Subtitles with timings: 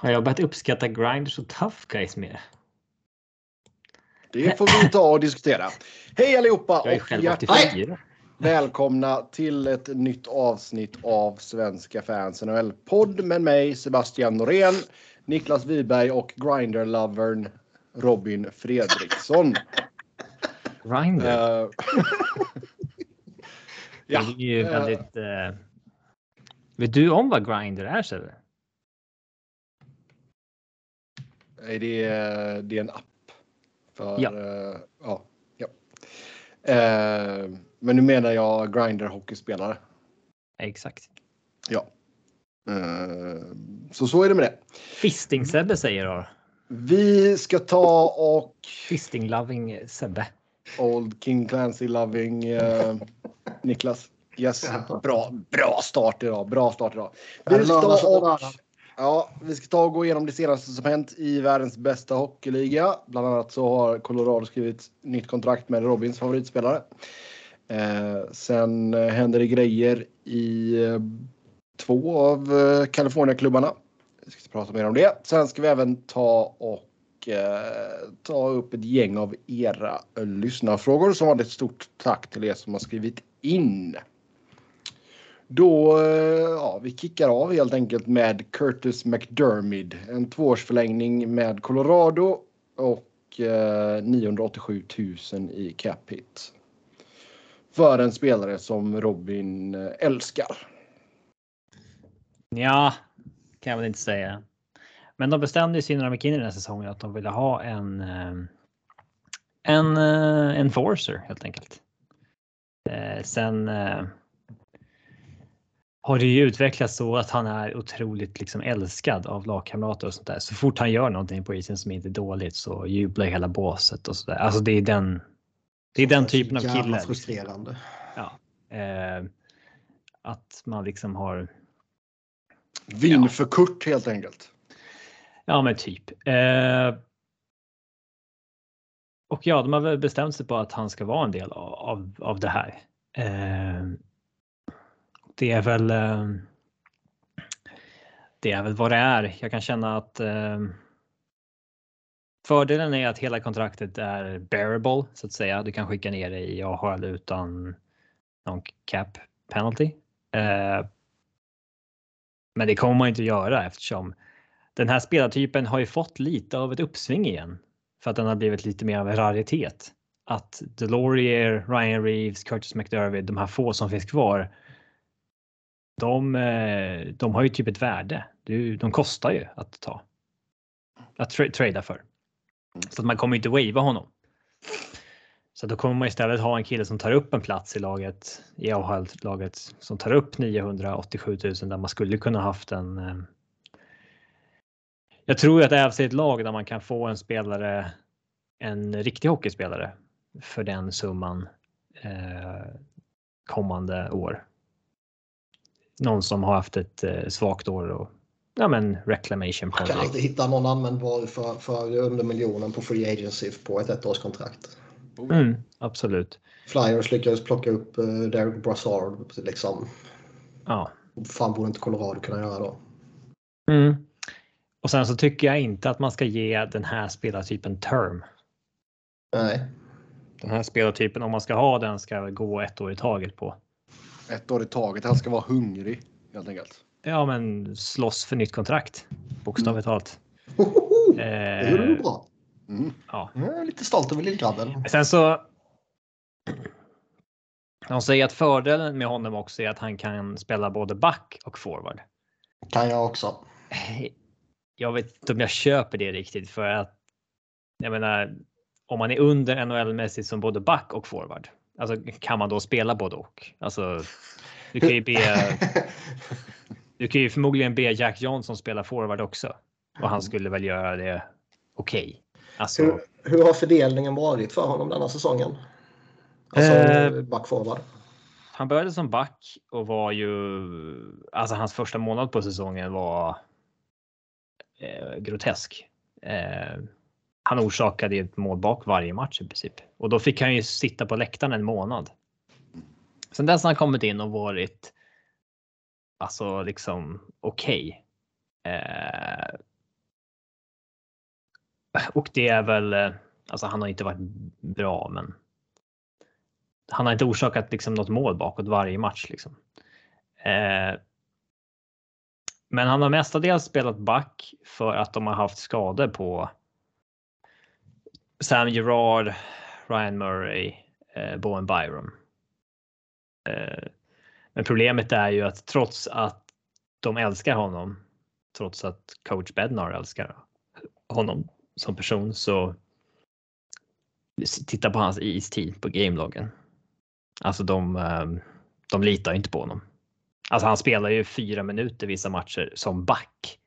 [0.00, 2.40] Har jag börjat uppskatta grinders och tough guys mer?
[4.32, 5.68] Det får vi ta och diskutera.
[6.16, 7.98] Hej allihopa Jag är och hjärtligt 84.
[8.38, 14.74] välkomna till ett nytt avsnitt av Svenska fans NHL-podd med mig Sebastian Norén,
[15.24, 17.48] Niklas Wiberg och Grindr-lovern
[17.94, 19.54] Robin Fredriksson.
[20.84, 21.62] Grinder.
[21.62, 21.68] Eh,
[24.06, 25.16] ja, det är ju väldigt...
[25.16, 25.56] eh,
[26.76, 28.34] vet du om vad grinder är Sebbe?
[31.62, 33.04] Nej, det är, det är en app.
[33.94, 34.32] För, Ja.
[34.32, 35.22] eh, ja,
[35.56, 35.66] ja.
[36.74, 39.76] Eh, men nu menar jag Grindr hockeyspelare.
[40.58, 41.04] Exakt.
[41.70, 41.86] Ja.
[42.70, 43.42] Eh,
[43.92, 44.58] så så är det med det.
[44.76, 46.24] Fisting Sebbe säger då.
[46.68, 48.54] Vi ska ta och
[48.88, 50.26] Fisting loving Sebbe.
[50.78, 52.44] Old King Clancy loving
[53.62, 54.08] Niklas.
[54.36, 54.70] Yes,
[55.02, 56.48] bra, bra start idag.
[56.48, 57.10] Bra start idag.
[57.50, 58.40] Vi ska, ta och
[58.98, 62.94] ja, vi ska ta och gå igenom det senaste som hänt i världens bästa hockeyliga.
[63.06, 66.82] Bland annat så har Colorado skrivit nytt kontrakt med Robins favoritspelare.
[67.68, 71.00] Eh, sen eh, händer det grejer i eh,
[71.76, 73.72] två av eh, California-klubbarna.
[74.24, 75.18] Vi ska prata mer om det.
[75.22, 81.12] Sen ska vi även ta och eh, ta upp ett gäng av era lyssnarfrågor.
[81.12, 83.96] Som vanligt stort tack till er som har skrivit in.
[85.50, 89.98] Då, eh, ja, vi kickar av helt enkelt med Curtis McDermid.
[90.08, 92.40] En tvåårsförlängning med Colorado
[92.76, 94.84] och eh, 987
[95.32, 96.52] 000 i cap hit.
[97.72, 100.56] För en spelare som Robin eh, älskar.
[102.48, 102.94] Ja,
[103.60, 104.42] kan jag väl inte säga.
[105.16, 107.28] Men de bestämde sig när de gick in i den här säsongen att de ville
[107.28, 108.34] ha en eh,
[109.62, 111.82] en enforcer helt enkelt.
[112.90, 114.04] Eh, sen eh,
[116.08, 120.26] har det ju utvecklats så att han är otroligt liksom älskad av lagkamrater och sånt
[120.26, 120.38] där.
[120.38, 124.08] Så fort han gör någonting på isen som inte är dåligt så jublar hela båset
[124.08, 124.38] och så där.
[124.38, 125.20] Alltså det är den.
[125.94, 126.74] Det är den typen av kille.
[126.74, 127.06] liksom.
[127.06, 127.76] frustrerande.
[128.16, 128.32] Ja.
[128.76, 129.24] Eh,
[130.22, 131.48] att man liksom har
[132.86, 133.28] Vinn Ja.
[133.28, 134.50] för Kurt helt enkelt.
[135.44, 136.10] Ja, men typ.
[136.28, 136.94] Eh,
[139.28, 141.72] och ja, de har väl bestämt sig på att han ska vara en del av,
[141.74, 142.82] av, av det här.
[143.16, 144.07] Eh,
[145.38, 145.90] det är väl.
[145.90, 146.28] Eh,
[148.40, 149.36] det är väl vad det är.
[149.40, 150.20] Jag kan känna att.
[150.20, 150.60] Eh,
[152.46, 155.62] fördelen är att hela kontraktet är bearable så att säga.
[155.62, 157.76] Du kan skicka ner det i AHL utan
[158.46, 159.18] någon cap
[159.52, 159.92] penalty.
[160.34, 160.86] Eh,
[162.54, 164.14] men det kommer man inte göra eftersom
[164.74, 167.58] den här spelartypen har ju fått lite av ett uppsving igen
[168.02, 169.92] för att den har blivit lite mer av en raritet.
[170.24, 174.50] Att Delorier, Ryan Reeves, Curtis McDervid, de här få som finns kvar.
[175.98, 178.24] De, eh, de har ju typ ett värde.
[178.78, 180.02] De kostar ju att ta.
[181.16, 182.02] Att tra- trada för.
[182.90, 184.06] Så att man kommer inte wava honom.
[185.54, 188.42] Så då kommer man istället ha en kille som tar upp en plats i laget,
[188.56, 193.16] i AHL-laget, som tar upp 987 000 där man skulle kunna haft en eh,
[195.28, 197.92] jag tror att Ävs är ett lag där man kan få en spelare,
[198.58, 199.90] en riktig hockeyspelare
[200.40, 201.48] för den summan
[202.02, 202.66] eh,
[203.46, 204.44] kommande år.
[206.00, 208.10] Någon som har haft ett eh, svagt år och
[208.54, 210.06] ja, men reclamation Man kan project.
[210.06, 214.76] alltid hitta någon användbar för, för under miljonen på free agency på ett ettårskontrakt.
[215.18, 216.40] Mm, absolut.
[216.68, 219.32] Flyers lyckades plocka upp eh, Derek Brassard.
[219.36, 219.88] Liksom.
[220.66, 220.90] Ja.
[221.28, 222.76] fan borde inte Colorado kunna göra då?
[223.70, 224.06] Mm.
[224.82, 228.24] Och sen så tycker jag inte att man ska ge den här spelartypen term.
[229.36, 229.64] Nej.
[230.40, 233.54] Den här spelartypen, om man ska ha den, ska gå ett år i taget på.
[234.30, 235.04] Ett år i taget.
[235.04, 236.02] Han ska vara hungrig
[236.34, 236.84] helt enkelt.
[237.02, 239.06] Ja, men slåss för nytt kontrakt.
[239.44, 240.20] Bokstavligt talat.
[240.56, 241.12] Hohoho!
[241.16, 242.26] Det gjorde du Eh, bra.
[242.68, 242.92] Mm.
[243.12, 243.30] ja.
[243.34, 244.84] Jag är lite stolt över lillgrabben.
[244.90, 245.40] Sen så.
[247.88, 251.58] De säger att fördelen med honom också är att han kan spela både back och
[251.58, 252.00] forward.
[252.70, 253.44] Kan jag också.
[254.76, 256.94] Jag vet inte om jag köper det riktigt för att.
[257.82, 258.36] Jag menar,
[258.86, 261.48] om man är under NHL-mässigt som både back och forward.
[261.78, 263.52] Alltså kan man då spela både och?
[263.58, 264.02] Alltså.
[264.72, 265.58] Du kan ju be.
[266.98, 269.56] Du kan ju förmodligen be Jack Johnson spela forward också
[270.02, 271.22] och han skulle väl göra det
[271.74, 272.22] okej.
[272.56, 272.82] Alltså.
[272.82, 275.54] hur, hur har fördelningen varit för honom denna säsongen?
[276.48, 277.78] Alltså Eh, backforward.
[278.52, 280.30] Han började som back och var ju,
[281.32, 283.36] alltså hans första månad på säsongen var
[284.80, 285.88] eh, grotesk.
[286.22, 286.82] Eh,
[287.48, 290.62] han orsakade ju ett mål bak varje match i princip och då fick han ju
[290.62, 292.10] sitta på läktaren en månad.
[293.32, 294.92] Sen dess har han kommit in och varit
[296.18, 298.04] alltså liksom okej.
[298.64, 299.58] Eh,
[302.14, 303.10] Och det är väl, eh,
[303.48, 304.18] alltså han har inte varit
[304.60, 305.34] bra, men.
[306.92, 309.56] Han har inte orsakat liksom något mål bakåt varje match liksom.
[310.42, 311.00] Eh,
[312.68, 316.50] men han har mestadels spelat back för att de har haft skador på.
[318.40, 319.34] Sam Gerard,
[319.86, 320.74] Ryan Murray,
[321.14, 322.10] eh, Bowen Byron.
[323.48, 323.88] Eh,
[324.52, 326.44] men problemet är ju att trots att
[327.00, 327.96] de älskar honom,
[328.56, 330.36] trots att coach Bednar älskar
[331.08, 332.74] honom som person så
[334.66, 336.50] titta på hans istid på gameloggen.
[337.40, 338.40] Alltså de, ehm,
[338.90, 339.80] de litar inte på honom.
[340.50, 343.58] Alltså han spelar ju fyra minuter vissa matcher som back.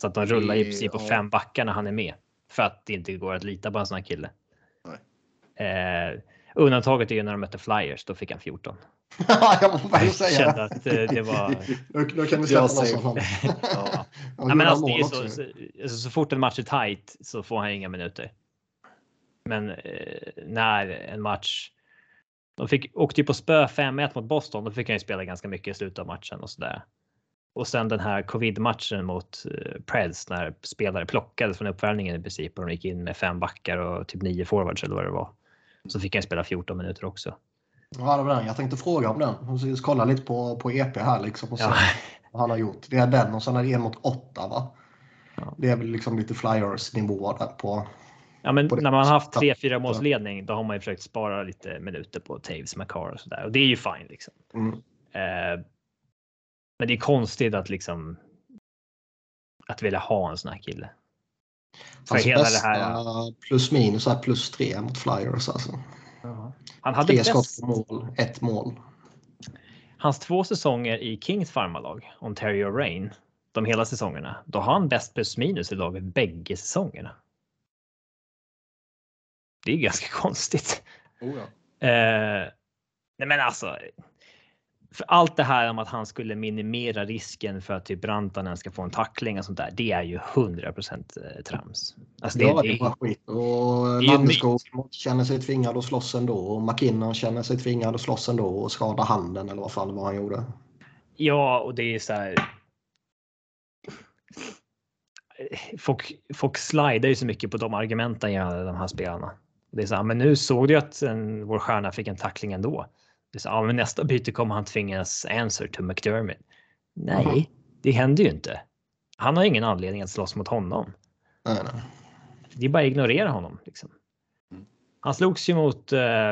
[0.00, 2.14] Så att de rullar i princip på fem backar när han är med.
[2.50, 4.30] För att det inte går att lita på en sån här kille.
[5.58, 6.20] Eh,
[6.54, 8.76] undantaget är ju när de mötte Flyers, då fick han 14.
[9.60, 11.54] jag får väl säga kände att eh, det var...
[11.88, 13.18] då, då kan du släppa något sånt.
[13.62, 14.06] ja.
[14.38, 15.42] ja, men alltså, det är så, så,
[15.82, 18.32] alltså, så fort en match är tight så får han inga minuter.
[19.44, 21.70] Men eh, när en match
[22.56, 24.64] de fick, åkte ju på spö 5-1 mot Boston.
[24.64, 26.82] Då fick han ju spela ganska mycket i slutet av matchen och sådär.
[27.52, 32.22] Och sen den här covid matchen mot uh, Preds när spelare plockades från uppvärmningen i
[32.22, 35.10] princip och de gick in med fem backar och typ nio forwards eller vad det
[35.10, 35.30] var.
[35.88, 37.34] Så fick han spela 14 minuter också.
[37.98, 38.46] Ja, det var den.
[38.46, 39.34] Jag tänkte fråga om den.
[39.66, 41.74] Jag kolla lite på, på EP här liksom och se ja.
[42.32, 42.86] vad han har gjort.
[42.90, 44.68] Det är den och sen är det en mot åtta va?
[45.34, 45.54] Ja.
[45.56, 47.86] Det är väl liksom lite flyers nivå där på
[48.42, 51.80] Ja, men när man har haft 3-4 målsledning, då har man ju försökt spara lite
[51.80, 54.34] minuter på Taves, Macar och sådär och det är ju fine liksom.
[54.54, 54.72] Mm.
[55.12, 55.64] Eh,
[56.78, 58.16] men det är konstigt att liksom.
[59.66, 60.90] Att vilja ha en sån här kille.
[62.08, 63.32] För alltså hela det här.
[63.40, 65.78] Plus minus är plus tre mot Flyers alltså.
[66.80, 68.80] Han hade tre skott på mål, ett mål.
[69.98, 73.10] Hans två säsonger i Kings farmarlag, Ontario Rain,
[73.52, 77.16] de hela säsongerna, då har han bäst plus minus i laget bägge säsongerna.
[79.64, 80.82] Det är ganska konstigt.
[81.20, 81.88] Oh ja.
[81.88, 82.52] eh,
[83.18, 83.78] nej men alltså.
[84.98, 88.70] För allt det här om att han skulle minimera risken för att typ Rantanen ska
[88.70, 89.70] få en tackling och sånt där.
[89.72, 91.96] Det är ju 100 eh, trams.
[92.22, 93.28] Alltså det, ja, det är bara skit.
[93.28, 94.60] Och Landeskog
[94.90, 96.36] känner sig tvingad att slåss ändå.
[96.36, 100.04] Och McKinnon känner sig tvingad att slåss ändå och skada handen eller vad fan var
[100.04, 100.44] han gjorde.
[101.16, 102.34] Ja, och det är så här
[105.78, 109.30] folk, folk slidar ju så mycket på de argumenten gällande de här spelarna.
[109.70, 112.52] Det är så här, men nu såg du att en, vår stjärna fick en tackling
[112.52, 112.86] ändå.
[113.32, 116.36] Det så, ja, men nästa byte kommer han tvingas answer to McDermott.
[116.94, 117.44] Nej, mm.
[117.82, 118.60] det händer ju inte.
[119.16, 120.92] Han har ingen anledning att slåss mot honom.
[121.44, 121.82] Nej.
[122.52, 123.58] Det är bara att ignorera honom.
[123.64, 123.90] Liksom.
[124.52, 124.66] Mm.
[125.00, 125.92] Han slogs ju mot.
[125.92, 126.30] Eh,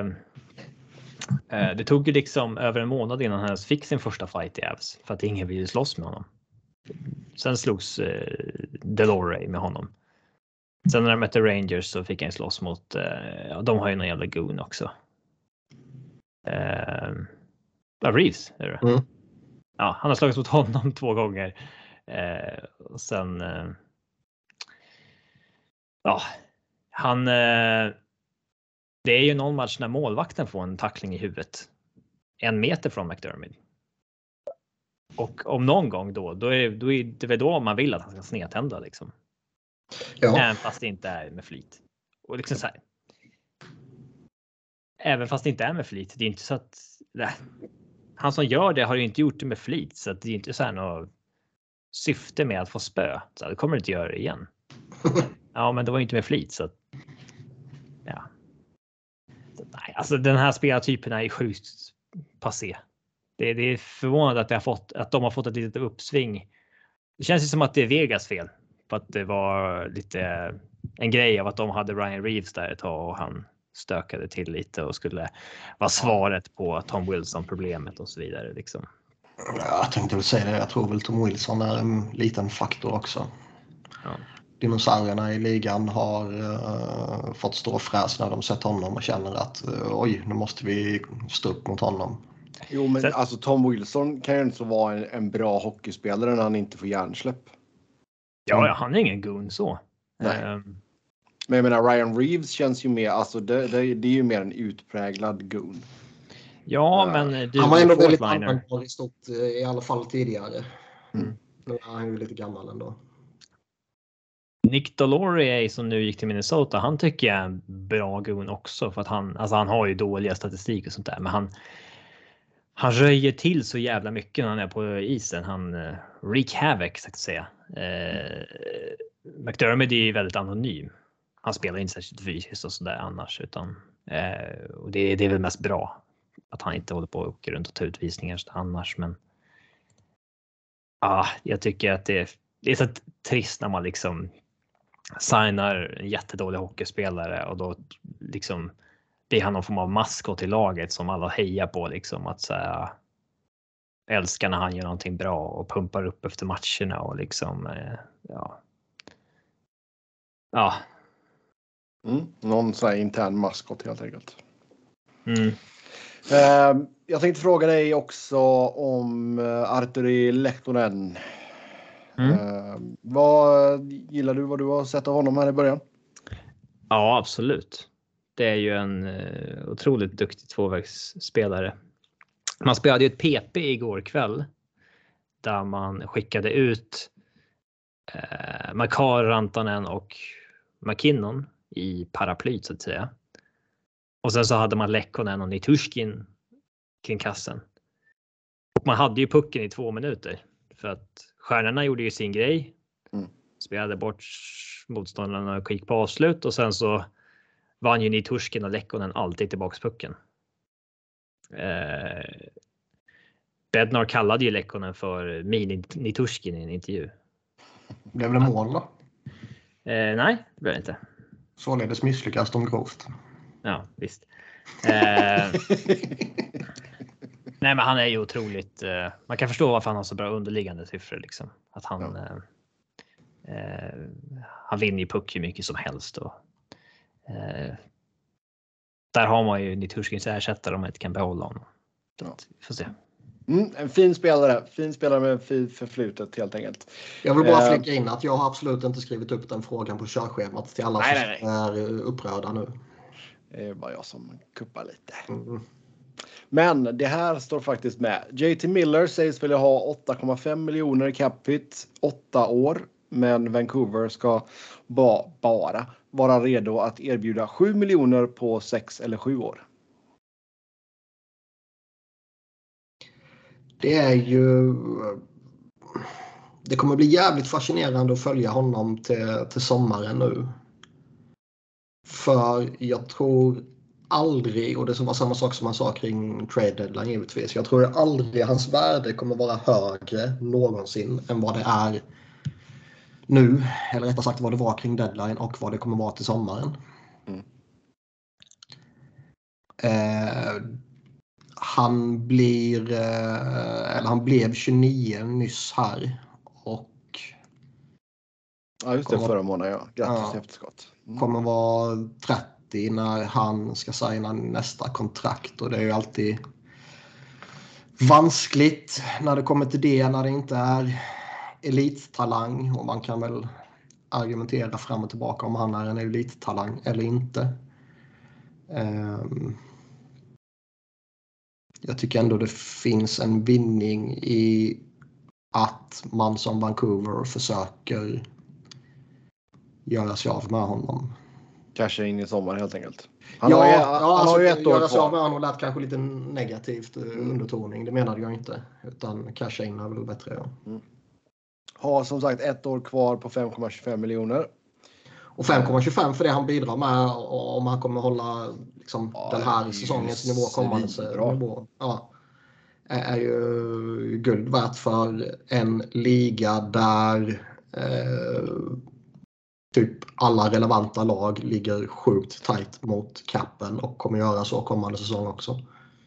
[1.49, 4.63] eh, det tog ju liksom över en månad innan han fick sin första fight i
[4.63, 6.25] Avs för att ingen ville slåss med honom.
[7.37, 8.39] Sen slogs eh,
[8.83, 9.93] Delore med honom.
[10.93, 13.97] Sen när de mötte Rangers så fick han slåss mot, eh, ja, de har ju
[13.97, 14.91] någon jävla goon också.
[16.47, 17.13] Eh,
[18.01, 18.89] Reeves är det.
[18.89, 19.01] Mm.
[19.79, 21.55] Ja, han har slagits mot honom två gånger.
[22.07, 23.41] Eh, och sen.
[23.41, 23.67] Eh,
[26.03, 26.23] ja,
[26.91, 27.29] han.
[27.29, 27.93] Eh,
[29.05, 31.69] det är ju någon match när målvakten får en tackling i huvudet.
[32.39, 33.57] En meter från McDermott.
[35.17, 38.03] Och om någon gång då, då är, då är det väl då man vill att
[38.03, 39.13] han ska snedtända liksom.
[40.15, 40.39] Ja.
[40.39, 41.81] Även fast det inte är med flit.
[42.29, 42.81] Och liksom så här.
[44.99, 46.15] Även fast det inte är med flit.
[46.19, 46.79] Det är inte så att
[47.15, 47.31] nej,
[48.17, 50.35] han som gör det har ju inte gjort det med flit så att det är
[50.35, 51.11] inte så här något
[51.93, 53.21] syfte med att få spö.
[53.35, 54.47] Så det kommer inte göra det igen.
[55.55, 56.75] Ja, men det var inte med flit så att.
[58.05, 58.29] Ja.
[59.57, 61.65] nej, alltså den här spelartypen är sjukt
[62.41, 62.77] passé.
[63.39, 66.49] Det, det är förvånande att, det har fått, att de har fått ett litet uppsving.
[67.19, 68.49] Det känns ju som att det är Vegas fel
[68.91, 70.21] för att det var lite
[70.97, 73.45] en grej av att de hade Ryan Reeves där ett tag och han
[73.77, 75.29] stökade till lite och skulle
[75.79, 78.53] vara svaret på Tom Wilson problemet och så vidare.
[78.53, 78.87] Liksom.
[79.59, 80.59] Jag tänkte väl säga det.
[80.59, 83.27] Jag tror väl Tom Wilson är en liten faktor också.
[84.05, 84.11] Ja.
[84.61, 89.65] Dinosaurierna i ligan har uh, fått stå fräs när de sett honom och känner att
[89.69, 92.23] uh, oj, nu måste vi stå upp mot honom.
[92.69, 93.13] Jo, men Sen...
[93.15, 96.89] alltså Tom Wilson kan ju inte vara en, en bra hockeyspelare när han inte får
[96.89, 97.51] hjärnsläpp.
[98.45, 99.79] Ja, han är ingen gun så.
[100.19, 100.45] Nej.
[100.45, 100.81] Um,
[101.47, 104.41] men jag menar Ryan Reeves känns ju mer, alltså det, det, det är ju mer
[104.41, 105.83] en utpräglad gun.
[106.65, 108.87] Ja, uh, men du, han var ändå väldigt användbar i
[109.33, 110.65] eh, i alla fall tidigare.
[111.15, 111.37] Mm.
[111.65, 112.95] Nu är han ju lite gammal ändå.
[114.63, 118.91] Nick Dolore som nu gick till Minnesota, han tycker jag är en bra gun också
[118.91, 121.51] för att han, alltså han har ju dåliga statistik och sånt där, men han,
[122.75, 125.45] han röjer till så jävla mycket när han är på isen.
[125.45, 127.47] Han uh, wreak havoc så att säga.
[127.71, 128.43] Uh,
[129.45, 130.91] McDermott är ju väldigt anonym.
[131.47, 133.77] Han spelar inte särskilt fysiskt och sådär annars utan
[134.07, 136.03] eh, och det, det är väl mest bra
[136.49, 138.99] att han inte håller på och åker runt och tar utvisningar annars.
[138.99, 139.17] Men.
[141.01, 142.87] Ja, ah, jag tycker att det, det är så
[143.29, 144.31] trist när man liksom
[145.21, 147.77] signar en jättedålig hockeyspelare och då
[148.21, 148.71] liksom
[149.29, 152.93] blir han någon form av maskot i laget som alla hejar på liksom att säga
[154.11, 158.63] älskar när han gör någonting bra och pumpar upp efter matcherna och liksom eh, ja.
[160.51, 160.75] Ja.
[162.07, 164.37] Mm, någon sån här intern maskot helt enkelt.
[165.27, 165.49] Mm.
[166.33, 171.19] Uh, jag tänkte fråga dig också om uh, Arturi Lehtonen.
[172.19, 172.31] Mm.
[172.31, 175.81] Uh, vad gillar du vad du har sett av honom här i början?
[176.89, 177.89] Ja, absolut.
[178.35, 181.77] Det är ju en uh, otroligt duktig tvåvägsspelare.
[182.65, 184.45] Man spelade ju ett PP igår kväll
[185.41, 187.11] där man skickade ut
[188.15, 190.17] uh, Makar, Rantanen och
[190.79, 193.09] McKinnon i paraplyt så att säga.
[194.21, 196.27] Och sen så hade man Lekkonen och Nitushkin
[197.03, 197.61] kring kassen.
[198.81, 200.45] Och man hade ju pucken i två minuter
[200.77, 201.09] för att
[201.39, 202.75] stjärnorna gjorde ju sin grej.
[203.13, 203.29] Mm.
[203.59, 204.25] Spelade bort
[204.89, 207.05] motståndarna och gick på avslut och sen så
[207.79, 210.15] vann ju Nitushkin och Lekkonen alltid tillbaks pucken.
[211.51, 212.49] Eh,
[213.73, 217.11] Bednar kallade ju Lekkonen för mini Nitushkin i en intervju.
[218.03, 218.79] Blev det mål då?
[219.91, 220.97] Eh, nej, det blev det inte.
[221.57, 223.07] Således misslyckas de grovt.
[223.63, 224.25] Ja, visst.
[224.85, 224.93] Eh,
[227.45, 228.83] nej, men han är ju otroligt.
[228.83, 231.51] Eh, man kan förstå varför han har så bra underliggande siffror liksom.
[231.71, 232.01] Att han.
[232.01, 232.19] Ja.
[233.49, 233.95] Eh, eh
[234.69, 236.33] han vinner ju puck hur mycket som helst och.
[237.29, 237.75] Eh,
[239.11, 241.65] där har man ju Nitushkins ersättare om man inte kan behålla honom.
[242.21, 242.37] Ja.
[242.61, 242.87] Får se.
[243.49, 246.91] Mm, en fin spelare, fin spelare med fint förflutet helt enkelt.
[247.23, 250.07] Jag vill bara flika in att jag har absolut inte skrivit upp den frågan på
[250.07, 251.85] körschemat till alla nej, som nej, nej.
[251.85, 252.73] är upprörda nu.
[253.51, 255.15] Det är bara jag som kuppar lite.
[255.29, 255.61] Mm.
[256.49, 258.25] Men det här står faktiskt med.
[258.31, 262.87] JT Miller sägs vilja ha 8,5 miljoner capita, 8 år.
[263.09, 264.47] Men Vancouver ska
[264.87, 269.67] ba, bara vara redo att erbjuda 7 miljoner på 6 eller 7 år.
[273.81, 274.75] Det är ju...
[276.63, 280.49] Det kommer bli jävligt fascinerande att följa honom till, till sommaren nu.
[282.07, 283.65] För jag tror
[284.09, 287.55] aldrig, och det var samma sak som han sa kring trade deadline givetvis.
[287.55, 292.03] Jag tror aldrig hans värde kommer vara högre någonsin än vad det är
[293.27, 293.63] nu.
[293.93, 296.77] Eller rättare sagt vad det var kring deadline och vad det kommer vara till sommaren.
[297.27, 297.43] Mm.
[299.83, 300.63] Eh,
[301.77, 306.23] han blir, eh, eller han blev 29 nyss här.
[306.65, 306.91] Och
[308.85, 309.19] Ja, just det.
[309.19, 309.89] Förra månaden, ja.
[309.95, 310.89] Grattis ja, efterskott.
[311.07, 311.19] Mm.
[311.19, 316.39] Kommer vara 30 när han ska signa nästa kontrakt och det är ju alltid
[318.09, 321.03] vanskligt när det kommer till det, när det inte är
[321.63, 323.49] elittalang och man kan väl
[324.09, 327.49] argumentera fram och tillbaka om han är en elittalang eller inte.
[328.69, 329.57] Um,
[331.81, 334.79] jag tycker ändå det finns en vinning i
[335.53, 338.23] att man som Vancouver försöker
[339.85, 341.13] göra sig av med honom.
[341.75, 343.09] Casha in i sommar helt enkelt.
[343.39, 345.21] Han ja, har ju, ja, han alltså, har ju ett år göra sig av med
[345.21, 347.31] honom lät kanske lite negativt eh, mm.
[347.31, 347.85] undertoning.
[347.85, 348.63] Det menade jag inte.
[348.85, 350.35] Utan casha in är väl bättre.
[350.35, 350.49] Ja.
[350.67, 350.81] Mm.
[351.75, 354.47] Har som sagt ett år kvar på 5,25 miljoner.
[355.37, 357.11] Och 5,25 för det han bidrar med
[357.57, 361.67] om han kommer hålla liksom, ja, den här säsongens nivå kommande nivå.
[361.79, 362.11] Ja,
[362.89, 368.49] är ju guld värt för en liga där eh,
[369.75, 375.27] typ alla relevanta lag ligger sjukt tight mot kappen och kommer göra så kommande säsong
[375.27, 375.61] också.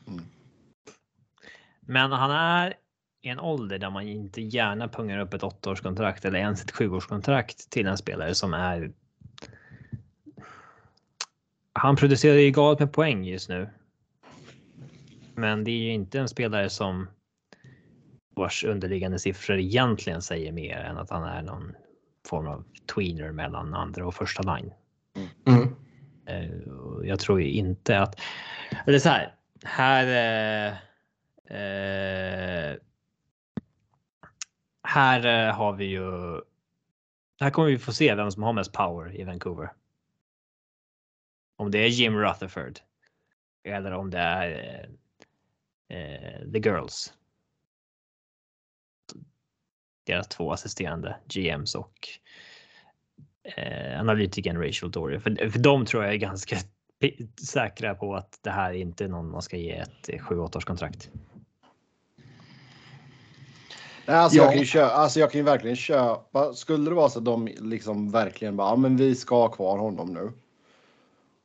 [0.07, 0.23] Mm.
[1.81, 2.73] Men han är
[3.21, 7.69] i en ålder där man inte gärna pungar upp ett åttaårskontrakt eller ens ett sjuårskontrakt
[7.69, 8.91] till en spelare som är
[11.79, 13.69] han producerar ju galet med poäng just nu.
[15.35, 17.07] Men det är ju inte en spelare som
[18.35, 21.73] vars underliggande siffror egentligen säger mer än att han är någon
[22.27, 22.63] form av
[22.95, 24.73] tweener mellan andra och första line.
[25.47, 25.75] Mm.
[26.29, 28.19] Uh, jag tror ju inte att,
[28.87, 30.73] eller så här, här uh,
[31.51, 32.77] uh,
[34.83, 36.01] här har vi ju.
[37.39, 39.69] Här kommer vi få se vem som har mest power i Vancouver.
[41.59, 42.79] Om det är Jim Rutherford.
[43.63, 44.89] Eller om det är
[45.89, 47.13] eh, The Girls.
[50.05, 52.09] Deras två assisterande GMs och
[53.43, 55.19] eh, analytikern Rachel Dory.
[55.19, 56.57] För, för de tror jag är ganska
[57.47, 61.09] säkra på att det här är inte någon man ska ge ett 7-8 års kontrakt.
[64.05, 64.43] Nej, alltså, ja.
[64.43, 66.53] jag kan ju köpa, alltså jag kan ju verkligen köpa.
[66.53, 69.77] Skulle det vara så att de liksom verkligen bara, ja, men vi ska ha kvar
[69.77, 70.31] honom nu.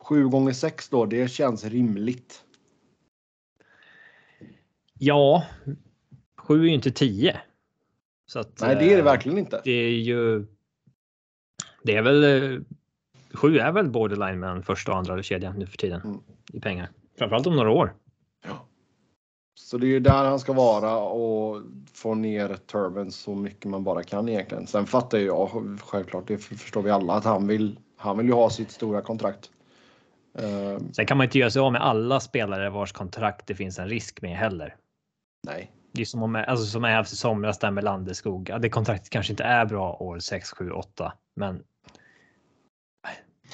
[0.05, 2.45] 7 gånger 6 då, det känns rimligt.
[4.99, 5.45] Ja,
[6.37, 7.41] 7 är ju inte 10.
[8.27, 9.61] Så att, Nej, det är det eh, verkligen inte.
[9.65, 10.47] Det är ju.
[11.83, 12.65] Det är väl.
[13.33, 16.21] 7 är väl borderline mellan första och andra kedjan nu för tiden mm.
[16.53, 16.91] i pengar.
[17.19, 17.95] Framförallt om några år.
[18.47, 18.67] Ja.
[19.55, 23.85] Så det är ju där han ska vara och få ner Turben så mycket man
[23.85, 24.67] bara kan egentligen.
[24.67, 27.79] Sen fattar jag självklart, det förstår vi alla, att han vill.
[27.97, 29.51] Han vill ju ha sitt stora kontrakt.
[30.43, 33.79] Uh, Sen kan man inte göra sig av med alla spelare vars kontrakt det finns
[33.79, 34.77] en risk med heller.
[35.47, 35.73] Nej.
[35.93, 38.49] Det är som om alltså som Ävs i somras där med Landeskog.
[38.49, 41.63] Ja, det kontraktet kanske inte är bra år 6, 7, 8, men.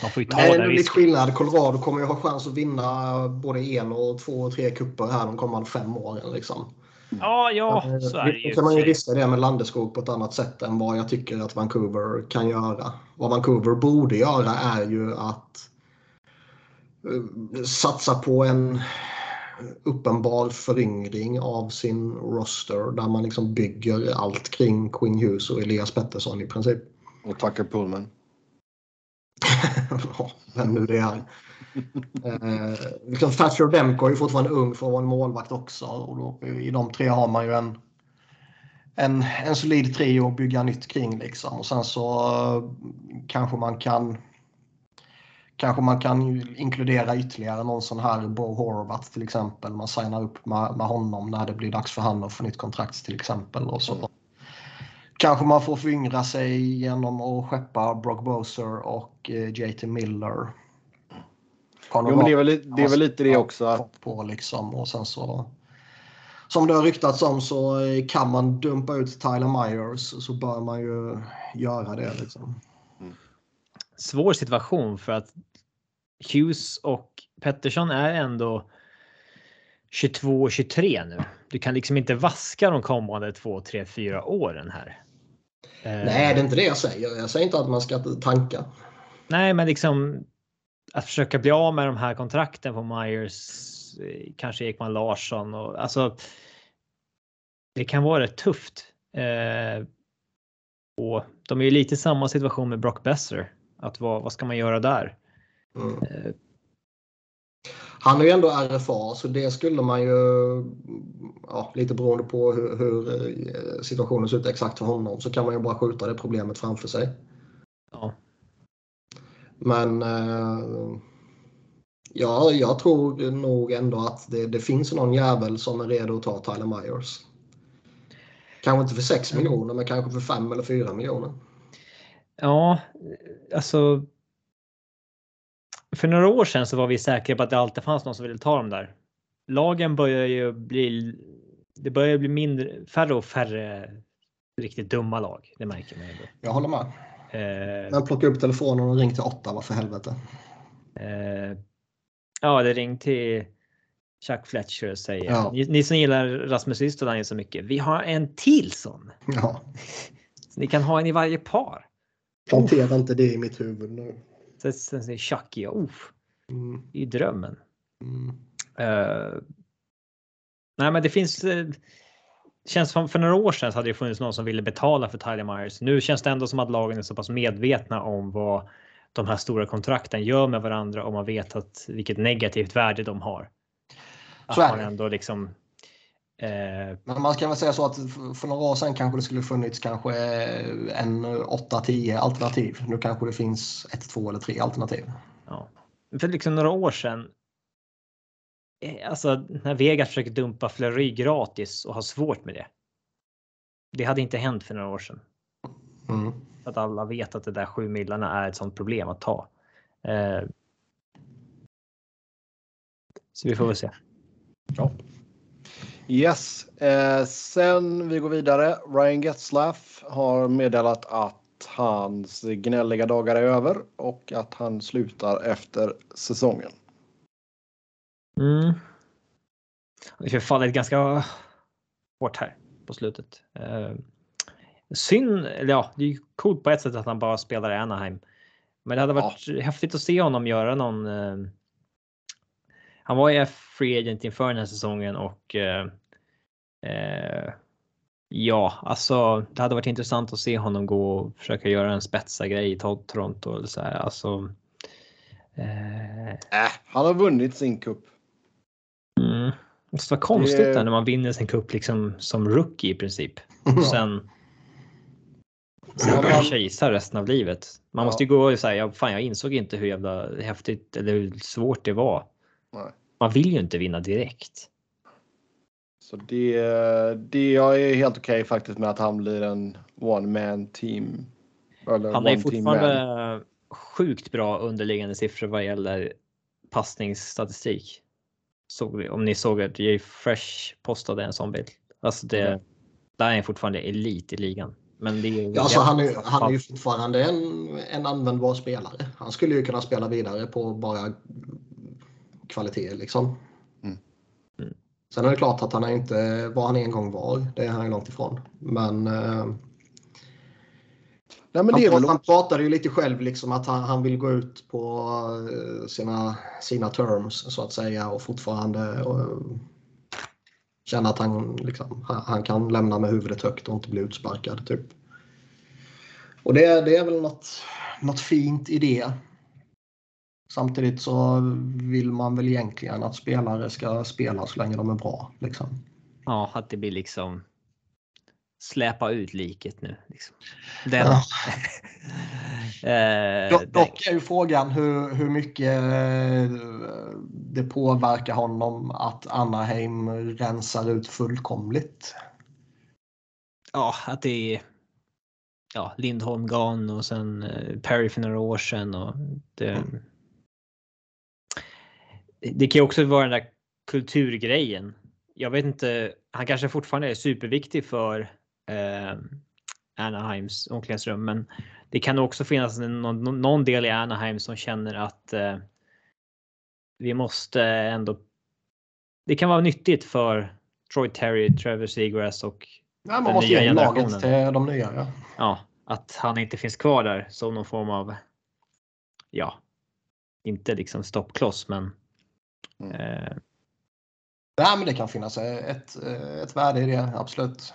[0.03, 0.77] Man får ju ta Nej, den risken.
[0.77, 1.35] lite skillnad.
[1.35, 5.27] Colorado kommer ju ha chans att vinna både en och två och tre kupper här
[5.27, 6.33] de kommande fem åren.
[6.33, 6.75] Liksom.
[7.21, 8.55] Ja, ja, så är det ju.
[8.55, 11.39] kan man ju riska det med Landeskog på ett annat sätt än vad jag tycker
[11.39, 12.93] att Vancouver kan göra.
[13.15, 15.70] Vad Vancouver borde göra är ju att
[17.65, 18.81] satsa på en
[19.83, 25.91] uppenbar föryngring av sin roster där man liksom bygger allt kring Quinn Hughes och Elias
[25.91, 26.79] Pettersson i princip.
[27.25, 28.09] Och Tucker Pullman.
[30.55, 31.25] vem nu det är.
[32.25, 35.85] eh, liksom Thatcher Demko är fortfarande ung för att vara en målvakt också.
[35.85, 37.79] Och då, I de tre har man ju en,
[38.97, 41.19] en, en solid trio att bygga nytt kring.
[41.19, 41.59] Liksom.
[41.59, 42.73] Och sen så uh,
[43.27, 44.17] kanske man kan
[45.61, 49.73] Kanske man kan inkludera ytterligare någon sån här Bo Horvath till exempel.
[49.73, 52.57] Man signar upp med, med honom när det blir dags för honom att få nytt
[52.57, 53.67] kontrakt till exempel.
[53.67, 53.95] Och så.
[53.95, 54.07] Mm.
[55.17, 60.53] Kanske man får föryngra sig genom att skeppa Brock Boser och eh, JT Miller.
[61.95, 63.65] Jo, men det är, väl, det är väl lite det också.
[63.65, 64.01] Att...
[64.01, 65.51] På liksom, och sen så,
[66.49, 70.61] som det har ryktats om så eh, kan man dumpa ut Tyler Myers så bör
[70.61, 71.19] man ju
[71.55, 72.15] göra det.
[72.21, 72.61] Liksom.
[73.97, 75.35] Svår situation för att
[76.33, 78.71] Hughes och Pettersson är ändå
[79.91, 81.19] 22 och 23 nu.
[81.51, 85.03] Du kan liksom inte vaska de kommande 2, 3, 4 åren här.
[85.85, 87.17] Nej, det är inte det jag säger.
[87.17, 88.65] Jag säger inte att man ska tanka.
[89.29, 90.25] Nej, men liksom
[90.93, 93.49] att försöka bli av med de här kontrakten på Myers,
[94.01, 96.17] eh, kanske Ekman Larsson och alltså.
[97.75, 98.87] Det kan vara rätt tufft.
[99.17, 99.87] Eh,
[100.97, 103.53] och de är ju lite i samma situation med Brock Besser.
[103.79, 105.17] Att vad, vad ska man göra där?
[105.77, 105.95] Mm.
[106.03, 106.33] Eh.
[108.03, 110.17] Han är ju ändå RFA så det skulle man ju,
[111.49, 115.45] ja, lite beroende på hur, hur, eh, situationen ser ut exakt för honom, så kan
[115.45, 117.09] man ju bara skjuta det problemet framför sig.
[117.93, 118.13] Ja.
[119.59, 120.59] Men eh,
[122.13, 126.23] ja, jag tror nog ändå att det, det, finns någon jävel som är redo att
[126.23, 127.21] ta Tyler Myers.
[128.63, 129.45] Kanske inte för 6 mm.
[129.45, 131.33] miljoner, men kanske för 5 eller 4 miljoner.
[132.43, 132.79] Ja,
[133.55, 134.07] alltså
[135.97, 138.23] för några år sedan så var vi säkra på att det alltid fanns någon som
[138.23, 138.95] ville ta dem där.
[139.49, 141.15] Lagen börjar ju bli.
[141.75, 143.91] Det börjar bli mindre, färre och färre
[144.61, 145.53] riktigt dumma lag.
[145.59, 146.23] Det märker man ändå.
[146.41, 146.81] Jag håller med.
[147.31, 150.15] Eh, Men plocka upp telefonen och ring till åtta, vad för helvete.
[150.95, 151.59] Eh,
[152.41, 153.45] ja, det ring till
[154.27, 155.51] Chuck Fletcher och säger ja.
[155.53, 157.65] ni, ni, som gillar Rasmus Ristolainen så mycket.
[157.65, 159.11] Vi har en till sån.
[159.27, 159.61] Ja.
[160.49, 161.87] Så ni kan ha en i varje par.
[162.49, 164.15] Plantera inte det i mitt huvud nu.
[164.61, 165.91] Sen, sen säger Chucky, oh,
[166.49, 166.83] mm.
[166.93, 167.57] i drömmen.
[168.05, 168.29] Mm.
[168.81, 169.39] Uh,
[170.79, 171.45] nej, men det finns.
[171.45, 171.71] Uh,
[172.69, 175.19] känns som för några år sedan så hade det funnits någon som ville betala för
[175.19, 175.81] Tyler Myers.
[175.81, 178.69] Nu känns det ändå som att lagen är så pass medvetna om vad
[179.13, 183.23] de här stora kontrakten gör med varandra och man vet att vilket negativt värde de
[183.23, 183.51] har.
[184.47, 185.51] Att man ändå liksom
[187.05, 187.97] Men man ska väl säga så att
[188.37, 190.17] för några år sedan kanske det skulle funnits kanske
[190.93, 192.79] en 8-10 alternativ.
[192.89, 195.13] Nu kanske det finns ett, två eller tre alternativ.
[195.47, 195.69] Ja.
[196.21, 197.31] För liksom några år sedan.
[198.81, 202.67] Eh, alltså när Vegas försöker dumpa Fleury gratis och har svårt med det.
[203.93, 205.21] Det hade inte hänt för några år sedan.
[206.09, 206.33] Mm.
[206.65, 209.49] Att alla vet att det där 7 millarna är ett sånt problem att ta.
[210.03, 210.41] Eh,
[213.33, 213.91] så vi får väl se.
[214.77, 214.91] Ja.
[216.11, 218.77] Yes, eh, sen vi går vidare.
[218.89, 225.93] Ryan Getzlaff har meddelat att hans gnälliga dagar är över och att han slutar efter
[226.15, 226.71] säsongen.
[228.41, 228.73] Mm.
[230.19, 231.25] Det har fallit ganska
[232.21, 233.43] hårt här på slutet.
[233.55, 233.93] Eh,
[234.95, 238.21] synd, eller ja, det är coolt på ett sätt att han bara spelar i Anaheim.
[238.85, 239.61] Men det hade varit ja.
[239.61, 241.07] häftigt att se honom göra någon.
[241.07, 241.51] Eh,
[243.03, 245.87] han var ju free agent inför den här säsongen och eh,
[246.87, 247.53] eh,
[248.29, 252.49] ja, alltså det hade varit intressant att se honom gå och försöka göra en spetsa
[252.49, 253.95] grej i Toronto eller så här.
[253.95, 254.49] Alltså.
[255.55, 257.99] Eh, äh, han har vunnit sin cup.
[259.21, 259.51] Mm.
[259.91, 260.73] Det vara konstigt det...
[260.73, 263.41] där när man vinner sin cup liksom som rookie i princip.
[263.77, 264.31] Och sen
[265.97, 267.67] Sen man kejsar resten av livet.
[267.91, 268.07] Man ja.
[268.07, 271.85] måste ju gå och säga, fan jag insåg inte hur jävla häftigt eller hur svårt
[271.85, 272.27] det var.
[272.73, 272.93] Nej.
[273.21, 274.70] Man vill ju inte vinna direkt.
[276.11, 276.63] Så det,
[277.15, 281.27] det jag är helt okej okay faktiskt med att han blir en one man team.
[281.87, 286.13] han är fortfarande sjukt bra underliggande siffror vad gäller
[286.71, 288.03] passningsstatistik.
[288.67, 291.69] Såg, om ni såg att Jay Fresh postade en sån bild.
[292.01, 292.61] Alltså det, mm.
[293.17, 294.75] där är han fortfarande elit i ligan.
[294.99, 299.07] Men det är ja, alltså han, är, han är ju fortfarande en, en användbar spelare.
[299.17, 301.13] Han skulle ju kunna spela vidare på bara
[302.49, 303.37] kvalitet liksom.
[305.15, 307.47] Sen är det klart att han är inte vad han en gång var.
[307.57, 308.41] Det är han ju långt ifrån.
[308.59, 309.47] Men, eh,
[311.53, 312.05] Nej, men han, väl...
[312.05, 315.09] han pratade ju lite själv liksom att han, han vill gå ut på
[315.53, 319.43] eh, sina, sina terms så att säga och fortfarande och,
[320.85, 324.67] känna att han, liksom, han, han, kan lämna med huvudet högt och inte bli utsparkad.
[324.67, 324.81] Typ.
[326.43, 327.47] Och det, det är väl något,
[328.03, 329.13] något fint i det.
[330.51, 331.41] Samtidigt så
[331.75, 335.33] vill man väl egentligen att spelare ska spela så länge de är bra.
[335.39, 335.85] Liksom.
[336.25, 337.45] Ja, att det blir liksom
[338.63, 339.97] släpa ut liket nu.
[340.07, 340.37] Liksom.
[340.85, 341.07] Den.
[341.07, 341.23] Ja.
[342.89, 346.53] eh, dock är ju frågan hur, hur mycket eh,
[347.29, 352.15] det påverkar honom att Anaheim rensar ut fullkomligt.
[353.73, 354.63] Ja, att det är
[355.75, 358.95] ja, Lindholm Gan och sen eh, Perry för några år sedan.
[358.95, 359.15] Och
[359.55, 360.03] det, mm.
[362.41, 363.51] Det kan ju också vara den där
[363.91, 364.95] kulturgrejen.
[365.35, 368.21] Jag vet inte, han kanske fortfarande är superviktig för
[368.71, 369.19] eh,
[369.97, 371.47] Anaheims omklädningsrum, men
[371.91, 375.57] det kan också finnas någon, någon del i Anaheim som känner att eh,
[376.99, 378.19] vi måste ändå.
[379.27, 380.55] Det kan vara nyttigt för
[380.95, 382.67] Troy Terry, Trevor Seagrass och
[383.03, 384.93] Ja, man måste ge laget till de nya.
[384.95, 385.07] Ja.
[385.39, 388.15] ja, att han inte finns kvar där som någon form av.
[389.31, 389.55] Ja,
[390.45, 391.91] inte liksom stoppkloss, men.
[392.81, 392.93] Mm.
[392.93, 393.37] Eh,
[394.61, 395.97] Nej, men det kan finnas ett,
[396.43, 397.75] ett värde i det, absolut.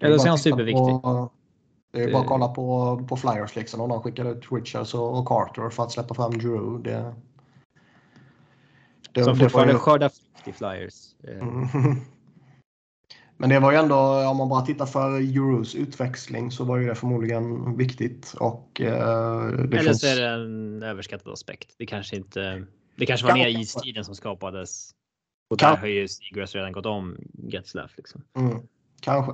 [0.00, 1.02] Eller så är han superviktig.
[1.02, 1.30] På,
[1.92, 3.80] det är bara att kolla på, på Flyers liksom.
[3.80, 6.82] Om de skickar ut Richards och, och Carter för att släppa fram Drew.
[6.82, 7.14] Det,
[9.12, 9.78] det, Som fortfarande ju...
[9.78, 11.14] skördar frukt i Flyers.
[11.28, 11.66] Mm.
[13.36, 13.96] Men det var ju ändå,
[14.28, 18.34] om man bara tittar för Euros utväxling så var ju det förmodligen viktigt.
[18.38, 20.00] Och, eh, det Eller finns...
[20.00, 21.74] så är det en överskattad aspekt.
[21.78, 22.66] Det kanske inte.
[23.00, 24.90] Det kanske var mer istiden som skapades.
[25.50, 27.94] Och där har ju Seagrass redan gått om Getzlaff.
[27.96, 28.22] Liksom.
[28.36, 28.58] Mm,
[29.00, 29.32] kanske.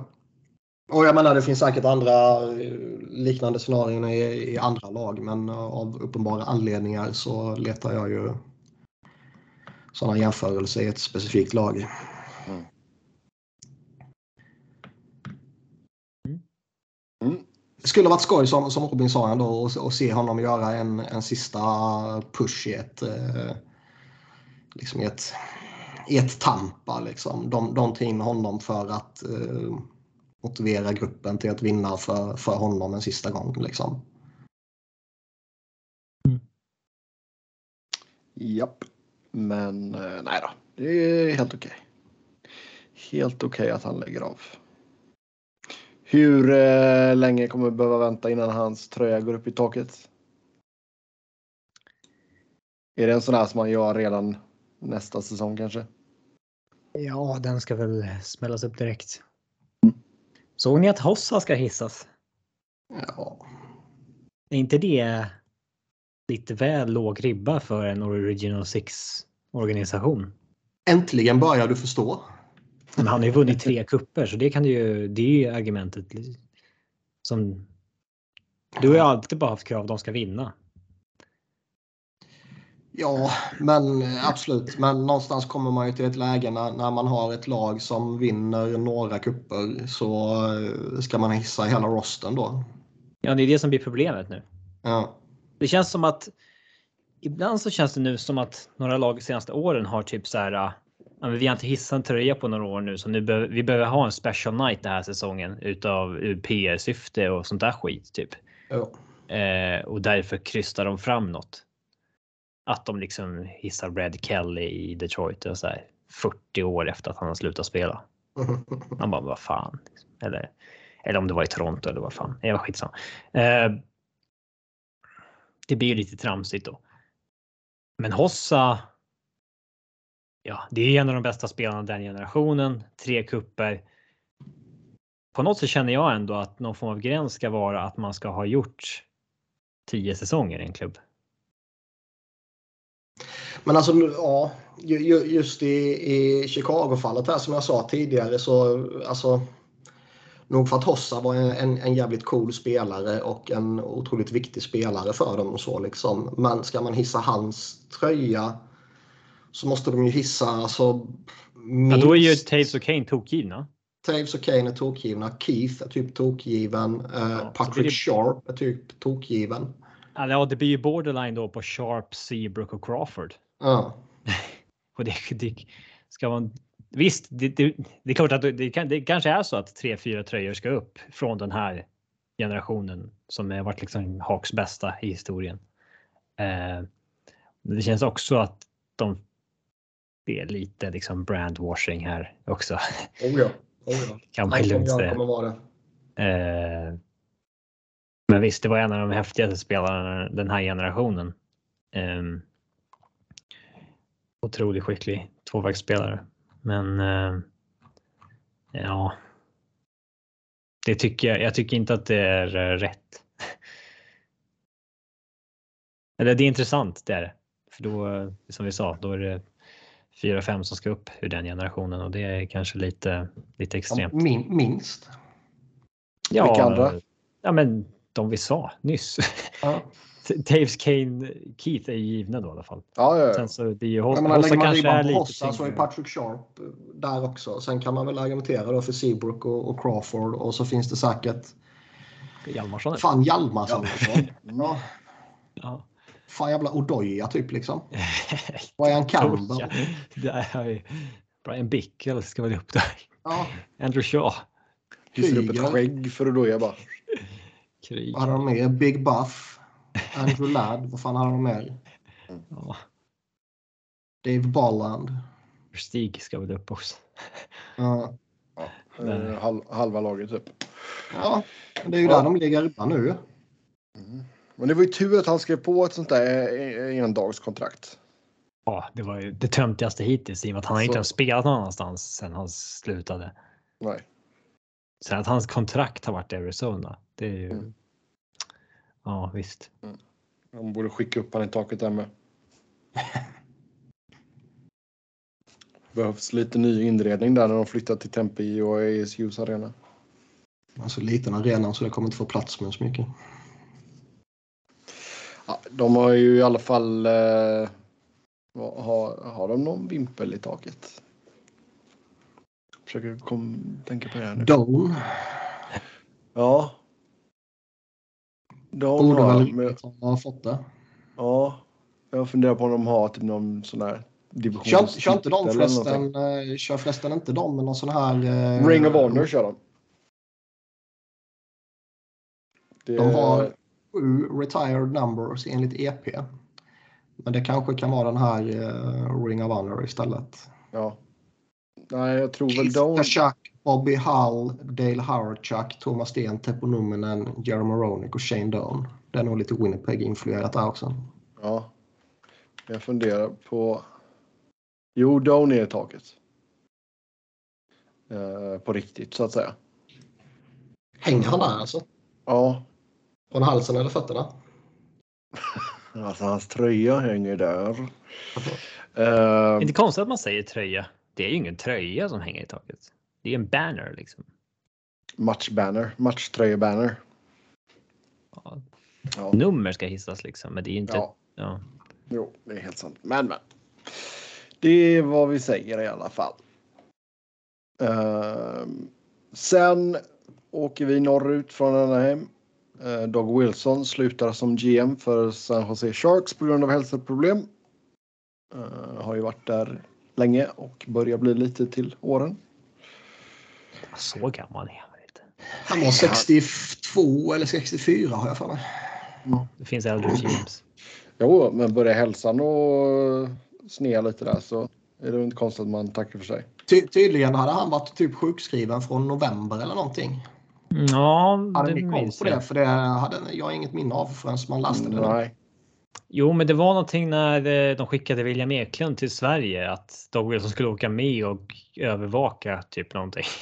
[0.91, 2.73] Och jag menar det finns säkert andra eh,
[3.09, 4.17] liknande scenarion i,
[4.53, 8.33] i andra lag men eh, av uppenbara anledningar så letar jag ju
[9.93, 11.87] sådana jämförelser i ett specifikt lag.
[12.47, 12.65] Mm.
[17.25, 17.39] Mm.
[17.87, 21.21] Det skulle varit skoj som, som Robin sa ändå att se honom göra en, en
[21.21, 21.59] sista
[22.31, 23.55] push i ett, eh,
[24.73, 25.33] liksom i ett,
[26.07, 26.99] i ett Tampa.
[26.99, 27.49] Liksom.
[27.49, 29.77] De, de tar in honom för att eh,
[30.43, 33.55] motivera gruppen till att vinna för, för honom en sista gång.
[33.57, 34.01] Liksom.
[36.25, 36.39] Mm.
[38.33, 38.83] Japp,
[39.31, 41.71] men eh, nej då, det är helt okej.
[41.71, 41.79] Okay.
[43.11, 44.41] Helt okej okay att han lägger av.
[46.09, 50.09] Hur eh, länge kommer vi behöva vänta innan hans tröja går upp i taket?
[52.95, 54.35] Är det en sån här som man gör redan
[54.79, 55.85] nästa säsong kanske?
[56.93, 59.21] Ja, den ska väl smällas upp direkt.
[60.55, 62.07] Såg ni att Hossa ska hissas?
[63.07, 63.45] Ja.
[64.49, 65.25] Är inte det
[66.31, 68.95] lite väl låg ribba för en Original Six
[69.53, 70.33] organisation?
[70.89, 72.23] Äntligen börjar du förstå.
[72.97, 76.05] Men han har ju vunnit tre kupper så det kan ju, det är ju argumentet
[77.21, 77.67] som
[78.81, 80.53] du har ju alltid bara haft krav att de ska vinna.
[82.91, 84.77] Ja, men absolut.
[84.77, 88.17] Men någonstans kommer man ju till ett läge när, när man har ett lag som
[88.17, 92.63] vinner några kupper så eh, ska man hissa hela rosten då.
[93.21, 94.41] Ja, det är det som blir problemet nu.
[94.81, 95.15] Ja.
[95.57, 96.29] Det känns som att
[97.21, 100.37] ibland så känns det nu som att några lag de senaste åren har typ så
[100.37, 100.71] här.
[101.21, 103.63] Ja, vi har inte hissat en tröja på några år nu så nu be vi
[103.63, 108.13] behöver ha en special night den här säsongen utav PR syfte och sånt där skit
[108.13, 108.29] typ.
[108.69, 108.91] Ja.
[109.35, 111.63] Eh, och därför krystar de fram något.
[112.65, 117.17] Att de liksom hissar Red Kelly i Detroit och så här 40 år efter att
[117.17, 118.01] han har slutat spela.
[118.99, 119.79] Man bara, vad fan.
[120.21, 120.51] Eller,
[121.03, 122.39] eller om det var i Toronto eller vad fan.
[122.41, 122.93] Det var skitsamma.
[123.33, 123.71] Eh,
[125.67, 126.79] det blir ju lite tramsigt då.
[127.97, 128.79] Men Hossa.
[130.47, 132.83] Ja, det är en av de bästa spelarna den generationen.
[133.03, 133.81] Tre kupper.
[135.35, 138.13] På något sätt känner jag ändå att någon form av gräns ska vara att man
[138.13, 139.03] ska ha gjort
[139.91, 140.97] tio säsonger i en klubb.
[143.63, 144.51] Men alltså, ja,
[145.25, 149.41] just i, i Chicago-fallet här som jag sa tidigare så alltså.
[150.47, 154.63] Nog för att Hossa var en, en, en, jävligt cool spelare och en otroligt viktig
[154.63, 156.33] spelare för dem och så liksom.
[156.37, 158.57] Men ska man hissa hans tröja
[159.57, 161.07] så måste de ju hissa alltså.
[161.55, 161.97] Minst...
[161.97, 163.67] Ja, då är ju Taves och Kane tokgivna.
[164.05, 165.37] Taves och Kane är tokgivna.
[165.39, 167.01] Keith är typ tokgiven.
[167.01, 167.91] Uh, ja, Patrick det...
[167.91, 169.73] Sharp är typ tokgiven.
[170.15, 173.33] Ja, det blir ju borderline då på Sharp, Seabrook och Crawford.
[173.59, 173.97] Ja.
[174.97, 175.55] och det, det
[176.09, 176.53] ska man.
[176.89, 179.97] Visst, det, det, det är klart att det, kan, det kanske är så att tre,
[179.97, 181.85] fyra tröjor ska upp från den här
[182.37, 185.59] generationen som har varit liksom Hawks bästa i historien.
[186.39, 186.87] Eh,
[187.63, 188.57] det känns också att
[188.95, 189.26] de
[190.27, 192.75] det är lite liksom brandwashing här också.
[193.23, 193.49] Oh ja.
[193.85, 194.19] Oh ja.
[194.31, 195.11] kan man lugnt säga.
[196.15, 196.93] Eh,
[198.27, 201.33] men visst, det var en av de häftigaste spelarna den här generationen.
[201.95, 202.41] Um,
[204.41, 206.25] otroligt skicklig tvåvägsspelare.
[206.61, 207.39] Men uh,
[208.71, 209.13] ja.
[210.85, 211.41] Det tycker jag.
[211.41, 212.99] Jag tycker inte att det är uh, rätt.
[216.17, 217.33] Eller det är intressant, det är det.
[217.71, 218.07] För då,
[218.49, 219.41] som vi sa, då är det
[220.21, 223.27] fyra, fem som ska upp ur den generationen och det är kanske lite,
[223.57, 224.13] lite extremt.
[224.13, 225.09] Min, minst.
[226.29, 226.91] Ja, Vilka andra?
[227.41, 229.17] Ja, men de vi sa nyss.
[229.61, 229.81] Ja.
[230.45, 232.81] Taves Kane Keith är ju givna då i alla fall.
[232.95, 233.33] Ja, ja, ja.
[233.33, 236.07] Sen så det är ju Hossa, men Hossa kanske är lite Hossa så är Patrick
[236.07, 236.59] Sharp
[236.93, 237.61] där också.
[237.61, 240.95] Sen kan man väl argumentera då för Seabrook och, och Crawford och så finns det
[240.95, 241.45] säkert
[242.45, 242.97] Hjalmarsson.
[242.97, 243.85] Fan Hjalmarsson.
[244.43, 244.79] ja.
[245.53, 245.83] ja.
[246.27, 247.81] Fan jävla Odoja typ liksom.
[248.83, 249.69] Ryan Campbell.
[250.15, 250.83] Det är
[251.43, 252.83] Brian Bickel ska väl upp där.
[253.23, 253.47] Ja.
[253.79, 254.33] Andrew Shaw.
[255.11, 256.75] Hyser upp ett skägg för Odoja bara.
[258.13, 258.69] Vad hade de mer?
[258.69, 259.59] Big Buff.
[260.15, 260.89] Andrew Ladd.
[260.89, 261.77] Vad fan hade de mer?
[262.49, 262.75] Ja.
[264.23, 265.09] Dave Bolland.
[265.75, 266.95] Stig ska väl upp också.
[267.75, 268.13] Ja.
[268.97, 270.63] ja halv, halva laget typ.
[271.13, 271.43] Ja,
[271.85, 272.17] det är ju ja.
[272.17, 273.15] där de ligger redan nu.
[273.97, 274.23] Mm.
[274.59, 277.99] Men det var ju tur att han skrev på ett sånt där endagskontrakt.
[278.65, 280.83] Ja, det var ju det töntigaste hittills i och med att han Så.
[280.83, 283.31] inte har spelat någon annanstans sen han slutade.
[283.79, 283.99] Nej.
[285.05, 286.97] Sen att hans kontrakt har varit i Arizona.
[287.15, 287.51] Det är ju.
[287.51, 287.73] Mm.
[289.03, 289.71] Ja, visst.
[289.83, 289.97] Mm.
[290.51, 292.05] De borde skicka upp han i taket där med.
[295.91, 299.73] Behövs lite ny inredning där när de flyttar till Tempe och ASUs arena.
[300.79, 303.05] Alltså liten arena så det kommer inte få plats med så mycket.
[305.71, 307.05] De har ju i alla fall.
[307.05, 307.69] Eh,
[308.59, 311.01] har, har de någon vimpel i taket?
[312.85, 314.45] Försöker kom, tänka på det här nu.
[314.45, 314.93] Dawn.
[316.33, 316.71] Ja.
[318.71, 319.75] Dawn Borde har, väl men...
[320.01, 320.57] ha fått det.
[321.15, 321.59] Ja.
[322.09, 324.63] Jag funderar på om de har typ någon sån här division.
[324.65, 328.15] Kör, kör inte de förresten, eh, kör förresten inte de med någon sån här...
[328.25, 329.55] Eh, Ring of Honor kör de.
[332.85, 332.95] Det...
[332.97, 333.53] De har
[333.91, 336.05] sju retired numbers enligt EP.
[337.15, 340.49] Men det kanske kan vara den här uh, Ring of Honor istället.
[340.71, 340.97] Ja.
[341.91, 343.03] Nej, jag tror väl de...
[343.03, 348.87] Chuck, Bobby Hull, Dale Howard-Chuck, Thomas Sten, Teppo Numminen, Jeremy Ronick och Shane Doan.
[349.11, 350.93] Det är nog lite Winnipeg-influerat där också.
[351.41, 351.71] Ja.
[352.67, 353.81] Jag funderar på...
[354.95, 356.03] Jo, Doan är i taket.
[358.11, 359.55] Uh, på riktigt, så att säga.
[360.99, 361.81] Hänger han där alltså?
[362.25, 362.63] Ja.
[363.31, 364.33] Från halsen eller fötterna?
[365.93, 367.69] alltså hans tröja hänger där.
[368.99, 370.85] uh, inte konstigt att man säger tröja.
[371.13, 372.79] Det är ju ingen tröja som hänger i taket.
[373.21, 374.23] Det är en banner liksom.
[375.15, 376.95] Matchbanner, matchtröjebanner.
[378.35, 378.61] Ja.
[379.17, 379.31] Ja.
[379.33, 380.97] Nummer ska hissas liksom, men det är inte.
[380.97, 381.15] Ja.
[381.35, 381.59] ja.
[382.09, 382.97] Jo, det är helt sant.
[383.01, 383.37] Men, men.
[384.59, 386.33] Det är vad vi säger i alla fall.
[387.81, 388.67] Uh,
[389.33, 389.97] sen
[390.51, 392.29] åker vi norrut från Anaheim.
[392.85, 397.37] Uh, Doug Wilson slutar som GM för San Jose Sharks på grund av hälsoproblem.
[398.55, 399.81] Uh, har ju varit där
[400.15, 402.37] länge och börjar bli lite till åren.
[403.97, 405.21] Så gammal är han inte.
[405.65, 408.59] Han var 62 eller 64 har jag för mig.
[409.57, 410.63] det finns äldre GMs.
[411.19, 413.29] Jo, men börjar hälsan och
[413.69, 414.69] snea lite där så
[415.03, 416.45] är det inte konstigt att man tackar för sig.
[416.65, 420.27] Ty tydligen hade han varit typ sjukskriven från november eller någonting.
[420.69, 422.29] Ja, Hade det ni koll på det?
[422.29, 422.45] jag.
[422.45, 425.01] För det hade jag inget minne av förrän man läste det.
[425.01, 425.35] Nej.
[426.09, 430.29] Jo, men det var någonting när eh, de skickade William Eklund till Sverige att Doug
[430.29, 433.25] Wilson skulle åka med och övervaka typ någonting.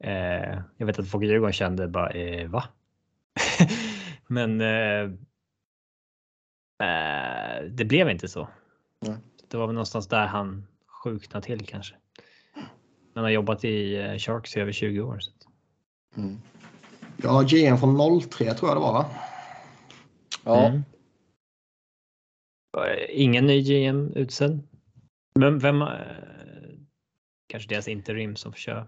[0.00, 2.64] Eh, jag vet att folk i Djurgården kände bara eh, va?
[4.26, 5.02] men eh,
[6.88, 8.48] eh, det blev inte så.
[9.00, 9.16] Nej.
[9.50, 10.66] Det var väl någonstans där han
[11.04, 11.94] sjuknade till kanske.
[13.14, 15.18] Han har jobbat i Sharks i över 20 år.
[15.20, 15.30] Så.
[16.18, 16.38] Mm.
[17.22, 19.06] Ja, GM från 03 tror jag det var va?
[20.44, 20.82] Ja, Mm.
[23.08, 24.68] Ingen ny GM utsedd.
[25.34, 25.82] Men vem?
[25.82, 25.88] eh,
[27.48, 28.86] Kanske deras interim som får köra.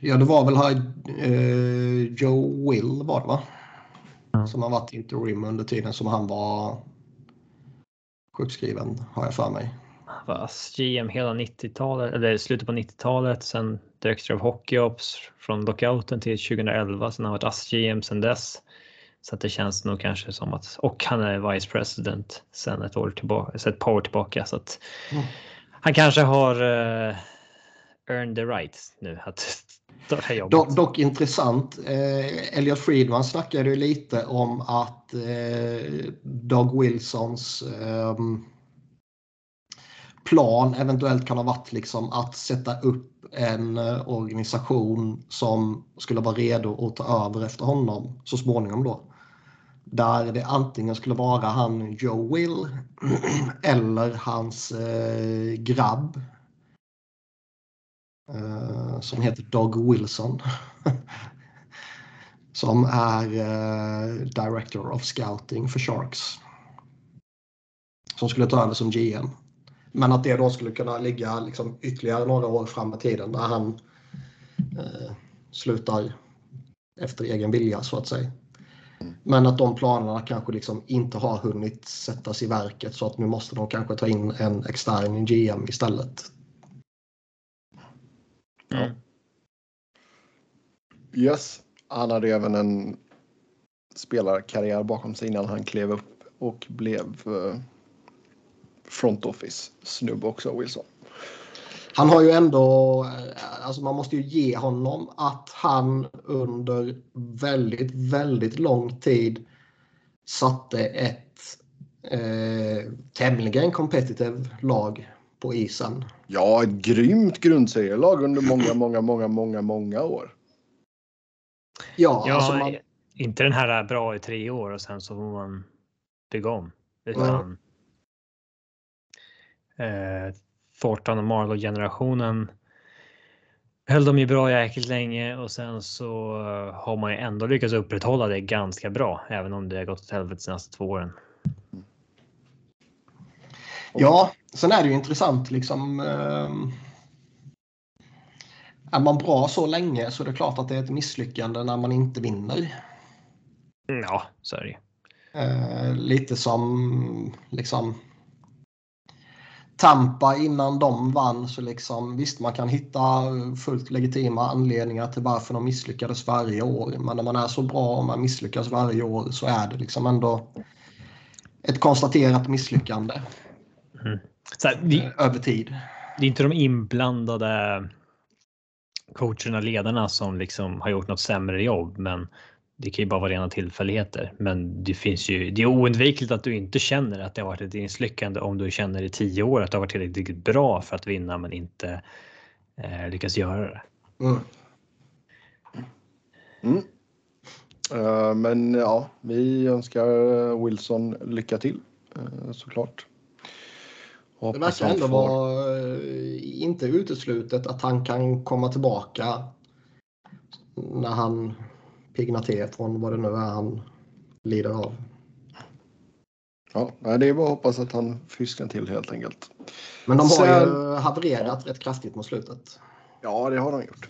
[0.00, 0.72] Ja, det var väl här,
[1.18, 3.42] eh, Joe Will var det va?
[4.32, 4.46] Ja.
[4.46, 6.82] Som har varit interim under tiden som han var
[8.38, 9.74] sjukskriven har jag för mig.
[10.26, 13.42] Var GM hela 90-talet, eller slutet på 90-talet.
[13.42, 17.10] Sen Director of Hockey Ops från lockouten till 2011.
[17.10, 18.62] Sen har han varit ASS-GM sen dess.
[19.20, 22.96] Så att det känns nog kanske som att, och han är Vice President sen ett
[22.96, 24.44] år tillbaka, så ett par år tillbaka.
[24.44, 24.78] Så att
[25.12, 25.24] Mm.
[25.70, 27.14] han kanske har uh,
[28.10, 29.62] earned the right nu att
[30.08, 30.50] ta det här jobbet.
[30.50, 31.78] Dock, dock intressant.
[31.86, 38.44] Eh, Elliot Friedman snackade ju lite om att eh, Doug Wilsons ehm,
[40.24, 46.34] plan eventuellt kan ha varit liksom att sätta upp en eh, organisation som skulle vara
[46.34, 49.00] redo att ta över efter honom så småningom då.
[49.84, 52.68] Där det antingen skulle vara han Joe Will
[53.62, 56.20] eller hans eh, grabb
[58.32, 60.42] eh, som heter Doug Wilson.
[62.52, 66.38] som är eh, Director of Scouting för Sharks.
[68.16, 69.30] Som skulle ta över som GM.
[69.92, 73.38] Men att det då skulle kunna ligga liksom ytterligare några år fram i tiden när
[73.38, 73.78] han
[74.78, 75.12] eh,
[75.50, 76.12] slutar
[77.00, 78.30] efter egen vilja så att säga.
[79.22, 83.26] Men att de planerna kanske liksom inte har hunnit sättas i verket så att nu
[83.26, 86.32] måste de kanske ta in en extern GM istället.
[88.72, 88.92] Mm.
[91.14, 91.60] yes.
[91.88, 92.96] Han hade även en
[93.94, 97.60] spelarkarriär bakom sig innan han klev upp och blev eh,
[98.92, 100.84] front office snubbe också, Wilson.
[101.94, 106.96] Han har ju ändå, eh, alltså man måste ju ge honom att han under
[107.40, 109.44] väldigt, väldigt lång tid
[110.24, 111.58] satte ett
[112.10, 116.04] eh, tämligen competitive lag på isen.
[116.26, 120.34] Ja, ett grymt grundserielag under många, många, många, många, många år.
[121.96, 122.76] Ja, Ja, alltså man,
[123.14, 125.64] inte den här bra i tre år och sen så får man
[126.32, 126.72] bygga om.
[127.06, 127.58] Utan
[129.76, 130.34] eh,
[130.80, 132.50] Thornton och Marlowe-generationen
[133.86, 137.72] höll de ju bra jäkligt länge och sen så eh, har man ju ändå lyckats
[137.74, 141.12] upprätthålla det ganska bra, även om det har gått åt helvete de senaste två åren.
[143.92, 146.00] ja, sen är det ju intressant liksom.
[146.00, 146.72] ehm,
[148.92, 151.76] är man bra så länge så är det klart att det är ett misslyckande när
[151.76, 152.58] man inte vinner.
[153.88, 154.76] Mm, Ja, så är det ju.
[155.40, 157.94] Eh, lite som liksom
[159.82, 163.00] Tampa innan de vann så liksom visst man kan hitta
[163.64, 166.94] fullt legitima anledningar till varför de misslyckades varje år.
[166.98, 170.06] Men när man är så bra och man misslyckas varje år så är det liksom
[170.06, 170.46] ändå
[171.62, 173.14] ett konstaterat misslyckande
[174.58, 175.74] Så här, det, eh, över tid.
[176.18, 177.88] det är inte de inblandade
[179.14, 182.28] coacherna, ledarna som liksom har gjort något sämre jobb, men
[182.82, 184.32] det kan ju bara vara rena tillfälligheter.
[184.38, 185.50] Men det finns ju.
[185.50, 188.70] Det är oundvikligt att du inte känner att det har varit ett misslyckande om du
[188.70, 192.02] känner i tio år att det har varit tillräckligt bra för att vinna, men inte
[192.76, 193.82] eh, lyckas göra det.
[194.20, 194.38] Mm.
[196.62, 196.82] Mm.
[197.94, 201.80] Eh, men ja, vi önskar Wilson lycka till
[202.16, 203.06] eh, såklart.
[204.38, 209.44] Och Det hoppas verkar ändå får- vara eh, inte uteslutet att han kan komma tillbaka
[210.74, 211.54] när han
[212.14, 213.80] piggnar till från vad det nu är han
[214.44, 214.94] lider av.
[216.72, 219.50] Ja, det är bara att hoppas att han frisknar till helt enkelt.
[220.06, 222.80] Men de har Sen- ju havererat rätt kraftigt mot slutet.
[223.20, 224.08] Ja, det har de gjort.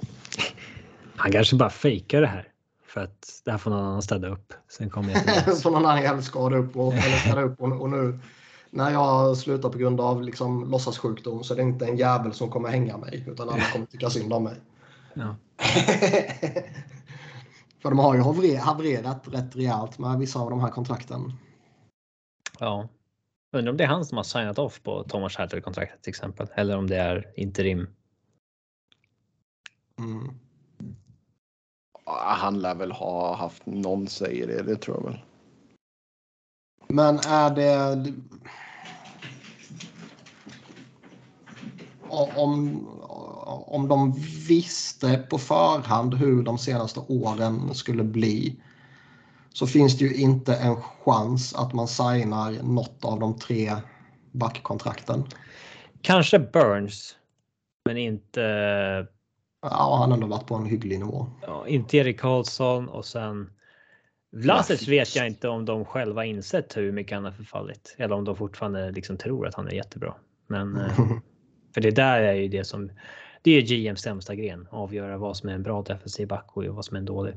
[1.17, 2.49] Han kanske bara fejkar det här
[2.87, 4.53] för att det här får någon annan städa upp.
[4.69, 5.57] Sen kommer jag.
[5.57, 8.19] Som någon annan jävel skadade upp och, eller skadade upp och, och nu
[8.71, 12.51] när jag slutar på grund av liksom låtsassjukdom så är det inte en jävel som
[12.51, 14.55] kommer hänga mig utan alla kommer tycka synd om mig.
[15.15, 15.37] Ja.
[17.83, 21.33] För de har ju haverer- havererat rätt rejält med vissa av de här kontrakten.
[22.59, 22.89] Ja.
[23.57, 26.47] Undrar om det är han som har signat off på Thomas Hertel-kontraktet till exempel.
[26.55, 27.87] Eller om det är interim.
[29.99, 30.35] Mm.
[32.05, 35.21] Han lär väl ha haft någon säger det, det tror jag väl.
[36.89, 38.13] Men är det...
[42.37, 42.89] Om,
[43.53, 44.13] om de
[44.49, 48.63] visste på förhand hur de senaste åren skulle bli
[49.53, 53.73] så finns det ju inte en chans att man signar något av de tre
[54.33, 55.25] backkontrakten.
[56.01, 57.17] Kanske Burns.
[57.85, 58.41] Men inte,
[59.63, 61.27] Ja, han har ändå varit på en hygglig nivå.
[61.43, 63.51] ja, inte Erik Karlsson och sen
[64.33, 67.95] Vlasic vet jag inte om de själva insett hur mycket han har förfallit.
[67.99, 70.15] Eller om de fortfarande liksom tror att han är jättebra.
[70.47, 70.97] Men eh,
[71.75, 72.91] för det där är ju det som
[73.43, 74.69] det är GMs sämsta gren.
[74.71, 77.35] Avgöra vad som är en bra defensiv back och vad som är en dålig.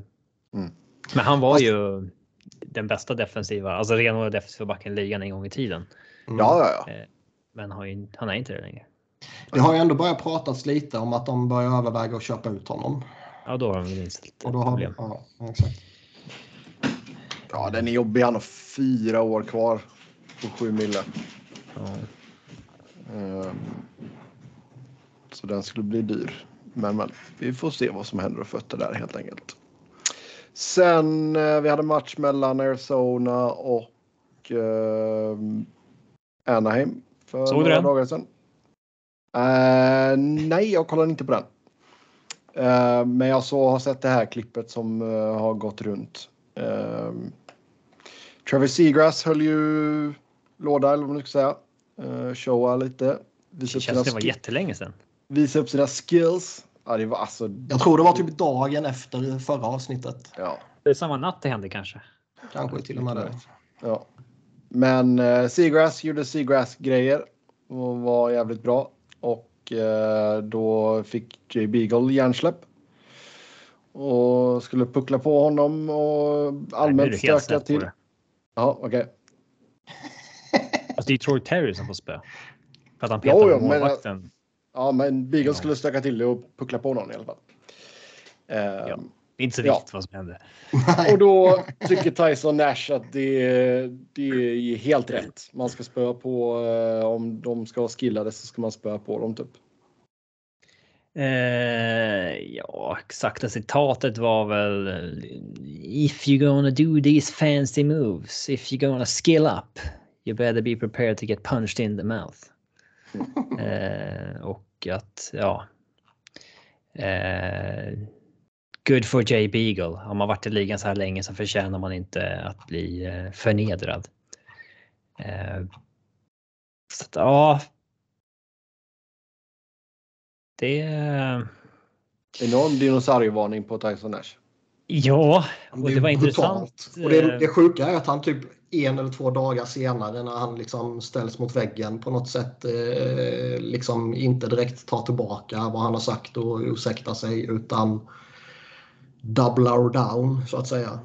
[0.54, 0.70] Mm.
[1.14, 2.08] Men han var Fast- ju
[2.60, 5.86] den bästa defensiva, alltså renodlade defensiva backen i ligan en gång i tiden.
[6.26, 6.38] Mm.
[6.38, 7.04] Ja, ja, ja.
[7.52, 8.86] Men har ju, han är inte det längre.
[9.52, 12.68] Det har ju ändå börjat pratas lite om att de börjar överväga att köpa ut
[12.68, 13.04] honom.
[13.46, 14.94] Ja, då har de minst lite Och då har, problem.
[14.98, 15.82] ja, exakt.
[17.50, 18.22] Ja, den är jobbig.
[18.22, 18.40] Han har
[18.76, 19.80] fyra år kvar
[20.42, 20.98] på sju mille.
[21.74, 21.96] Ja.
[25.36, 26.46] Så den skulle bli dyr.
[26.74, 29.56] Men, men vi får se vad som händer och fötter där helt enkelt.
[30.54, 35.38] Sen eh, vi hade match mellan Arizona och eh,
[36.44, 37.84] Anaheim för Såg några den?
[37.84, 38.26] dagar sedan.
[39.36, 40.16] Eh,
[40.48, 41.44] nej, jag kollade inte på den.
[42.64, 46.28] Eh, men jag så har sett det här klippet som eh, har gått runt.
[46.60, 47.12] Uh,
[48.50, 50.12] Travis Seagrass höll ju
[50.56, 51.56] låda, eller vad man ska säga.
[52.08, 53.18] Uh, showa lite.
[53.50, 54.92] Det känns som det var jättelänge sedan.
[55.28, 56.64] Visa upp sina skills.
[56.84, 57.48] Ja, det var alltså...
[57.68, 60.32] Jag tror det var typ dagen efter förra avsnittet.
[60.36, 60.58] Ja.
[60.82, 62.00] Det är samma natt det hände kanske.
[62.52, 63.32] Kanske till och med det.
[63.80, 64.06] ja.
[64.68, 67.24] Men uh, Seagrass gjorde Seagrass-grejer
[67.68, 68.90] och var jävligt bra.
[69.20, 72.56] Och eh, då fick Jay Beagle hjärnsläpp.
[73.92, 77.90] Och skulle puckla på honom och Nej, allmänt helt stöka på till.
[78.54, 79.06] Ja, okej.
[80.96, 82.20] Alltså, det är Troy Terry som får spö.
[83.00, 84.30] För att han Jo, petar jo, på men- målvakten.
[84.76, 85.54] Ja, men Beagle Ja.
[85.54, 87.36] skulle stöka till det och puckla på någon i alla fall.
[88.48, 88.98] Ehm, Ja.
[89.36, 89.74] Det är inte så Ja.
[89.74, 90.38] viktigt vad som hände.
[91.12, 93.38] Och då tycker Tyson Nash att det,
[94.12, 94.22] det
[94.72, 95.42] är helt rätt.
[95.52, 99.18] Man ska spöa på, eh, om de ska vara skillade så ska man spöa på
[99.20, 99.48] dem typ.
[101.14, 104.88] Eh, ja, exakta citatet var väl
[105.82, 109.78] If you're gonna do these fancy moves, if you're gonna skill up,
[110.24, 112.38] you better be prepared to get punched in the mouth.
[113.60, 115.66] eh, och att, ja.
[116.94, 117.98] Eh,
[118.88, 119.96] good for Jay Beagle.
[119.96, 123.30] Har man varit i ligan så här länge så förtjänar man inte att bli eh,
[123.32, 124.08] förnedrad.
[125.18, 125.64] Eh,
[126.92, 127.60] så att, ja.
[130.58, 130.80] Det
[132.40, 134.36] Enorm dinosaurievarning på Tyson Nash.
[134.86, 136.22] Ja, och är det var brutalt.
[136.22, 137.04] intressant.
[137.04, 138.38] Och det, eh, det sjuka är att han typ
[138.70, 143.60] en eller två dagar senare när han liksom ställs mot väggen på något sätt eh,
[143.60, 148.08] liksom inte direkt tar tillbaka vad han har sagt och ursäktar sig utan
[149.20, 151.00] doublar down så att säga.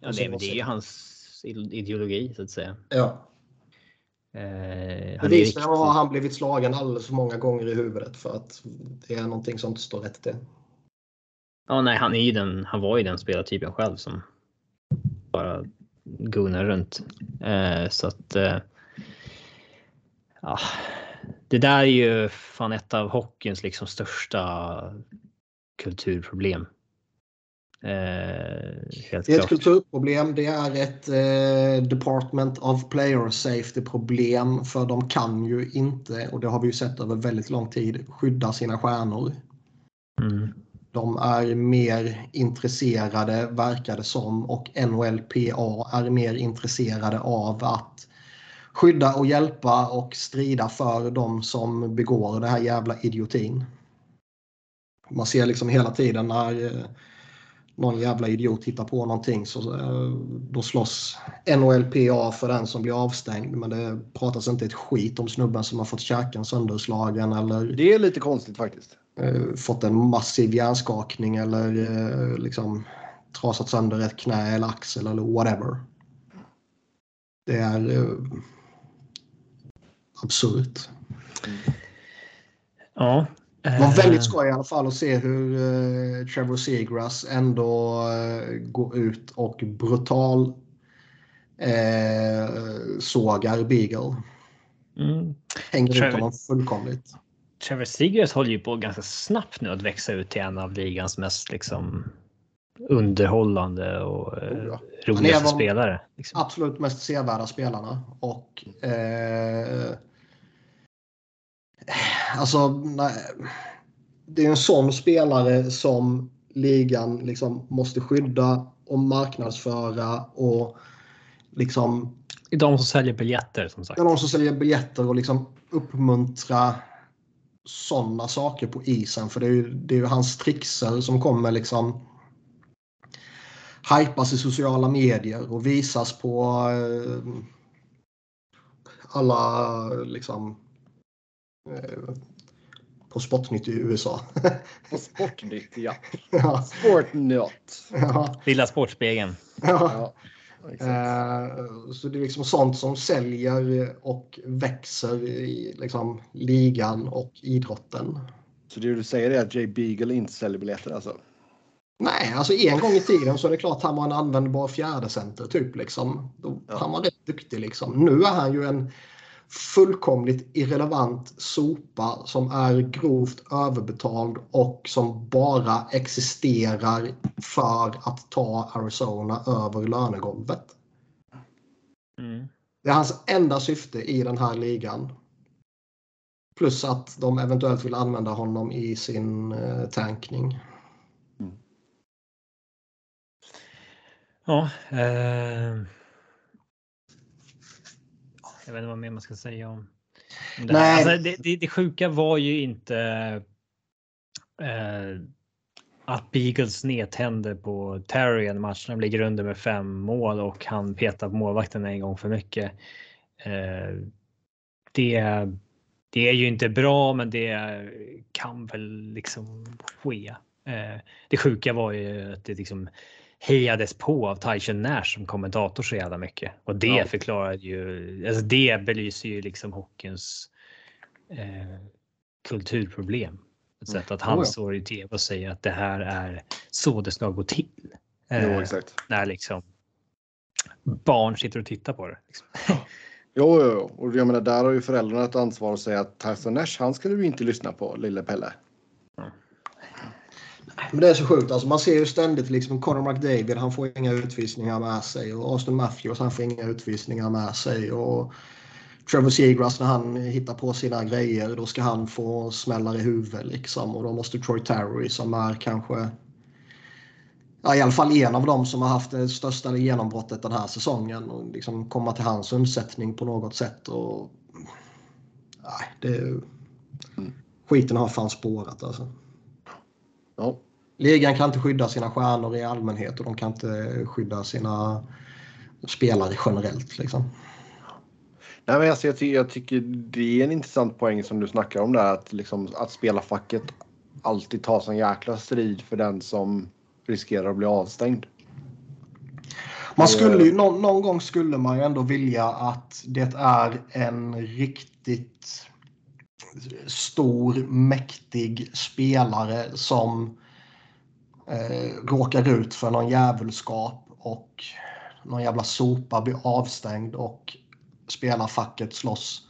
[0.00, 1.12] Ja, det, men det är ju hans
[1.70, 2.76] ideologi så att säga.
[2.88, 3.28] Ja.
[4.34, 8.62] Eh, han Bevisligen har han blivit slagen alldeles för många gånger i huvudet för att
[9.08, 10.36] det är någonting som inte står rätt till.
[11.68, 14.22] ja, nej, han, är ju den, han var ju den spelartypen själv som
[15.30, 15.64] bara
[16.18, 17.00] gunnar runt.
[17.40, 18.36] Eh, så att.
[18.36, 18.56] Eh,
[20.40, 20.58] ja,
[21.48, 24.94] det där är ju fan ett av hockeyns liksom största
[25.82, 26.66] kulturproblem.
[27.82, 27.90] Eh,
[29.10, 30.34] helt Det är ett kulturproblem.
[30.34, 36.40] Det är ett eh, Department of Player Safety problem för de kan ju inte, och
[36.40, 39.32] det har vi ju sett över väldigt lång tid, skydda sina stjärnor.
[40.22, 40.54] Mm.
[40.96, 48.06] De är mer intresserade, verkar det som, och NHLPA är mer intresserade av att
[48.72, 53.64] skydda och hjälpa och strida för de som begår det här jävla idiotin.
[55.10, 56.84] Man ser liksom hela tiden när eh,
[57.74, 60.10] någon jävla idiot hittar på någonting så eh,
[60.50, 61.16] då slåss
[61.56, 65.78] NHLPA för den som blir avstängd men det pratas inte ett skit om snubben som
[65.78, 71.36] har fått käken sönderslagen eller Det är lite konstigt faktiskt eh, fått en massiv hjärnskakning
[71.36, 72.84] eller eh, liksom
[73.40, 75.76] trasat sönder ett knä eller axel eller whatever.
[77.46, 78.18] Det är eh,
[80.22, 80.88] absurt.
[82.94, 83.26] Ja.
[83.62, 88.02] Det var väldigt skoj i alla fall att se hur Trevor Seagrass ändå
[88.60, 90.54] går ut och brutal
[91.58, 92.48] eh,
[92.98, 94.16] sågar Beagle.
[94.96, 95.34] Mm.
[95.72, 97.14] Hänger ut honom fullkomligt.
[97.66, 101.18] Trevor Seegers håller ju på ganska snabbt nu att växa ut till en av ligans
[101.18, 102.04] mest liksom
[102.88, 104.80] underhållande och eh, Oh ja.
[105.06, 106.00] roligaste spelare.
[106.16, 106.40] Liksom.
[106.40, 108.02] Absolut mest sevärda spelarna.
[108.20, 109.90] Och eh,
[112.38, 113.12] alltså, nej,
[114.26, 120.76] det är en sån spelare som ligan liksom måste skydda och marknadsföra och
[121.50, 122.16] liksom
[122.50, 123.98] de som säljer biljetter som sagt.
[123.98, 126.74] De som säljer biljetter och liksom uppmuntra
[127.66, 129.28] sådana saker på isen.
[129.28, 132.00] För det är ju, det är ju hans trixer som kommer liksom
[133.98, 137.42] hypas i sociala medier och visas på eh,
[139.08, 140.56] alla liksom
[141.70, 142.14] eh,
[143.08, 144.20] på Sportnytt i USA.
[144.90, 145.94] På Sportnytt, ja.
[146.30, 147.84] ja, Sportnytt.
[147.92, 149.36] ja, Lilla Sportspegeln.
[149.62, 149.90] ja.
[149.92, 150.14] Ja.
[150.70, 158.18] Eh, Så det är liksom sånt som säljer och växer i liksom ligan och idrotten.
[158.68, 161.16] Så det du säger är att Jay Beagle inte säljer biljetter alltså?
[161.98, 165.46] Nej, alltså en gång i tiden så är det klart han var en användbar fjärdecenter
[165.46, 166.32] typ liksom.
[166.36, 166.78] Då, Ja.
[166.78, 168.04] Han var rätt duktig liksom.
[168.04, 168.90] Nu är han ju en
[169.48, 179.42] fullkomligt irrelevant sopa som är grovt överbetald och som bara existerar för att ta Arizona
[179.46, 180.76] över lönegolvet.
[182.20, 182.48] Mm.
[182.82, 185.12] Det är hans enda syfte i den här ligan.
[186.56, 190.58] Plus att de eventuellt vill använda honom i sin eh, tankning.
[194.46, 194.70] Ja.
[194.90, 195.82] Eh...
[198.66, 199.88] Jag vet inte vad mer man ska säga om
[200.58, 200.72] om det.
[200.72, 200.94] Nej.
[200.94, 202.98] Alltså, det, det, det sjuka var ju inte
[204.62, 205.20] eh,
[206.04, 210.64] att Beagles nedtände på Terry en match när de ligger under med fem mål och
[210.64, 212.72] han petar på målvakten en gång för mycket.
[213.44, 213.96] Eh,
[214.92, 215.22] det,
[216.10, 217.80] det är ju inte bra, men det
[218.32, 220.34] kan väl liksom ske.
[220.66, 222.88] Eh, det sjuka var ju att det liksom
[223.38, 226.52] hejades på av Tyson Nash som kommentator så jävla mycket.
[226.64, 227.04] Och det Ja.
[227.04, 230.50] förklarar ju, alltså det belyser ju liksom hockeyns
[231.30, 231.80] eh,
[232.48, 233.38] kulturproblem.
[233.82, 234.44] Ett sätt att han Oh ja.
[234.44, 237.92] står i tv och säger att det här är så det ska gå till.
[238.30, 238.94] Eh, Jo, exakt.
[239.08, 239.62] när liksom
[241.04, 242.18] barn sitter och tittar på det.
[242.26, 242.46] Liksom.
[243.34, 243.90] Jo, jo, jo.
[244.06, 246.94] Och jag menar, där har ju föräldrarna ett ansvar att säga att Tyson Nash, han
[246.94, 248.52] ska du inte lyssna på, lille Pelle.
[250.90, 251.50] Men det är så sjukt.
[251.50, 255.34] Alltså man ser ju ständigt liksom Conor McDavid, han får inga utvisningar med sig.
[255.34, 257.92] Och Austin Matthews, han får inga utvisningar med sig.
[257.92, 258.32] Och
[259.10, 263.46] Trevor Seagrass när han hittar på sina grejer, då ska han få smällar i huvudet
[263.46, 263.96] liksom.
[263.96, 266.10] Och då måste Troy Terry som är kanske
[267.62, 270.66] ja, i alla fall en av dem som har haft det största genombrottet den här
[270.66, 273.88] säsongen och liksom komma till hans undsättning på något sätt.
[273.88, 274.30] Och,
[275.62, 276.40] nej, det,
[277.68, 279.08] skiten har fan spårat alltså.
[280.36, 280.58] Ja,
[280.96, 285.04] Ligan kan inte skydda sina stjärnor i allmänhet och de kan inte skydda sina
[285.88, 286.98] spelare generellt.
[286.98, 287.30] Liksom.
[288.64, 291.80] Nej, men alltså, jag, ty- jag tycker det är en intressant poäng som du snackar
[291.80, 293.62] om där att, liksom, att spelarfacket
[294.22, 296.68] alltid tar sån jäkla strid för den som
[297.06, 298.26] riskerar att bli avstängd.
[299.94, 304.46] Man skulle ju, någon, någon gång skulle man ju ändå vilja att det är en
[304.46, 305.66] riktigt
[306.86, 310.36] stor, mäktig spelare som
[311.46, 314.64] eh, råkar ut för någon djävulskap och
[315.22, 317.56] någon jävla sopa blir avstängd och
[318.08, 319.42] spelarfacket slåss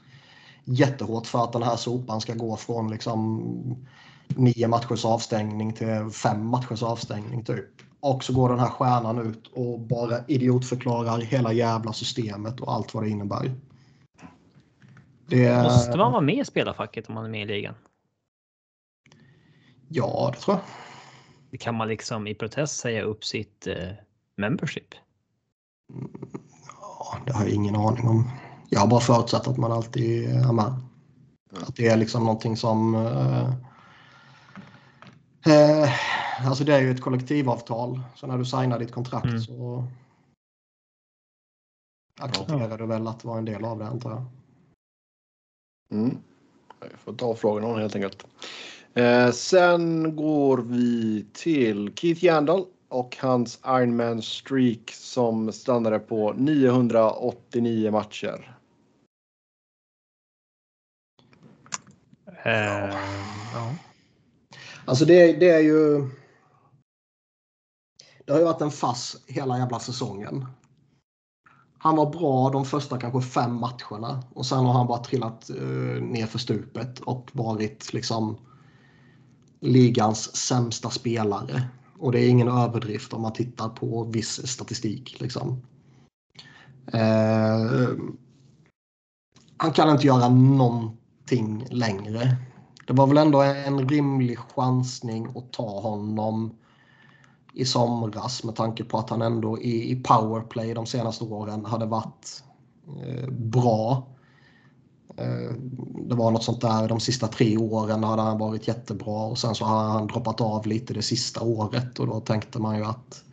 [0.64, 3.42] jättehårt för att den här sopan ska gå från liksom
[4.28, 7.68] nio matchers avstängning till fem matchers avstängning typ.
[8.01, 12.94] Och så går den här stjärnan ut och bara idiotförklarar hela jävla systemet och allt
[12.94, 13.55] vad det innebär.
[15.26, 17.74] Det, Måste man vara med i spelarfacket om man är med i ligan?
[19.88, 20.86] Ja, det tror jag.
[21.61, 23.92] Kan man liksom i protest säga upp sitt eh,
[24.36, 24.94] membership?
[26.80, 28.30] Ja, det har jag ingen aning om.
[28.70, 30.74] Jag har bara förutsatt att man alltid är med.
[31.53, 32.94] Att det är liksom någonting som...
[32.94, 33.49] Eh,
[35.55, 35.90] eh,
[36.49, 38.01] alltså det är ju ett kollektivavtal.
[38.14, 39.40] Så när du signar ditt kontrakt Mm.
[39.40, 39.86] så
[42.20, 44.24] accepterar du väl att vara en del av det antar jag.
[45.90, 46.18] Mm.
[46.80, 48.26] Jag får ta frågan om helt enkelt.
[48.97, 57.90] Eh, sen går vi till Keith Yandel och hans Ironman streak som stannade på 989
[57.90, 58.59] matcher.
[62.44, 62.94] Eh,
[63.55, 63.74] ja.
[64.84, 66.09] Alltså det, det är ju...
[68.24, 70.47] Det har ju varit en fass hela jävla säsongen.
[71.78, 76.03] Han var bra de första kanske fem matcherna och sen har han bara trillat uh,
[76.03, 78.38] ner för stupet och varit liksom
[79.67, 81.62] ligans sämsta spelare.
[81.99, 85.21] Och det är ingen överdrift om man tittar på viss statistik.
[85.21, 85.62] Liksom.
[86.93, 87.89] Eh,
[89.57, 92.37] han kan inte göra någonting längre.
[92.87, 96.55] Det var väl ändå en rimlig chansning att ta honom
[97.55, 101.87] i somras med tanke på att han ändå i, i powerplay de senaste åren hade
[101.87, 102.45] varit
[103.03, 104.09] eh, bra.
[105.17, 105.53] Eh,
[106.09, 109.55] det var något sånt där de sista tre åren hade han varit jättebra och sen
[109.55, 113.25] så har han droppat av lite det sista året och då tänkte man ju att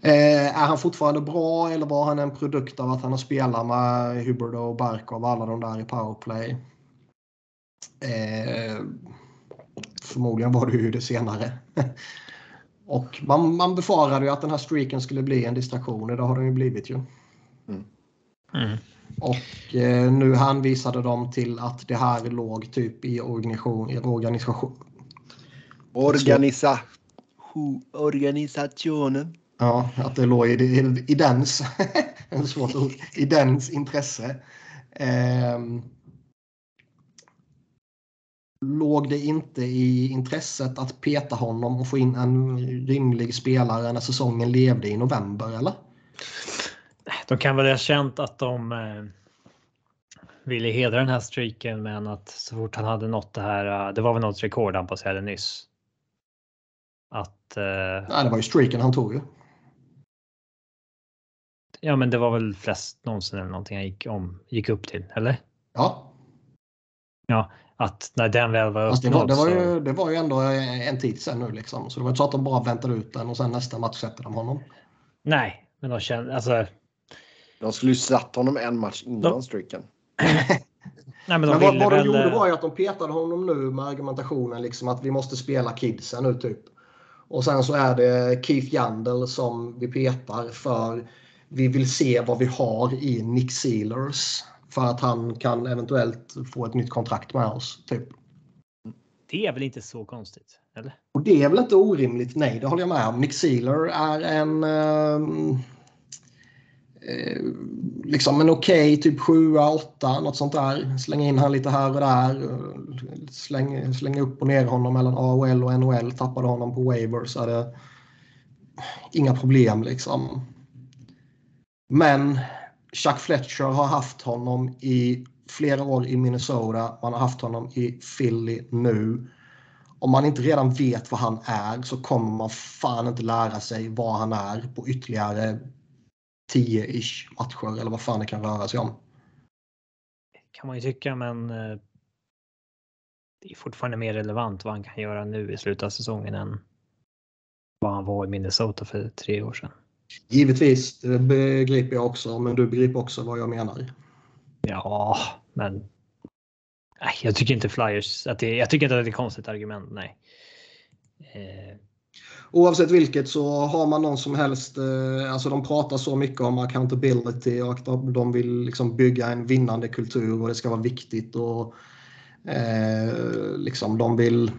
[0.00, 3.66] eh, är han fortfarande bra eller var han en produkt av att han har spelat
[3.66, 6.56] med Hubbard och Barkov alla de där i powerplay?
[8.00, 8.76] Eh,
[10.02, 11.52] förmodligen var det ju det senare.
[12.86, 16.22] Och man, man befarade ju att den här streaken skulle bli en distraktion och det
[16.22, 16.94] har den ju blivit ju.
[17.68, 17.84] Mm.
[18.54, 18.78] Mm.
[19.20, 23.90] Och eh, nu hänvisade de till att det här låg typ i organisation.
[23.90, 24.76] I organisation.
[25.92, 26.80] Organisa
[27.92, 29.36] organisationen.
[29.58, 31.62] Ja, att det låg i, i, i dens,
[32.46, 34.36] svårt ord, i dens intresse.
[34.90, 35.58] Eh,
[38.60, 44.00] låg det inte i intresset att peta honom och få in en rimlig spelare när
[44.00, 45.72] säsongen levde i november eller?
[47.28, 49.04] De kan väl ha känt att de eh,
[50.44, 53.94] ville hedra den här streaken men att så fort han hade nått det här, eh,
[53.94, 55.64] det var väl något rekord han passerade nyss.
[57.10, 57.56] Att...
[57.56, 59.20] Eh, Nej, det var ju streaken han tog ju.
[61.80, 65.04] Ja, men det var väl flest någonsin eller någonting han gick, om, gick upp till,
[65.14, 65.36] eller?
[65.72, 66.10] Ja.
[67.26, 69.28] Ja, att när den väl var uppnådd.
[69.28, 71.90] Det var, det, var ju, det var ju ändå en tid sen nu liksom.
[71.90, 73.96] Så det var inte så att de bara väntade ut den och sen nästa match
[73.96, 74.62] sätter de honom.
[75.22, 76.66] Nej, men de kände alltså.
[77.60, 79.42] De skulle ju satt honom en match innan de...
[79.42, 79.82] streaken.
[81.26, 82.06] Nej, men, men vad, vad de väl...
[82.06, 85.72] gjorde var ju att de petade honom nu med argumentationen liksom att vi måste spela
[85.72, 86.60] kidsen nu typ.
[87.28, 91.08] Och sen så är det Keith Yandel som vi petar för
[91.48, 94.44] vi vill se vad vi har i Nick Sealers.
[94.68, 97.84] För att han kan eventuellt få ett nytt kontrakt med oss.
[97.86, 98.08] Typ.
[99.30, 100.58] Det är väl inte så konstigt?
[100.76, 100.94] Eller?
[101.12, 102.36] Och det är väl inte orimligt?
[102.36, 103.20] Nej, det håller jag med om.
[103.20, 104.64] Nick Sealer är en...
[107.08, 107.52] Uh,
[108.04, 110.98] liksom en okej okay, typ 7 åtta, något sånt där.
[110.98, 112.58] Slänga in han lite här och där.
[113.30, 116.12] Släng, slänga upp och ner honom mellan AHL och NHL.
[116.12, 117.36] Tappade honom på waivers.
[117.36, 117.74] Är det
[119.12, 120.40] inga problem liksom.
[121.88, 122.38] Men
[122.92, 126.98] Chuck Fletcher har haft honom i flera år i Minnesota.
[127.02, 129.30] Man har haft honom i Philly nu.
[129.98, 133.88] Om man inte redan vet vad han är så kommer man fan inte lära sig
[133.88, 135.58] vad han är på ytterligare
[136.54, 138.94] 10-ish matcher eller vad fan det kan röra sig om.
[140.50, 141.78] kan man ju tycka, men eh,
[143.40, 146.60] det är fortfarande mer relevant vad han kan göra nu i slutet av säsongen än
[147.78, 149.70] vad han var i Minnesota för tre år sedan.
[150.28, 153.92] Givetvis, det begriper jag också, men du begriper också vad jag menar.
[154.60, 155.18] Ja,
[155.52, 155.88] men
[157.22, 159.92] jag tycker inte Flyers, att det, jag tycker inte att det är ett konstigt argument,
[159.92, 160.16] nej.
[161.18, 161.76] Eh.
[162.54, 166.58] Oavsett vilket så har man någon som helst, eh, alltså de pratar så mycket om
[166.58, 167.84] accountability och att
[168.14, 171.74] de vill liksom bygga en vinnande kultur och det ska vara viktigt och
[172.48, 173.14] eh,
[173.56, 174.50] liksom de vill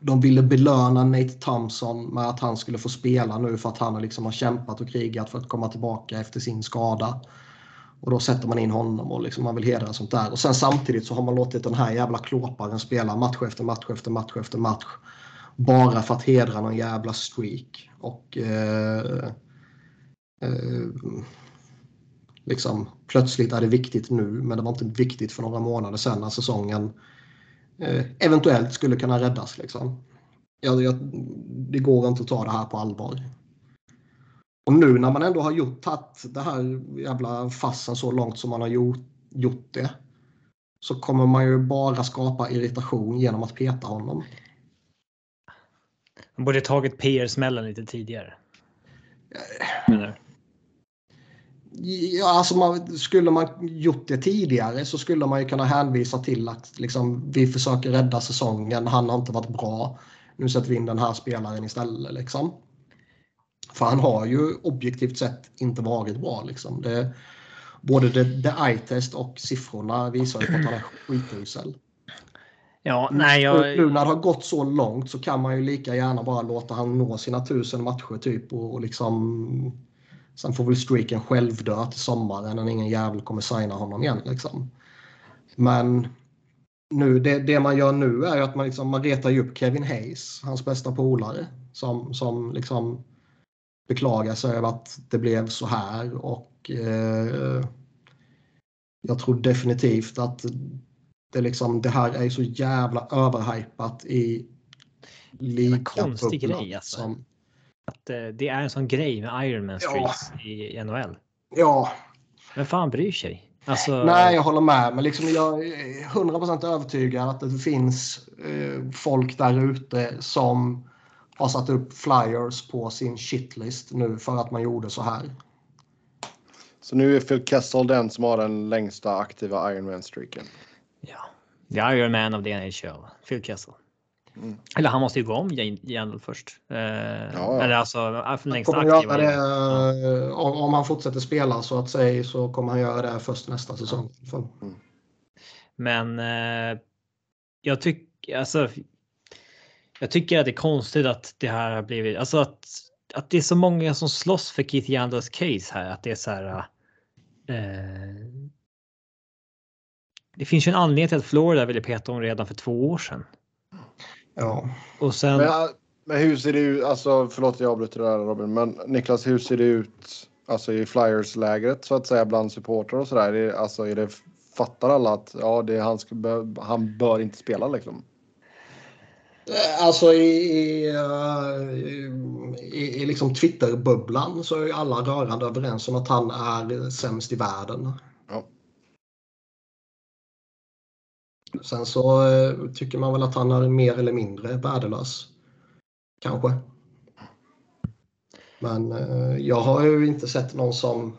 [0.00, 4.02] de ville belöna Nate Thompson med att han skulle få spela nu för att han
[4.02, 7.20] liksom har kämpat och krigat för att komma tillbaka efter sin skada.
[8.00, 10.32] Och då sätter man in honom och liksom man vill hedra sånt där.
[10.32, 13.86] Och sen samtidigt så har man låtit den här jävla klåparen spela match efter match
[13.90, 14.86] efter match efter match.
[15.56, 17.90] Bara för att hedra någon jävla streak.
[18.00, 19.30] Och eh,
[20.40, 20.86] eh,
[22.44, 26.20] liksom plötsligt är det viktigt nu men det var inte viktigt för några månader sedan
[26.20, 26.92] när säsongen
[27.78, 29.58] Eh, eventuellt skulle kunna räddas.
[29.58, 30.04] Liksom.
[30.60, 30.94] Jag, jag,
[31.70, 33.22] det går inte att ta det här på allvar.
[34.66, 38.50] Och nu när man ändå har gjort tagit det här jävla fassen så långt som
[38.50, 38.98] man har gjort,
[39.30, 39.90] gjort det
[40.80, 44.22] så kommer man ju bara skapa irritation genom att peta honom.
[46.36, 48.34] De borde tagit PR-smällen lite tidigare.
[49.88, 50.20] Menar.
[51.78, 56.48] Ja, alltså man, skulle man gjort det tidigare så skulle man ju kunna hänvisa till
[56.48, 58.86] att liksom, vi försöker rädda säsongen.
[58.86, 59.98] Han har inte varit bra.
[60.36, 62.14] Nu sätter vi in den här spelaren istället.
[62.14, 62.54] Liksom.
[63.72, 66.44] För han har ju objektivt sett inte varit bra.
[66.46, 66.82] Liksom.
[66.82, 67.14] Det,
[67.80, 71.74] både det, det eye-test och siffrorna visar ju på att han är skitusel.
[72.86, 73.60] Ja, nej, jag...
[73.60, 76.74] Nu när det har gått så långt så kan man ju lika gärna bara låta
[76.74, 79.72] han nå sina tusen matcher typ och, och liksom
[80.34, 84.20] Sen får väl streaken själv dö till sommaren när ingen jävel kommer signa honom igen.
[84.24, 84.70] Liksom.
[85.56, 86.08] Men
[86.94, 89.82] nu, det, det man gör nu är att man, liksom, man retar ju upp Kevin
[89.82, 93.04] Hayes, hans bästa polare, som, som liksom
[93.88, 96.24] beklagar sig över att det blev så här.
[96.24, 97.64] Och eh,
[99.08, 100.44] jag tror definitivt att
[101.36, 104.46] det, liksom, det här är så jävla överhypat i
[105.38, 105.84] ligan.
[105.84, 106.96] Konstig grej alltså.
[106.96, 107.24] Som,
[107.84, 110.50] att eh, det är en sån grej med Ironman Streets ja.
[110.50, 111.16] i NHL.
[111.56, 111.92] Ja.
[112.54, 113.52] Men fan bryr sig?
[113.64, 114.04] Alltså...
[114.04, 114.94] Nej, jag håller med.
[114.94, 120.88] Men liksom jag är 100% övertygad att det finns eh, folk där ute som
[121.34, 125.30] har satt upp flyers på sin shitlist nu för att man gjorde så här.
[126.80, 130.44] Så nu är Phil Kessel den som har den längsta aktiva Ironman-streaken?
[131.06, 131.30] Ja,
[131.74, 133.74] the Ironman of the NHL, Phil Kessel.
[134.36, 134.56] Mm.
[134.76, 136.48] Eller han måste ju gå om igen först.
[136.70, 137.62] Eh, ja.
[137.62, 139.16] Eller alltså längst aktiva.
[139.16, 140.32] Det, ja.
[140.34, 144.12] Om han fortsätter spela så att säga så kommer han göra det först nästa säsong.
[144.62, 144.74] Mm.
[145.76, 146.78] Men eh,
[147.60, 148.68] jag tycker alltså.
[150.00, 152.66] Jag tycker att det är konstigt att det här har blivit alltså att
[153.14, 155.90] att det är så många som slåss för Keith Yandels case här.
[155.90, 156.66] Att det är så här.
[157.48, 158.26] Eh,
[160.36, 162.98] det finns ju en anledning till att Florida ville peta om redan för två år
[162.98, 163.24] sedan.
[164.34, 164.68] Ja.
[165.00, 165.36] Och sen...
[165.36, 165.68] Men,
[166.04, 169.38] men hur ser det ut, alltså förlåt jag avbryter det där Robin, men Niklas hur
[169.38, 173.32] ser det ut alltså i Flyers-lägret så att säga bland supportrar och sådär?
[173.32, 174.08] Är alltså är det,
[174.56, 176.14] fattar alla att ja, det han, ska,
[176.60, 178.02] han bör inte spela liksom?
[179.80, 180.26] Alltså i,
[180.56, 180.86] i,
[182.72, 187.36] i, i liksom Twitter-bubblan så är alla rörande överens om att han är sämst i
[187.36, 187.92] världen.
[191.62, 195.26] Sen så eh, tycker man väl att han är mer eller mindre värdelös.
[196.20, 196.52] Kanske.
[198.60, 201.16] Men eh, jag har ju inte sett någon som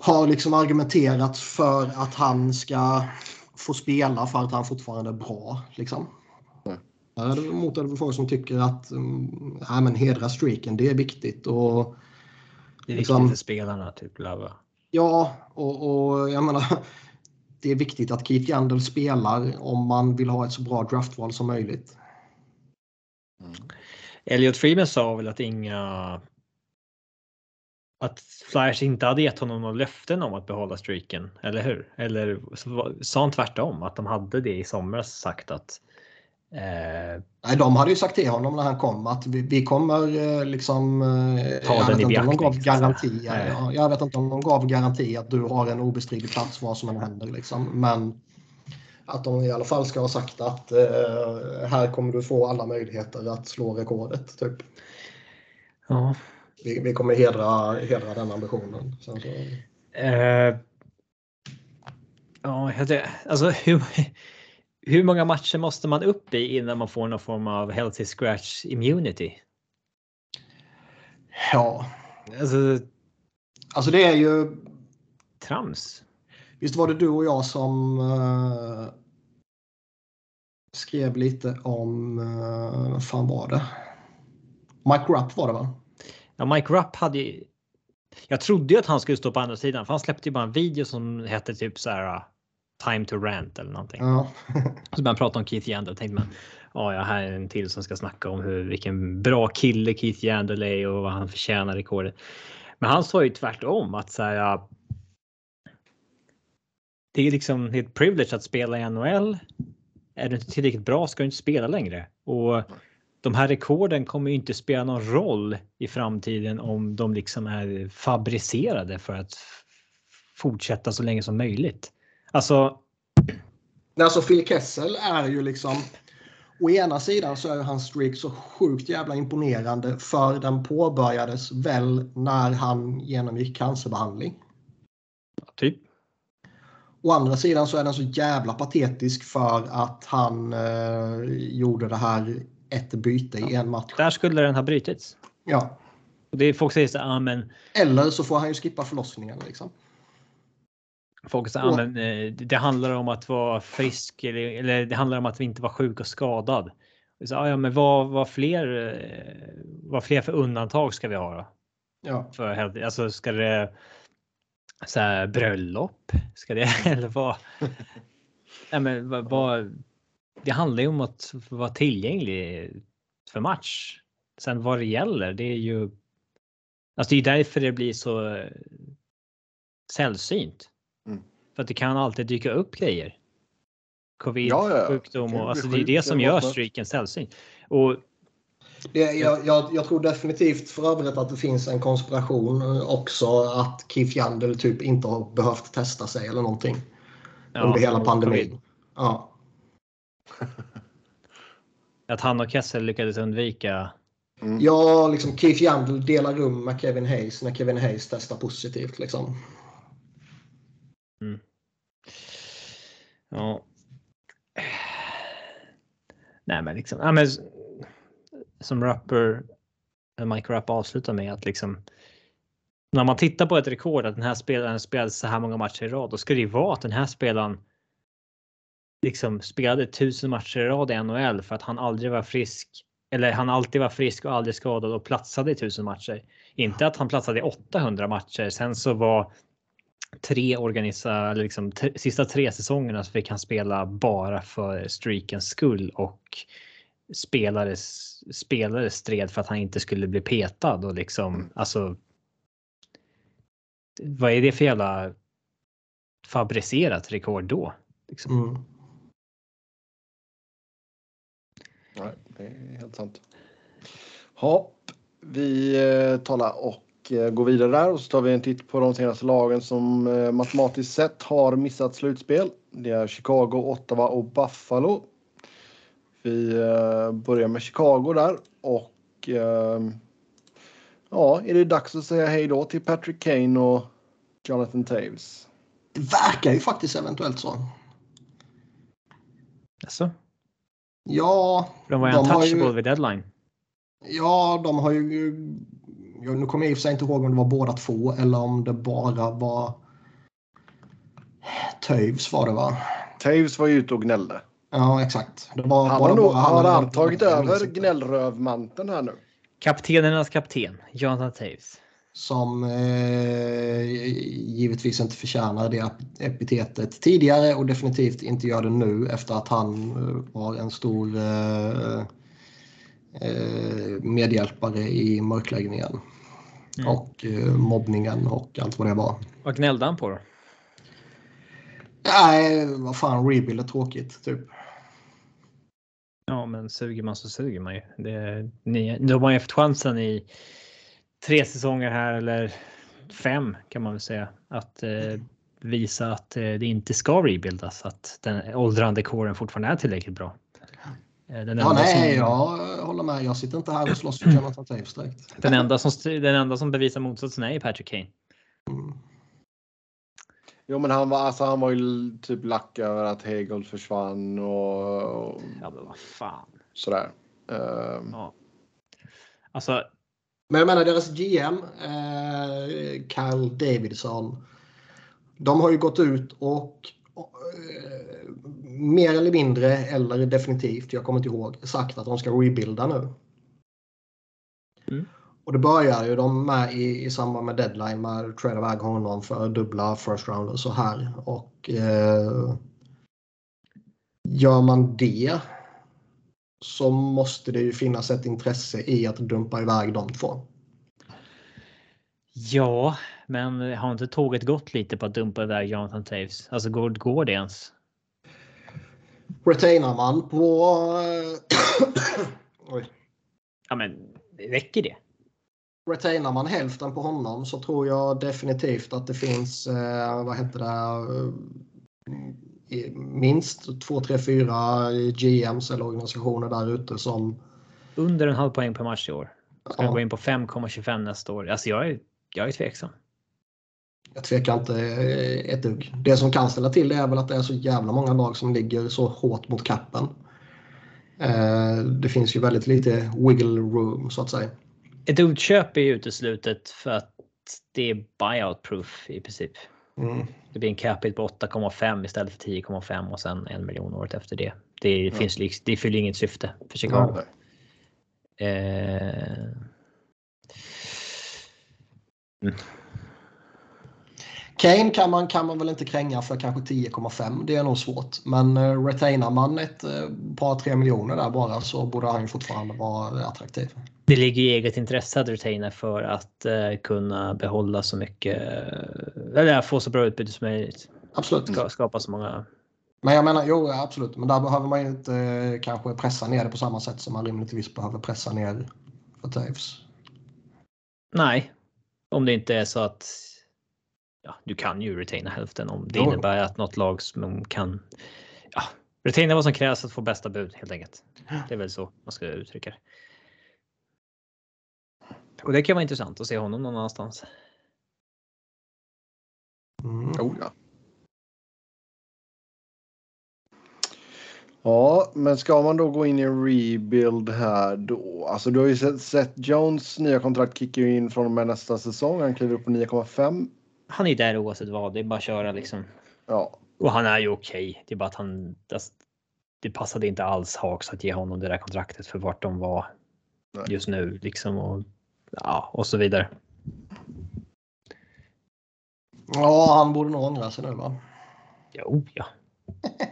[0.00, 3.02] har liksom argumenterat för att han ska
[3.56, 5.62] få spela för att han fortfarande är bra.
[5.74, 6.06] Liksom.
[7.14, 8.90] Däremot är det folk som tycker att
[9.68, 11.46] ja, men hedra streaken, det är viktigt.
[11.46, 11.96] Och,
[12.86, 14.18] det är viktigt liksom, för spelarna, typ.
[14.18, 14.52] Lava.
[14.90, 16.64] Ja, och, och jag menar
[17.62, 21.32] det är viktigt att Keith Yandel spelar om man vill ha ett så bra draftval
[21.32, 21.96] som möjligt.
[23.42, 23.54] Mm.
[24.24, 26.20] Elliot Freeman sa väl att inga
[28.04, 31.92] att Flyers inte hade gett honom några löften om att behålla streaken, eller hur?
[31.96, 32.40] Eller
[33.02, 35.89] sa han tvärtom att de hade det i somras sagt att Eh,
[36.52, 40.44] Nej, de hade ju sagt till honom när han kom att vi, vi kommer eh,
[40.44, 41.02] liksom...
[41.02, 42.36] Eh, Ta den i beaktning.
[42.36, 45.80] De gav garanti, ja, jag vet inte om de gav garanti att du har en
[45.80, 47.26] obestridlig plats vad som än händer.
[47.26, 47.80] Liksom.
[47.80, 48.20] Men
[49.06, 52.66] att de i alla fall ska ha sagt att eh, här kommer du få alla
[52.66, 54.38] möjligheter att slå rekordet.
[54.38, 54.62] Typ.
[55.88, 56.14] Ja.
[56.64, 58.96] Vi, vi kommer hedra, hedra den ambitionen.
[59.00, 59.28] Sen så...
[59.28, 60.56] Uh,
[62.42, 62.72] ja,
[63.26, 63.82] alltså hur,
[64.82, 68.64] hur många matcher måste man upp i innan man får någon form av healthy scratch
[68.64, 69.32] immunity?
[71.52, 71.86] Ja.
[72.40, 72.78] Alltså,
[73.74, 74.56] alltså det är ju...
[75.38, 76.04] Trams.
[76.58, 78.88] Visst var det du och jag som uh,
[80.72, 83.62] skrev lite om, uh, vad fan var det?
[84.84, 85.74] Mike Rupp var det va?
[86.36, 87.44] Ja, Mike Rupp hade ju...
[88.28, 90.44] Jag trodde ju att han skulle stå på andra sidan för han släppte ju bara
[90.44, 92.24] en video som hette typ så här
[92.84, 94.00] Time to rant eller någonting.
[94.02, 94.30] Ja.
[94.92, 95.96] så började prata om Keith Yandel.
[95.96, 96.28] Tänkte man,
[96.74, 100.24] ja, jag här är en till som ska snacka om hur, vilken bra kille Keith
[100.24, 102.14] Yandel är och vad han förtjänar rekordet.
[102.78, 104.60] Men han sa ju tvärtom att så här,
[107.12, 109.38] det är liksom ett privilege att spela i NHL.
[110.14, 112.06] Är du inte tillräckligt bra ska du inte spela längre.
[112.26, 112.62] Och
[113.20, 117.88] de här rekorden kommer ju inte spela någon roll i framtiden om de liksom är
[117.88, 119.32] fabricerade för att
[120.36, 121.92] fortsätta så länge som möjligt.
[122.32, 122.78] Alltså.
[124.00, 125.76] Alltså Phil Kessel är ju liksom.
[126.60, 132.10] Å ena sidan så är hans streak så sjukt jävla imponerande för den påbörjades väl
[132.14, 134.34] när han genomgick cancerbehandling.
[135.56, 135.78] Typ.
[137.02, 141.96] Å andra sidan så är den så jävla patetisk för att han eh, gjorde det
[141.96, 143.50] här ett byte ja.
[143.50, 143.94] i en match.
[143.96, 145.16] Där skulle den ha brutits.
[145.44, 145.78] Ja.
[146.30, 147.52] Det är folk säger så ah, men.
[147.74, 149.70] Eller så får han ju skippa förlossningen liksom.
[151.28, 155.26] Folk säger att ah, det handlar om att vara frisk eller, eller det handlar om
[155.26, 156.70] att vi inte var sjuk och skadad.
[157.24, 161.48] Så, ja, men vad, vad, fler, eh, vad fler för undantag ska vi ha då?
[162.02, 162.30] Ja.
[162.32, 163.72] För, alltså ska det
[164.86, 166.12] så här, bröllop?
[166.34, 167.36] Ska det eller vad?
[168.72, 169.82] Nej, men vad, vad,
[170.42, 172.70] det handlar ju om att vara tillgänglig
[173.32, 174.00] för match.
[174.38, 175.90] Sen vad det gäller, det är ju
[177.00, 178.50] Alltså det är därför det blir så eh,
[179.92, 180.70] sällsynt.
[181.60, 181.64] Mm.
[181.64, 183.16] För att det kan alltid dyka upp grejer.
[184.18, 187.34] Covid, Ja, ja, sjukdom och bli alltså det är det som gör streaken sällsynt.
[187.68, 187.96] Och
[188.92, 193.84] Det, jag, jag, jag tror definitivt för övrigt att det finns en konspiration också att
[193.88, 196.76] Keith Yandel typ inte har behövt testa sig eller någonting
[197.52, 198.48] ja, under hela pandemin.
[198.48, 198.60] covid.
[198.96, 199.30] Ja.
[202.08, 203.90] Att han och Kessel lyckades undvika.
[204.42, 204.60] Mm.
[204.60, 208.98] ja, liksom Keith Yandel delar rum med Kevin Hayes när Kevin Hayes testar positivt.
[208.98, 209.36] Liksom.
[213.30, 213.64] Ja.
[216.44, 216.98] Nej, men liksom.
[216.98, 217.26] Ja, men,
[218.60, 219.42] som rapper.
[220.20, 221.78] Eh, Mike Rapp avslutar med att liksom.
[222.92, 225.84] När man tittar på ett rekord att den här spelaren spelade så här många matcher
[225.84, 226.10] i rad.
[226.10, 227.60] Då ska det ju vara att den här spelaren.
[229.02, 232.68] Liksom spelade tusen matcher i rad i NHL för att han aldrig var frisk.
[233.10, 236.24] Eller han alltid var frisk och aldrig skadad och platsade i tusen matcher.
[236.54, 238.50] Inte att han platsade i 800 matcher.
[238.50, 239.32] Sen så var
[240.20, 245.90] tre organisa, eller liksom sista tre säsongerna så fick han spela bara för streakens skull
[245.94, 246.38] och
[247.14, 247.76] spelare,
[248.32, 251.96] spelare stred för att han inte skulle bli petad och liksom alltså.
[254.02, 255.14] Vad är det för jävla
[256.26, 257.74] fabricerat rekord då?
[258.08, 258.42] Liksom.
[258.42, 258.62] Mm.
[261.96, 263.20] Nej, det är helt sant.
[264.34, 264.76] Hopp.
[265.20, 268.80] Vi eh, talar och eh, går vidare där och så tar vi en titt på
[268.80, 272.50] de senaste lagen som eh, matematiskt sett har missat slutspel.
[272.70, 275.02] Det är Chicago, Ottawa och Buffalo.
[276.22, 279.28] Vi eh, börjar med Chicago där och
[281.10, 283.82] ja, är det dags att säga hej då till Patrick Kane och
[284.48, 285.46] Jonathan Taves?
[285.92, 287.54] Det verkar ju faktiskt eventuellt så.
[289.84, 290.10] Alltså,
[291.04, 293.22] Ja, de var ju- untouchable vid deadline.
[294.04, 295.36] ja, de har ju...
[296.20, 298.38] Nu kommer jag i och för sig inte ihåg om det var båda två eller
[298.38, 299.72] om det bara var...
[301.80, 302.76] Toews var det va?
[303.20, 304.40] Taves var ju ute och gnällde.
[304.70, 305.50] Ja, exakt.
[305.54, 309.12] Det var Han har nog bara har han tagit över gnällrövmanteln här nu.
[309.60, 311.80] Kaptenernas kapten, Jonathan Taves.
[312.12, 313.82] Som eh,
[314.56, 319.48] givetvis inte förtjänar det ep- epitetet tidigare och definitivt inte gör det nu efter att
[319.48, 322.02] han eh, var en stor eh,
[324.02, 326.00] medhjälpare i mörkläggningen.
[326.78, 326.90] Mm.
[326.90, 329.16] Och eh, mobbningen och allt vad det var.
[329.42, 330.18] Vad gnällde han på då?
[332.02, 334.40] Nej, vad fan, rebuild är tråkigt typ.
[336.26, 337.80] Ja, men suger man så suger man ju.
[337.96, 340.26] Det, ni, de har ju haft chansen i
[341.26, 342.52] tre säsonger här eller
[343.22, 345.20] fem kan man väl säga att eh,
[345.60, 350.36] visa att eh, det inte ska rebuildas, att den åldrande kåren fortfarande är tillräckligt bra.
[351.30, 352.56] Eh, Den Ja, nej, som, jag
[352.86, 353.24] håller med.
[353.24, 355.42] Jag sitter inte här och slåss för Jonathan Taves direkt.
[355.42, 358.06] den, enda som, den enda som bevisar motsatsen är ju Patrick Kane.
[358.70, 358.92] Mm.
[360.68, 365.02] Jo, men han var, alltså, han var ju typ lack över att Hegel försvann och,
[365.02, 366.46] och Ja, men vad fan.
[366.74, 367.10] sådär.
[367.50, 368.34] Ehm, Ja.
[369.52, 369.82] Alltså,
[370.50, 374.46] Men jag menar deras GM, eh, Kyle Davidson.
[375.36, 376.78] De har ju gått ut och
[377.16, 378.30] eh,
[378.80, 383.08] mer eller mindre, eller definitivt, jag kommer inte ihåg, sagt att de ska rebuilda nu.
[384.88, 385.06] Mm.
[385.44, 389.22] Och det börjar ju de med i, i samband med deadline med trade iväg honom
[389.22, 391.12] för dubbla first round och så här.
[391.24, 392.54] Och eh,
[394.28, 395.40] gör man det
[396.64, 400.40] så måste det ju finnas ett intresse i att dumpa iväg de två.
[402.32, 406.48] ja, men har inte tåget gått lite på att dumpa iväg Jonathan Taves?
[406.50, 407.72] Alltså går, går det ens?
[409.44, 410.64] Retainar man på...
[411.02, 411.56] eh,
[412.74, 412.86] Oj.
[413.68, 413.96] Ja, men
[414.38, 414.96] räcker det?
[415.90, 420.58] Retainar man hälften på honom så tror jag definitivt att det finns, eh, vad heter
[420.58, 420.66] det,
[422.76, 427.42] eh, minst två, tre, fyra GMs eller organisationer där ute som...
[427.94, 429.32] Under en halv poäng per match i år.
[429.70, 431.48] Ska Ja, gå in på 5,25 nästa år.
[431.48, 431.98] Alltså jag är,
[432.34, 432.90] jag är tveksam.
[434.14, 434.74] Jag tvekar inte
[435.46, 435.94] ett dugg.
[436.04, 438.36] Det som kan ställa till det är väl att det är så jävla många lag
[438.36, 440.08] som ligger så hårt mot kappen.
[441.20, 444.50] Eh, det finns ju väldigt lite wiggle room så att säga.
[445.06, 447.10] Ett utköp är ju uteslutet för att
[447.72, 449.52] det är buyout proof i princip.
[449.98, 450.26] Mm.
[450.52, 454.36] Det blir en capita på 8,5 istället för 10,5 och sen en miljon året efter
[454.36, 454.52] det.
[454.82, 455.14] Det, Ja.
[455.14, 457.14] finns, liksom- det fyller inget syfte för Chicago.
[458.38, 458.48] nej.
[458.48, 459.48] Eh,
[464.60, 467.44] Kane kan man, kan man väl inte kränga för kanske 10,5.
[467.44, 468.16] Det är nog svårt.
[468.24, 469.90] Men uh, retainar man ett uh,
[470.36, 473.74] par tre miljoner där bara så borde han ju fortfarande vara attraktiv.
[474.04, 478.42] Det ligger i eget intresse att retaina för att uh, kunna behålla så mycket,
[479.36, 480.88] eller få så bra utbyte som möjligt.
[481.14, 481.48] Absolut.
[481.48, 482.44] Ska, skapa så många.
[483.02, 486.50] Men jag menar, jo absolut, men där behöver man ju inte kanske pressa ner det
[486.50, 488.68] på samma sätt som man rimligtvis behöver pressa ner
[489.20, 489.76] för Taves.
[491.14, 491.52] Nej,
[492.10, 493.29] om det inte är så att
[494.22, 496.04] ja, du kan ju retaina hälften om det Jo.
[496.04, 497.80] innebär att något lag som kan
[498.50, 498.62] ja,
[499.04, 501.04] retaina vad som krävs att få bästa bud helt enkelt.
[501.48, 502.76] Det är väl så man ska uttrycka det.
[505.42, 507.24] Och det kan vara intressant att se honom någon annanstans.
[509.82, 510.10] Mm.
[510.10, 510.52] Oh, ja.
[514.62, 518.26] Ja, men ska man då gå in i en rebuild här då?
[518.26, 521.78] Alltså du har ju sett, sett Jones nya kontrakt kickar in från och med nästa
[521.78, 522.20] säsong.
[522.20, 523.48] Han kliver upp på 9,5.
[523.90, 524.94] Han är där oavsett vad.
[524.94, 525.84] Det är bara att köra liksom.
[526.26, 527.84] Ja, Och han är ju okej.
[527.86, 528.56] Det är bara att han.
[529.62, 532.86] det- passade inte alls Hawks att ge honom det där kontraktet för vart de var
[533.52, 533.64] Nej.
[533.68, 534.82] just nu liksom och
[535.30, 536.28] ja, och så vidare.
[539.34, 540.96] Ja, han borde nog ångra sig nu va?
[541.72, 542.24] Jo, ja.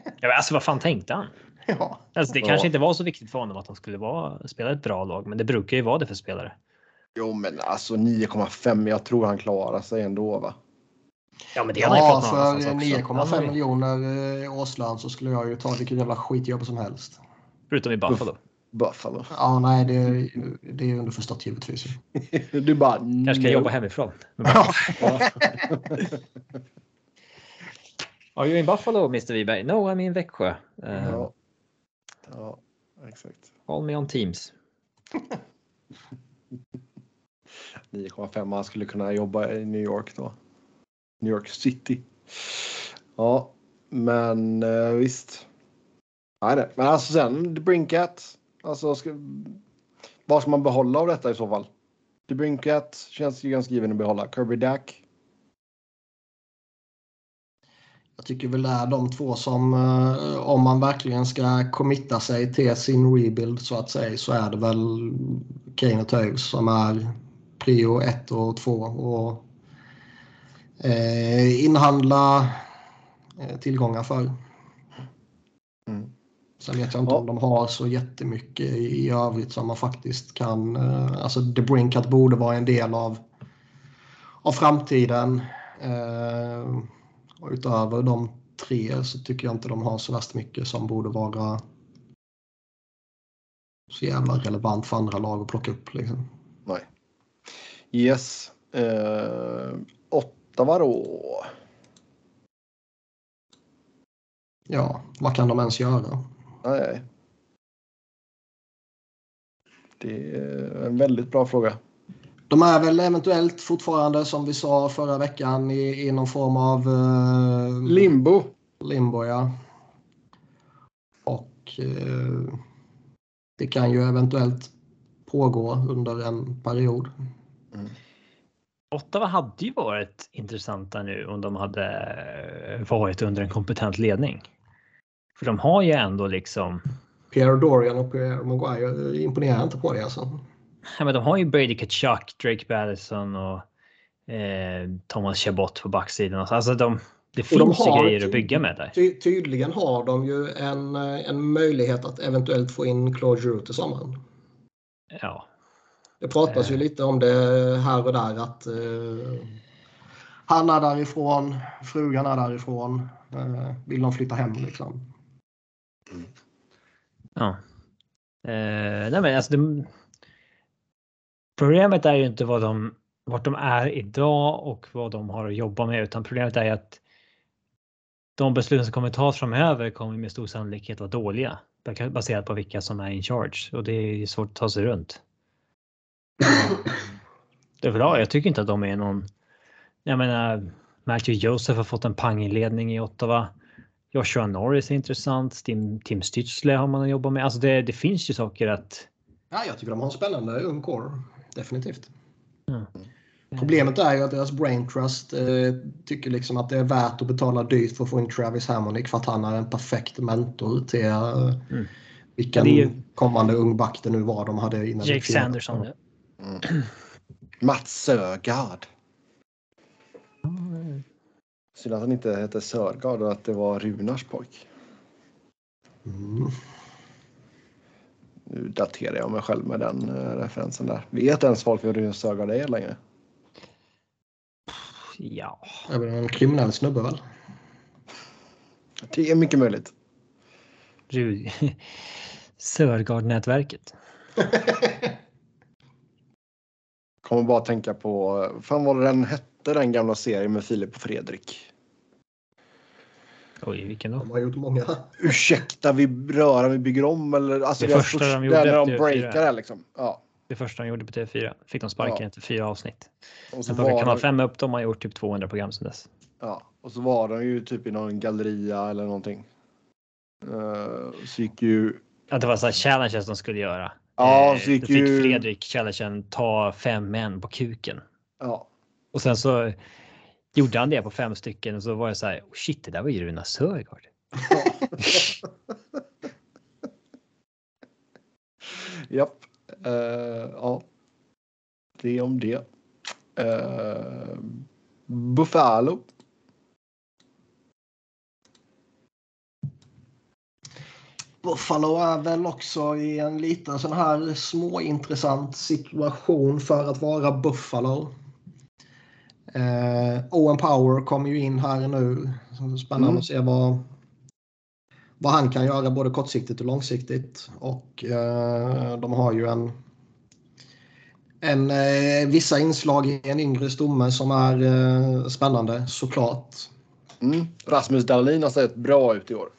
[0.04, 1.26] ja men alltså vad fan tänkte han?
[1.78, 1.98] Ja.
[2.14, 2.46] Alltså, det Ja.
[2.46, 5.26] kanske inte var så viktigt för honom att han skulle vara, spela ett bra lag,
[5.26, 6.52] men det brukar ju vara det för spelare.
[7.18, 8.88] jo men alltså 9,5.
[8.88, 10.54] Jag tror han klarar sig ändå va?
[11.54, 15.98] Ja, men det Ja, för 9,5 miljoner eh, årslön så skulle jag ju ta vilket
[15.98, 17.20] jävla skitjobb som helst.
[17.68, 18.36] Förutom i Buffalo.
[18.70, 19.24] Buffalo.
[19.30, 20.30] Ja, nej, det,
[20.72, 21.84] det är underförstått givetvis.
[22.52, 22.96] Du bara...
[22.98, 23.48] Kanske ska no.
[23.48, 24.10] jobba hemifrån.
[24.36, 24.72] Ja.
[28.34, 29.64] Are you in Buffalo, Mr Wiberg?
[29.64, 30.48] No, I'm in Växjö.
[30.48, 30.54] Uh,
[31.10, 31.32] Ja.
[32.30, 32.58] ja,
[33.08, 33.52] exakt.
[33.66, 34.52] Call me on Teams.
[37.90, 38.54] 9,5.
[38.54, 40.32] Han skulle kunna jobba i New York då.
[41.18, 42.02] New York City.
[43.16, 43.50] Ja,
[43.88, 45.46] men eh, visst.
[46.42, 46.68] Nej, nej.
[46.74, 48.38] Men alltså sen, The Brinkat.
[48.62, 49.10] Alltså, ska,
[50.26, 51.66] vad ska man behålla av detta i så fall?
[52.28, 54.28] The Brinkat känns ju ganska given att behålla.
[54.34, 55.04] Kirby Dack.
[58.16, 62.54] Jag tycker väl det är de två som, eh, om man verkligen ska committa sig
[62.54, 65.12] till sin rebuild så att säga, så är det väl
[65.74, 67.08] Kane och Toews som är
[67.58, 68.80] prio ett och två.
[68.80, 69.47] Och
[70.80, 72.50] eh, inhandla
[73.38, 74.32] eh, tillgångar för.
[75.88, 76.12] Mm.
[76.58, 77.18] Sen vet jag inte Ja.
[77.18, 80.76] om de har så jättemycket i övrigt som man faktiskt kan.
[80.76, 83.18] Eh, alltså The Brinkat borde vara en del av,
[84.42, 85.40] av framtiden.
[85.80, 86.76] Eh,
[87.40, 88.30] och utöver de
[88.68, 91.60] tre så tycker jag inte de har så värst mycket som borde vara
[93.90, 95.94] så jävla relevant för andra lag att plocka upp.
[95.94, 96.28] Liksom.
[96.64, 96.86] Nej.
[97.92, 98.52] Yes.
[98.72, 99.78] Eh,
[100.58, 101.44] Ottawa då.
[104.66, 106.24] Ja, vad kan de ens göra?
[106.64, 107.02] Nej.
[109.98, 111.78] Det är en väldigt bra fråga.
[112.48, 116.80] De är väl eventuellt fortfarande som vi sa förra veckan i, i någon form av
[116.80, 118.42] eh, Limbo.
[118.84, 119.24] limbo.
[119.24, 119.50] Ja.
[121.24, 122.54] Och eh,
[123.58, 124.70] det kan ju eventuellt
[125.26, 127.08] pågå under en period.
[128.90, 131.86] Ottawa hade ju varit intressanta nu om de hade
[132.68, 134.42] eh, varit under en kompetent ledning.
[135.38, 136.80] För de har ju ändå liksom,
[137.32, 140.40] Pierre Dorian och Pierre Maguire imponerar inte på det alltså.
[140.98, 143.60] ja, men de har ju Brady Kachuk, Drake Batterson och
[144.34, 146.46] eh, Thomas Chabot på backsidan.
[146.50, 147.00] Alltså de,
[147.36, 148.90] det finns de ju grejer att bygga med där.
[148.94, 153.64] Ty tydligen har de ju en, eh, en möjlighet att eventuellt få in Claude Giroux
[153.64, 154.20] till sommaren.
[155.20, 155.47] Ja,
[156.20, 156.78] Det pratas ju Eh.
[156.78, 159.44] lite om det här och där att eh,
[160.46, 161.54] han är därifrån,
[161.84, 163.08] frugan är därifrån.
[163.32, 165.14] Eh, vill de flytta hem liksom?
[167.34, 167.56] ja.
[168.42, 169.84] Eh, nej men alltså det,
[171.58, 172.94] Problemet är ju inte vad de,
[173.24, 176.70] vart de är idag och vad de har att jobba med utan problemet är ju
[176.70, 177.00] att
[178.34, 181.58] de beslut som kommer tas framöver kommer med stor sannolikhet vara dåliga
[182.10, 185.22] baserat på vilka som är in charge och det är svårt att ta sig runt.
[187.80, 188.18] Det är bra.
[188.18, 189.24] Jag tycker inte att de är någon.
[190.04, 190.70] Jag menar,
[191.04, 193.48] Matthew Joseph har fått en panginledning i Ottawa.
[194.12, 195.64] Joshua Norris är intressant.
[195.64, 197.44] Tim, Tim Stützle har man att jobba med.
[197.44, 199.08] Alltså det, det finns ju saker att.
[199.50, 201.10] Ja, jag tycker de har en spännande ung core.
[201.54, 202.10] Definitivt.
[202.66, 202.86] Ja.
[203.58, 205.40] Problemet är ju att deras brain trust eh,
[206.06, 209.08] tycker liksom att det är värt att betala dyrt för att få in Travis Hammonick
[209.08, 211.86] för att han är en perfekt mentor till eh, Mm.
[212.36, 215.06] vilken Ja, ju- kommande ung back det nu var de hade innan.
[215.06, 215.86] Jake Sanderson.
[217.60, 218.86] Mats Sögaard.
[221.78, 224.68] Synd att han inte hette Sörgard och att det var Runars pojk.
[226.06, 226.50] Mm.
[228.44, 231.06] Nu daterar jag mig själv med den eh, referensen där.
[231.10, 232.96] Vet ens folk vem Rune Sörgard är längre?
[235.18, 237.22] Ja, Det är en kriminell snubbe väl?
[239.10, 239.92] Det är mycket möjligt.
[242.56, 243.94] Sörgard-nätverket.
[247.28, 251.58] Kommer bara tänka på, fan vad den hette den gamla serien med Filip och Fredrik.
[253.62, 254.18] Oj, vilken då?
[254.18, 254.84] De har gjort många.
[255.18, 257.60] Ursäkta, vi rör, vi bygger om eller?
[257.60, 259.84] Alltså Det första första- de gjorde där när de breakar det liksom.
[259.96, 260.22] Ja.
[260.48, 261.52] Det första de gjorde på TV4.
[261.66, 262.26] Fick de sparken Ja.
[262.26, 263.10] efter fyra avsnitt.
[263.52, 265.48] Och så, Sen plockade var Kanal de, 5 upp dem och har gjort typ 200
[265.48, 266.08] program sedan dess.
[266.40, 269.44] ja, och så var de ju typ i någon galleria eller någonting.
[270.46, 271.92] Uh, så gick ju...
[272.30, 273.92] Att det var så här challenges de skulle göra.
[274.18, 278.00] Ja, Eh, så då fick ju- Fredrik challengen ta fem män på kuken.
[278.38, 278.68] Ja.
[279.12, 279.72] Och sen så
[280.54, 282.90] gjorde han det på fem stycken och så var det så här, oh shit, det
[282.90, 284.06] där var ju Runa Sörgård.
[289.08, 289.44] Japp.
[289.86, 289.92] Eh,
[290.52, 290.82] ja.
[292.02, 292.56] Det om det.
[293.40, 294.38] Uh,
[295.06, 295.98] Buffalo.
[301.48, 308.08] Buffalo är väl också i en liten sån här småintressant situation för att vara Buffalo.
[309.54, 312.30] Eh, Owen Power kommer ju in här nu.
[312.58, 313.18] Så Spännande Mm.
[313.18, 313.78] att se vad,
[315.18, 317.50] vad han kan göra både kortsiktigt och långsiktigt.
[317.58, 319.72] Och eh, de har ju en,
[321.40, 326.56] en eh, vissa inslag i en yngre stomme som är eh, spännande såklart.
[327.20, 327.46] Mm.
[327.66, 329.57] Rasmus Dahlin har sett bra ut i år.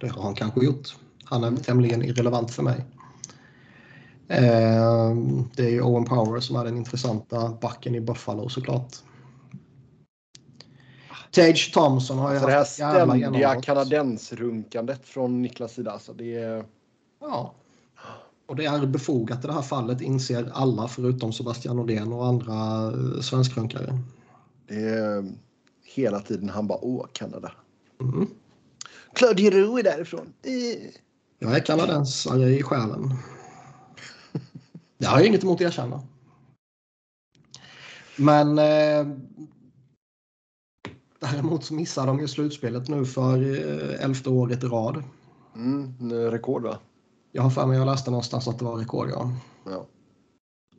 [0.00, 0.96] Det har han kanske gjort.
[1.24, 2.84] Han är tämligen irrelevant för mig.
[4.28, 5.16] Eh,
[5.56, 8.94] det är ju Owen Power som är den intressanta backen i Buffalo såklart.
[11.30, 15.90] Tage Thompson har ju Så det här haft ständiga kanadensrunkandet från Niklas sida.
[15.90, 16.64] Alltså det är...
[17.20, 17.54] Ja.
[18.46, 22.86] Och det är befogat i det här fallet inser alla förutom Sebastian Nordén och andra
[22.86, 23.98] eh, svenskrunkare.
[24.68, 25.32] Det är
[25.94, 27.52] hela tiden han bara åh Kanada.
[28.00, 28.26] Mm.
[29.14, 30.32] Claude Giroux är därifrån.
[30.42, 30.90] Eh.
[31.38, 33.14] Jag är kanadensare i själen.
[34.98, 36.02] Det har jag inget emot att erkänna.
[38.16, 39.16] Men eh,
[41.18, 45.02] däremot så missar de ju slutspelet nu för eh, elfte året i rad.
[45.54, 46.78] Mm, rekord va?
[47.32, 49.32] Jag har för mig jag läste någonstans att det var rekord, ja.
[49.64, 49.86] Ja.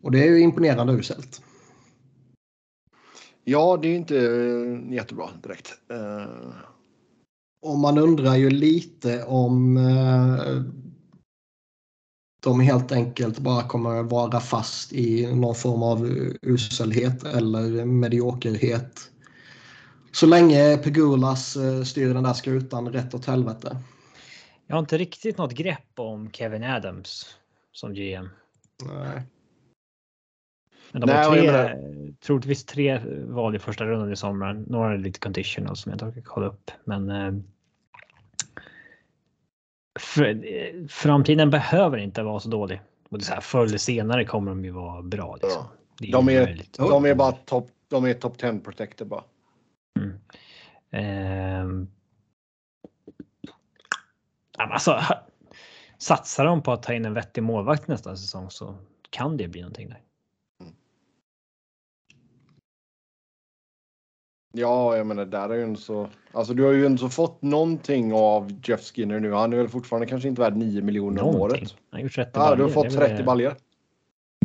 [0.02, 1.42] Och det är ju imponerande uselt.
[3.44, 5.74] Ja, det är inte eh, jättebra direkt.
[5.90, 6.54] Eh,
[7.62, 10.64] Och man undrar ju lite om eh,
[12.44, 16.06] de helt enkelt bara kommer vara fast i någon form av
[16.42, 19.12] uselhet eller mediokerhet.
[20.12, 23.78] Så länge Pegulas eh, styr den där skutan rätt åt helvete.
[24.68, 27.36] Jag har inte riktigt något grepp om Kevin Adams
[27.72, 28.30] som GM.
[28.86, 29.24] Nej.
[30.92, 34.54] Men de Nej, har tre, menar- troligtvis tre val i första rundan i sommar.
[34.68, 36.72] Några är lite conditional som jag inte orkar kolla upp.
[36.84, 37.34] Men eh,
[40.00, 42.82] för, eh, framtiden behöver inte vara så dålig.
[43.10, 45.36] Och det är så här, förr eller senare kommer de ju vara bra.
[45.36, 45.64] Liksom.
[46.00, 46.12] Ja.
[46.12, 49.24] De, är, de är bara topp de är top 10 protected bara.
[50.90, 51.64] Ja,
[54.58, 55.02] men Alltså,
[55.98, 58.76] satsar de på att ta in en vettig målvakt nästa säsong så
[59.10, 60.00] kan det bli någonting där.
[64.52, 66.10] Ja, jag menar där är ju inte så.
[66.32, 69.32] Alltså du har ju inte fått någonting av Jeff Skinner nu.
[69.34, 71.60] Han är väl fortfarande kanske inte värd 9 miljoner om året.
[71.60, 73.54] Han har gjort 30 Ja, du har fått Det är väl 30 baljor.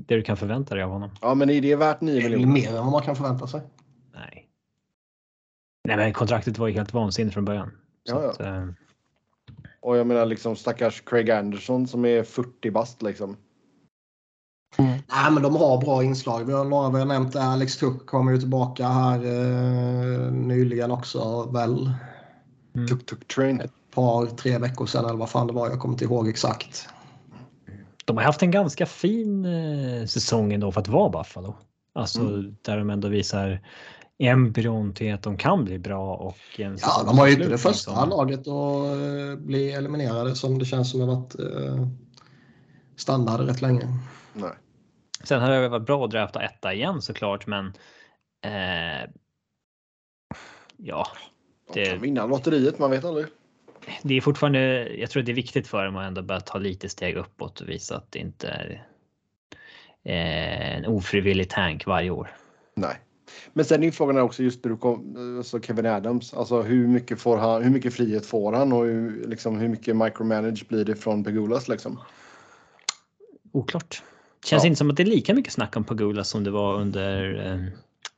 [0.07, 1.11] Det du kan förvänta dig av honom.
[1.23, 2.53] Ja, men är det värt 9 Det är miljoner?
[2.55, 3.61] mer än vad man kan förvänta sig.
[4.15, 4.49] Nej.
[5.89, 7.71] Nej, men kontraktet var ju helt vansinnigt från början.
[8.09, 8.31] Så Ja, ja.
[8.31, 8.69] Att, eh,
[9.81, 13.37] Och jag menar liksom stackars Craig Anderson som är 40 bast liksom.
[14.79, 16.45] Nej, men de har bra inslag.
[16.45, 17.37] Vi har några vi har nämnt.
[17.37, 21.91] Alex Tuck kommer ju tillbaka här eh, nyligen också väl.
[22.75, 22.89] mm.
[22.89, 23.61] Tuk tuk train.
[23.61, 25.69] Ett par, tre veckor sedan eller vad fan det var.
[25.71, 26.89] Jag kommer inte ihåg exakt.
[28.05, 31.55] De har haft en ganska fin eh, säsong ändå för att vara Buffalo.
[31.95, 32.57] Alltså Mm.
[32.63, 33.61] där de ändå visar
[34.19, 37.59] embryon till att de kan bli bra och en Ja, de har ju inte det
[37.59, 38.09] första liksom.
[38.09, 38.47] laget att
[39.37, 41.87] eh, bli eliminerade som det känns som har varit eh,
[42.97, 43.89] standard rätt länge.
[44.37, 44.53] Nej.
[45.25, 47.67] Sen hade det varit bra att drafta etta igen såklart, men
[48.45, 49.11] eh,
[50.77, 51.07] ja,
[51.75, 53.27] De Det- kan vinna lotteriet, man vet aldrig.
[54.03, 54.89] det är fortfarande.
[54.97, 57.69] Jag tror det är viktigt för dem att ändå börja ta lite steg uppåt och
[57.69, 58.87] visa att det inte är
[60.05, 62.33] eh, en ofrivillig tank varje år.
[62.75, 62.97] Nej.
[63.53, 67.21] Men sen är frågan också just när du kom, alltså Kevin Adams, alltså hur mycket,
[67.21, 70.97] får han, hur mycket frihet får han och hur, liksom, hur mycket micromanage blir det
[70.97, 72.01] från Pegulas liksom?
[73.53, 74.03] Oklart.
[74.47, 74.67] Känns Ja.
[74.67, 77.61] inte som att det är lika mycket snack om Pagula som det var under eh,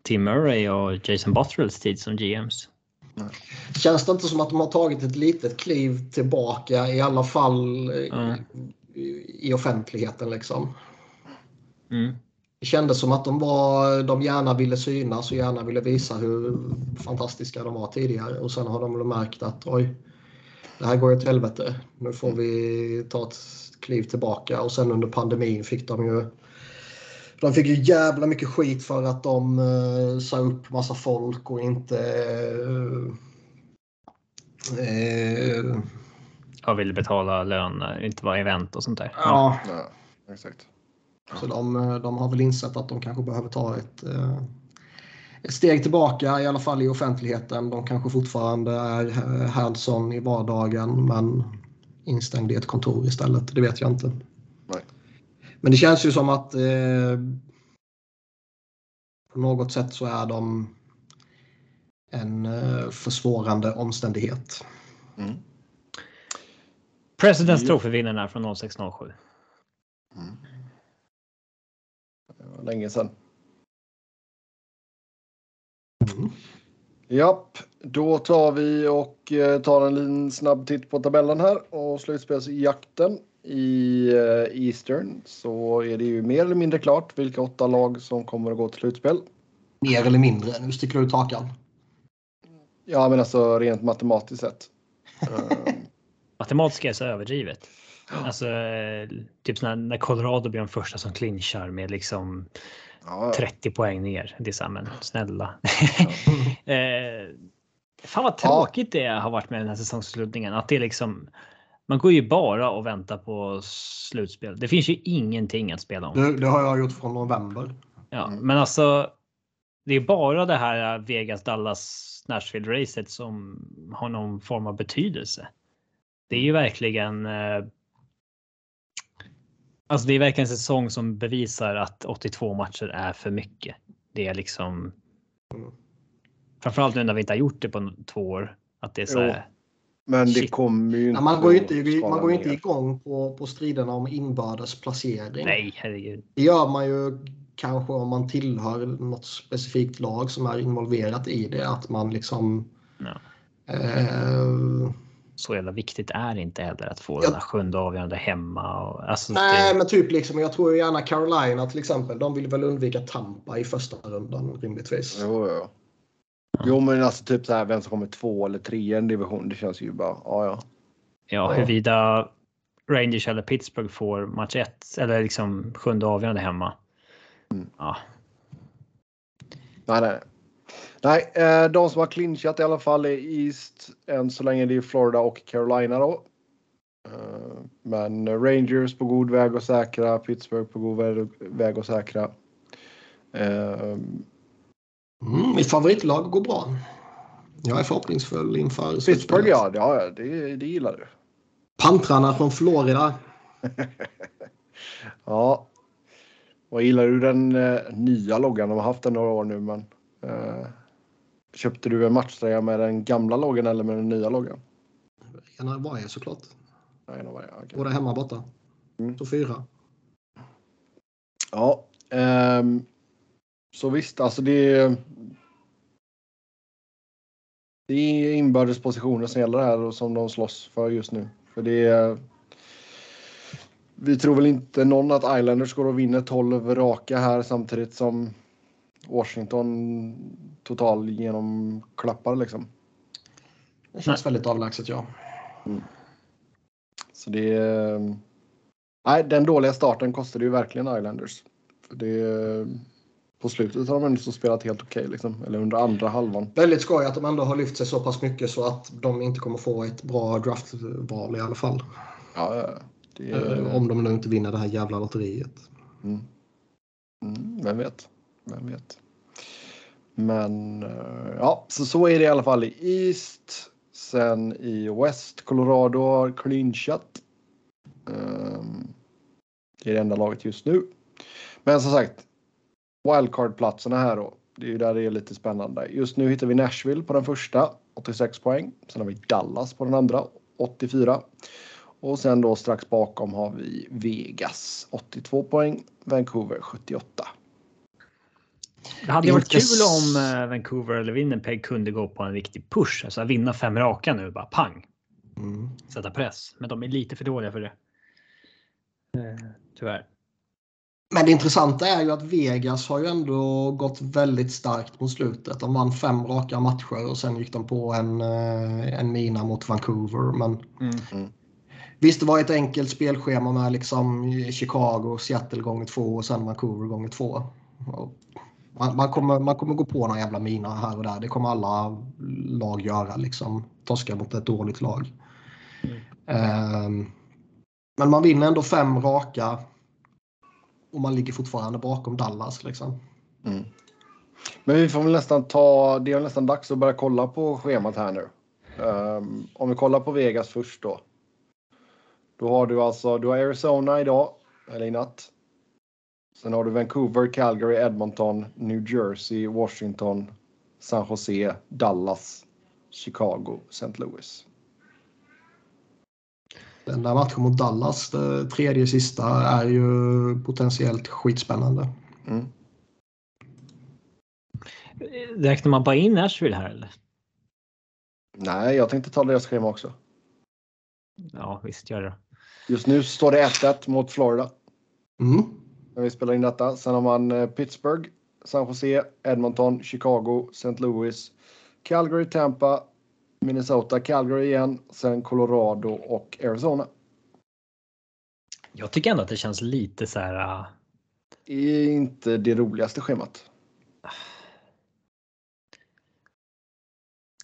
[0.02, 2.68] Tim Murray och Jason Botterells tid som GMs.
[3.78, 7.90] Känns det inte som att de har tagit ett litet kliv tillbaka i alla fall
[8.10, 8.36] Ja.
[8.94, 10.74] i, i offentligheten liksom?
[11.90, 12.14] Mm.
[12.60, 16.56] Det kändes som att de, var, de gärna ville synas och gärna ville visa hur
[17.04, 18.38] fantastiska de var tidigare.
[18.40, 19.94] Och sen har de väl märkt att oj,
[20.78, 21.80] det här går åt helvete.
[21.98, 23.34] Nu får vi ta ett
[23.80, 24.62] kliv tillbaka.
[24.62, 26.26] Och sen under pandemin fick de ju
[27.40, 31.60] de fick ju jävla mycket skit för att de uh, sa upp massa folk och
[31.60, 31.98] inte
[32.58, 33.12] eh,
[34.78, 35.76] eh,
[36.66, 39.12] Jag ville betala lön, eh, inte vara event och sånt där.
[39.16, 39.88] ja, Ja,
[40.32, 40.66] exakt.
[41.34, 44.38] Så de, eh, de har väl insett att de kanske behöver ta ett, eh,
[45.42, 47.70] ett steg tillbaka, i alla fall i offentligheten.
[47.70, 51.44] De kanske fortfarande är eh, hands-on i vardagen men
[52.08, 53.54] instängd i ett kontor istället.
[53.54, 54.12] Det vet jag inte.
[54.66, 54.84] Nej.
[55.60, 57.18] Men det känns ju som att eh,
[59.32, 60.68] på något sätt så är de
[62.10, 64.64] en eh, försvårande omständighet.
[65.16, 65.34] Mm.
[67.16, 67.66] Presidents.
[67.66, 69.12] Trophy-vinnarna från 0607.
[70.16, 70.36] Mm.
[72.38, 73.10] Det var länge sedan.
[76.16, 76.30] Mm.
[77.08, 82.00] Japp, då tar vi och eh, tar en liten snabb titt på tabellen här och
[82.00, 88.02] slutspelsjakten i eh, Eastern så är det ju mer eller mindre klart vilka åtta lag
[88.02, 89.20] som kommer att gå till slutspel.
[89.80, 90.52] Mer eller mindre.
[90.60, 91.52] Nu sticker du ut hakan.
[92.84, 94.66] Ja, men alltså rent matematiskt sett.
[95.22, 95.74] Eh,
[96.38, 97.68] Matematiska är så överdrivet.
[98.24, 99.08] Alltså, eh,
[99.42, 102.46] typ såna, när Colorado blir de första som clinchar med liksom
[103.04, 104.36] ja, 30 poäng ner.
[104.38, 105.44] Det är så här, men snälla.
[106.64, 107.34] eh,
[108.04, 108.36] fan vad Ja.
[108.48, 110.54] tråkigt det har varit med den här säsongsavslutningen.
[110.54, 111.28] Att det är liksom,
[111.86, 114.60] man går ju bara och väntar på slutspel.
[114.60, 116.16] Det finns ju ingenting att spela om.
[116.22, 117.74] Det, det har jag gjort från november.
[118.10, 118.46] Ja, Mm.
[118.46, 119.10] men alltså.
[119.84, 123.64] Det är bara det här Vegas, Dallas, Nashville racet som
[123.94, 125.48] har någon form av betydelse.
[126.28, 127.26] Det är ju verkligen.
[129.90, 133.76] Alltså, det är verkligen en säsong som bevisar att 82 matcher är för mycket.
[134.12, 134.92] Det är liksom.
[135.54, 135.70] Mm.
[136.60, 138.56] Framförallt nu när vi inte har gjort det på två år.
[138.80, 139.48] Att det är så här.
[140.06, 140.50] men det Shit.
[140.50, 141.18] kommer ju inte.
[141.18, 145.44] Ja, man går ju inte, man går inte igång på, på striderna om inbördes placering.
[145.44, 146.24] Nej, herregud.
[146.34, 147.18] Det gör man ju
[147.54, 151.68] kanske om man tillhör något specifikt lag som är involverat i det.
[151.68, 152.68] Att man liksom...
[152.98, 153.20] Ja.
[153.74, 154.90] Eh,
[155.38, 157.20] Så jävla viktigt är det inte heller att få Ja.
[157.20, 158.84] den här sjunde avgörande hemma.
[158.84, 160.38] Och, alltså, nej, det, men typ liksom.
[160.38, 162.18] Jag tror ju gärna Carolina till exempel.
[162.18, 165.18] De vill väl undvika Tampa i första rundan rimligtvis.
[165.20, 165.68] Jo, jo.
[166.64, 169.48] jo, men alltså typ så här vem som kommer två eller tre i en division.
[169.48, 170.58] Det känns ju bara, ja, ja.
[171.26, 172.28] Ja, huruvida
[172.90, 176.72] Rangers eller Pittsburgh får match 1 eller liksom sjunde avgörande hemma.
[177.52, 177.70] Mm.
[177.78, 177.96] Ja,
[179.86, 180.20] Nej, nej.
[181.02, 181.30] Nej.
[181.34, 184.66] Eh, de som har clinchat i alla fall är East än så länge.
[184.66, 186.22] Det är Florida och Carolina då.
[187.08, 192.30] Eh, Men Rangers på god väg att säkra, Pittsburgh på god väg- att säkra.
[193.32, 193.96] Eh,
[195.26, 196.64] Mm, mitt favoritlag går bra.
[197.62, 201.04] Jag är förhoppningsfull inför Pittsburgh ja, ja det, det gillar du.
[201.82, 203.14] Pantrarna från Florida.
[205.24, 205.66] Ja.
[206.68, 207.48] Vad gillar du den
[208.04, 208.68] nya loggan?
[208.68, 209.84] De har haft den några år nu men.
[210.22, 210.66] Eh,
[211.58, 214.60] köpte du en matchtröja med den gamla loggan eller med den nya loggan?
[215.60, 216.42] En av varje såklart.
[217.06, 217.48] Nej, det var det.
[217.56, 217.78] okej.
[217.78, 218.44] Både hemma och borta.
[218.98, 219.18] Mm.
[219.18, 219.64] Så fyra.
[221.52, 222.84] Ja, ehm,
[223.76, 224.94] så visst, alltså det.
[227.88, 231.28] Det är inbördes positioner som gäller här och som de slåss för just nu.
[231.54, 232.18] För det är.
[233.94, 238.30] Vi tror väl inte någon att Islanders går och vinner 12 raka här samtidigt som
[239.08, 240.14] Washington
[240.62, 242.66] total genom klappar liksom.
[243.92, 245.06] Det känns väldigt avlägset ja.
[247.12, 248.16] Så det är.
[249.06, 251.44] Nej, den dåliga starten kostade ju verkligen Islanders.
[251.88, 252.66] För det,
[253.38, 255.44] på slutet har de ändå så spelat helt okej liksom.
[255.46, 256.46] Eller under andra halvan.
[256.54, 259.40] Väldigt skoj att de ändå har lyft sig så pass mycket så att de inte
[259.40, 261.82] kommer få ett bra draftval i alla fall.
[262.34, 262.68] Ja,
[263.16, 265.70] det Eh, Om de nu inte vinner det här jävla lotteriet.
[266.04, 266.20] mm.
[267.24, 268.08] Mm, vem vet?
[268.50, 268.98] Vem vet?
[270.14, 273.70] Men eh, ja, så så är det i alla fall i East.
[273.92, 277.22] Sen i West, Colorado har clinchat.
[278.08, 278.88] Ehm,
[279.84, 280.86] det är det enda laget just nu.
[281.64, 282.26] Men som sagt,
[283.08, 284.34] wildcard-platserna här då.
[284.56, 285.86] Det är ju där det är lite spännande.
[285.86, 288.72] Just nu hittar vi Nashville på den första, 86 poäng.
[288.88, 290.24] Sen har vi Dallas på den andra,
[290.56, 291.22] 84.
[292.00, 295.84] Och sen då strax bakom har vi Vegas, 82 poäng.
[296.04, 297.28] Vancouver, 78.
[299.06, 302.70] Det hade ju varit kul om eh, Vancouver eller Winnipeg kunde gå på en riktig
[302.70, 303.04] push.
[303.04, 304.84] Alltså vinna fem raka nu, bara pang.
[305.36, 305.70] Mm.
[305.88, 306.54] Sätta press.
[306.58, 307.72] Men de är lite för dåliga för det.
[309.14, 310.06] Eh, tyvärr.
[311.14, 315.60] Men det intressanta är ju att Vegas har ju ändå gått väldigt starkt mot slutet.
[315.60, 319.68] De vann fem raka matcher och sen gick de på en, eh, en mina mot
[319.68, 320.38] Vancouver.
[320.38, 320.50] Men
[320.80, 320.96] mm.
[321.12, 321.32] mm.
[321.98, 326.86] Visst, det var ett enkelt spelschema med liksom Chicago, Seattle gånger två och sen Vancouver
[326.86, 327.42] gånger två.
[328.78, 331.20] Man, man, kommer, man kommer gå på några jävla mina här och där.
[331.20, 331.96] Det kommer alla
[332.48, 333.16] lag göra.
[333.16, 333.64] Liksom.
[333.84, 335.12] Torska mot ett dåligt lag.
[336.26, 336.84] Mm.
[336.84, 337.12] Um,
[337.98, 339.58] men man vinner ändå fem raka
[340.92, 342.64] och man ligger fortfarande bakom Dallas.
[342.64, 343.00] Liksom.
[343.44, 343.64] Mm.
[344.64, 347.96] Men vi får väl nästan ta, det är nästan dags att börja kolla på schemat
[347.96, 348.28] här nu.
[348.82, 351.00] Um, om vi kollar på Vegas först då.
[352.38, 354.30] Då har du alltså, du har Arizona idag,
[354.74, 355.30] eller i natt.
[356.42, 360.30] Sen har du Vancouver, Calgary, Edmonton, New Jersey, Washington,
[360.78, 362.46] San Jose, Dallas,
[362.90, 363.98] Chicago, St.
[363.98, 364.46] Louis.
[366.84, 369.82] Den där matchen mot Dallas, det tredje sista, är ju
[370.44, 371.88] potentiellt skitspännande.
[372.26, 372.46] Mm.
[375.36, 376.94] Räknar man bara in Nashville här eller?
[378.36, 379.92] Nej, jag tänkte ta deras schema också.
[381.32, 382.12] Ja, visst gör det.
[382.68, 384.50] Just nu står det 1-1 mot Florida.
[385.20, 385.67] Mm.
[385.98, 386.76] När vi spelar in detta.
[386.76, 388.08] Sen har man eh, Pittsburgh,
[388.44, 390.82] San Jose, Edmonton, Chicago, St.
[390.82, 391.32] Louis,
[391.82, 392.84] Calgary, Tampa,
[393.40, 396.86] Minnesota, Calgary igen, sen Colorado och Arizona.
[398.72, 400.64] Jag tycker ändå att det känns lite så här.
[401.46, 403.50] Är inte det roligaste schemat.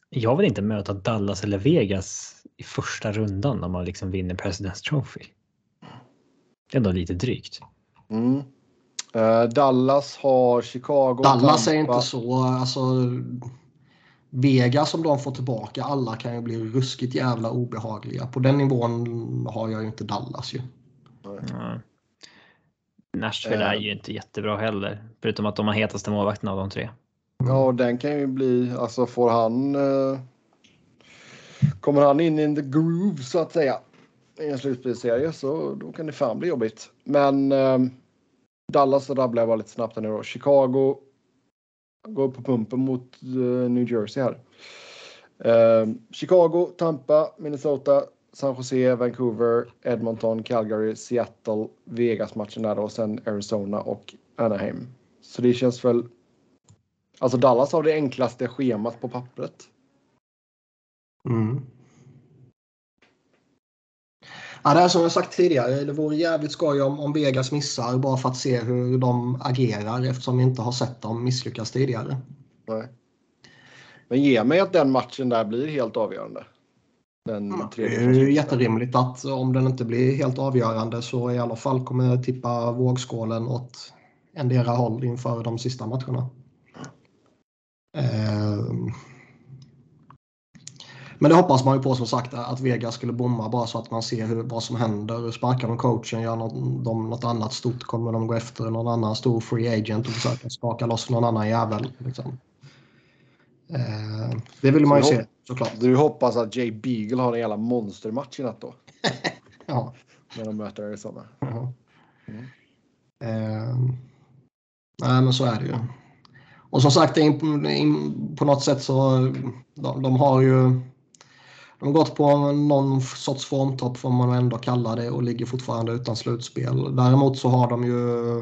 [0.09, 4.89] Jag vill inte möta Dallas eller Vegas i första rundan om man liksom vinner President's
[4.89, 5.24] Trophy.
[6.70, 7.60] Det är ändå lite drygt.
[8.15, 8.43] Mm.
[9.16, 11.23] Uh, Dallas har Chicago.
[11.23, 11.77] Dallas Tampa.
[11.77, 12.45] är inte så.
[12.45, 12.81] Alltså,
[14.31, 18.27] Vegas som de får tillbaka, alla kan ju bli ruskigt jävla obehagliga.
[18.27, 20.61] På den nivån har jag ju inte Dallas ju.
[21.24, 21.81] Mm.
[23.16, 25.05] Nashville är ju inte jättebra heller.
[25.23, 26.91] Förutom att de har hetaste målvakten av de tre.
[27.39, 29.74] Ja, den kan ju bli, alltså får han...
[29.74, 30.19] Eh,
[31.81, 33.78] kommer han in in the groove så att säga
[34.41, 36.91] i en slutspelsserie så då kan det fan bli jobbigt.
[37.05, 37.78] Men eh,
[38.74, 40.22] Dallas rabblar jag bara lite snabbt här nu då.
[40.22, 40.98] Chicago
[42.09, 44.38] går på pumpen mot uh, New Jersey här.
[45.38, 53.80] Ehm, Chicago, Tampa, Minnesota, San Jose, Vancouver, Edmonton, Calgary, Seattle, Vegas-matchen där och sen Arizona
[53.80, 54.86] och Anaheim.
[55.20, 56.09] Så det känns väl...
[57.18, 59.64] Alltså Dallas har det enklaste schemat på pappret.
[61.28, 61.60] Mm.
[64.65, 67.99] Ja, det är som jag sagt tidigare, det vore jävligt skoj om, om Vegas missar
[67.99, 72.16] bara för att se hur de agerar eftersom vi inte har sett dem misslyckas tidigare.
[72.69, 72.89] Nej.
[74.09, 76.45] Men ge mig att den matchen där blir helt avgörande.
[77.28, 81.57] Ja, det är ju jätterimligt att om den inte blir helt avgörande så i alla
[81.57, 83.93] fall kommer jag tippa vågskålen åt
[84.36, 86.28] endera håll inför de sista matcherna.
[87.97, 88.93] Mm.
[91.24, 93.90] Men det hoppas man ju på som sagt att Vegas skulle bomma bara så att
[93.90, 95.30] man ser hur, vad som händer.
[95.30, 99.16] Sparkar de coachen, gör något, de något annat stort kommer de gå efter någon annan
[99.16, 101.92] stor free agent och försöka skaka loss någon annan jävel.
[101.98, 102.38] Liksom.
[103.68, 105.72] Eh, det vill man ju se såklart.
[105.80, 108.74] Du hoppas att Jay Beagle har en jävla monstermatch i natt då?
[109.66, 109.94] ja.
[110.36, 111.22] När de möter Arizona.
[111.40, 111.56] Mm.
[112.26, 112.44] Mm.
[113.22, 113.76] Eh,
[115.02, 115.74] nej men så är det ju.
[116.70, 117.14] Och som sagt,
[118.36, 119.18] på något sätt så
[119.74, 120.80] de, de har ju
[121.85, 125.93] de har gått på någon sorts formtopp får man ändå kalla det och ligger fortfarande
[125.93, 126.97] utan slutspel.
[126.97, 128.39] Däremot så har de ju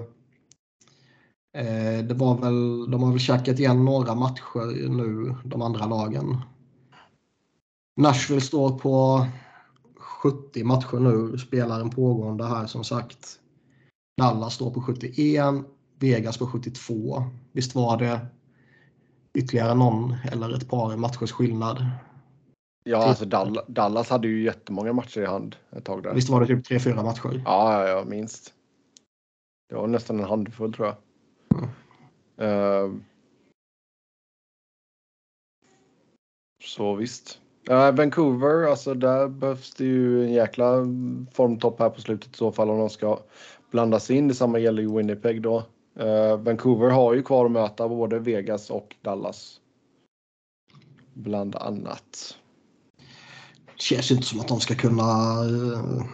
[1.56, 6.40] eh, det var väl, de har väl käkat igen några matcher nu, de andra lagen.
[7.96, 9.26] Nashville står på
[9.96, 13.38] 70 matcher nu, spelar en pågående här som sagt.
[14.16, 15.44] Dallas står på 71,
[15.98, 17.24] Vegas på 72.
[17.52, 18.26] Visst var det
[19.34, 21.86] ytterligare någon eller ett par matchers skillnad
[22.84, 23.24] Ja, alltså
[23.66, 26.14] Dallas hade ju jättemånga matcher i hand ett tag där.
[26.14, 27.42] Visst var det typ tre, fyra matcher?
[27.44, 28.54] Ja, ja, ja minst.
[29.68, 30.96] Det var nästan en handfull tror jag.
[31.58, 31.70] Mm.
[32.50, 32.94] Uh,
[36.64, 37.38] så visst.
[37.70, 40.86] Uh, Vancouver, alltså där behövs det ju en jäkla
[41.32, 43.18] formtopp här på slutet i så fall om de ska
[43.70, 44.28] blandas in.
[44.28, 45.64] Detsamma gäller ju Winnipeg då.
[46.00, 49.60] Uh, Vancouver har ju kvar att möta både Vegas och Dallas.
[51.14, 52.38] Bland annat.
[53.82, 56.04] Känns inte som att de ska kunna uh,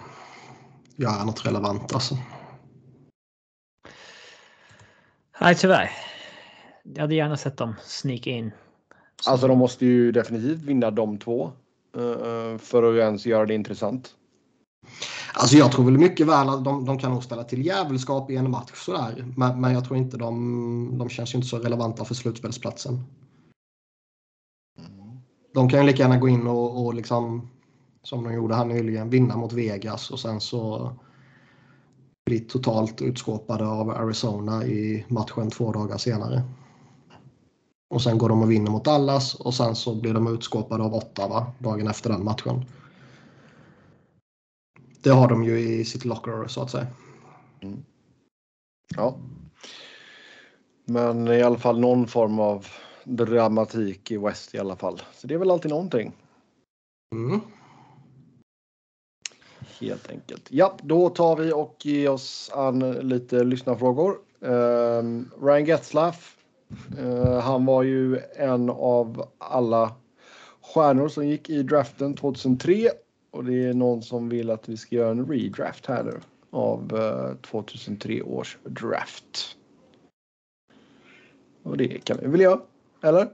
[0.96, 2.16] göra något relevant alltså.
[5.40, 5.90] Nej, tyvärr.
[6.82, 8.50] Jag hade gärna sett dem sneaka in.
[9.22, 9.30] Så.
[9.30, 11.52] Alltså de måste ju definitivt vinna de två.
[11.96, 14.14] Uh, för att ens göra det intressant.
[15.34, 18.36] Alltså jag tror väl mycket väl att de, de kan nog ställa till jävelskap i
[18.36, 19.24] en match sådär.
[19.36, 23.04] Men, men jag tror inte de, de känns ju inte så relevanta för slutspelsplatsen.
[25.54, 27.50] De kan ju lika gärna gå in och, och liksom,
[28.02, 30.92] som de gjorde här nyligen, vinna mot Vegas och sen så
[32.26, 36.42] bli totalt utskåpade av Arizona i matchen två dagar senare.
[37.90, 40.94] Och sen går de och vinner mot Dallas och sen så blir de utskåpade av
[40.94, 42.64] Ottawa dagen efter den matchen.
[45.02, 46.86] Det har de ju i sitt locker så att säga.
[47.60, 47.84] Mm.
[48.96, 49.18] Ja.
[50.84, 52.66] Men i alla fall någon form av
[53.04, 55.02] dramatik i West i alla fall.
[55.14, 56.12] Så det är väl alltid någonting.
[57.14, 57.40] Mm.
[59.80, 60.46] Helt enkelt.
[60.48, 64.18] Ja, då tar vi och ger oss an lite lyssnarfrågor.
[64.44, 66.36] Uh, Ryan Getzlaff.
[66.98, 69.94] Uh, han var ju en av alla
[70.60, 72.88] stjärnor som gick i draften 2003
[73.30, 76.96] och det är någon som vill att vi ska göra en redraft här nu av
[76.96, 79.56] eh, uh, 2003 års draft.
[81.62, 82.60] Och det kan vi väl göra,
[83.02, 83.28] eller?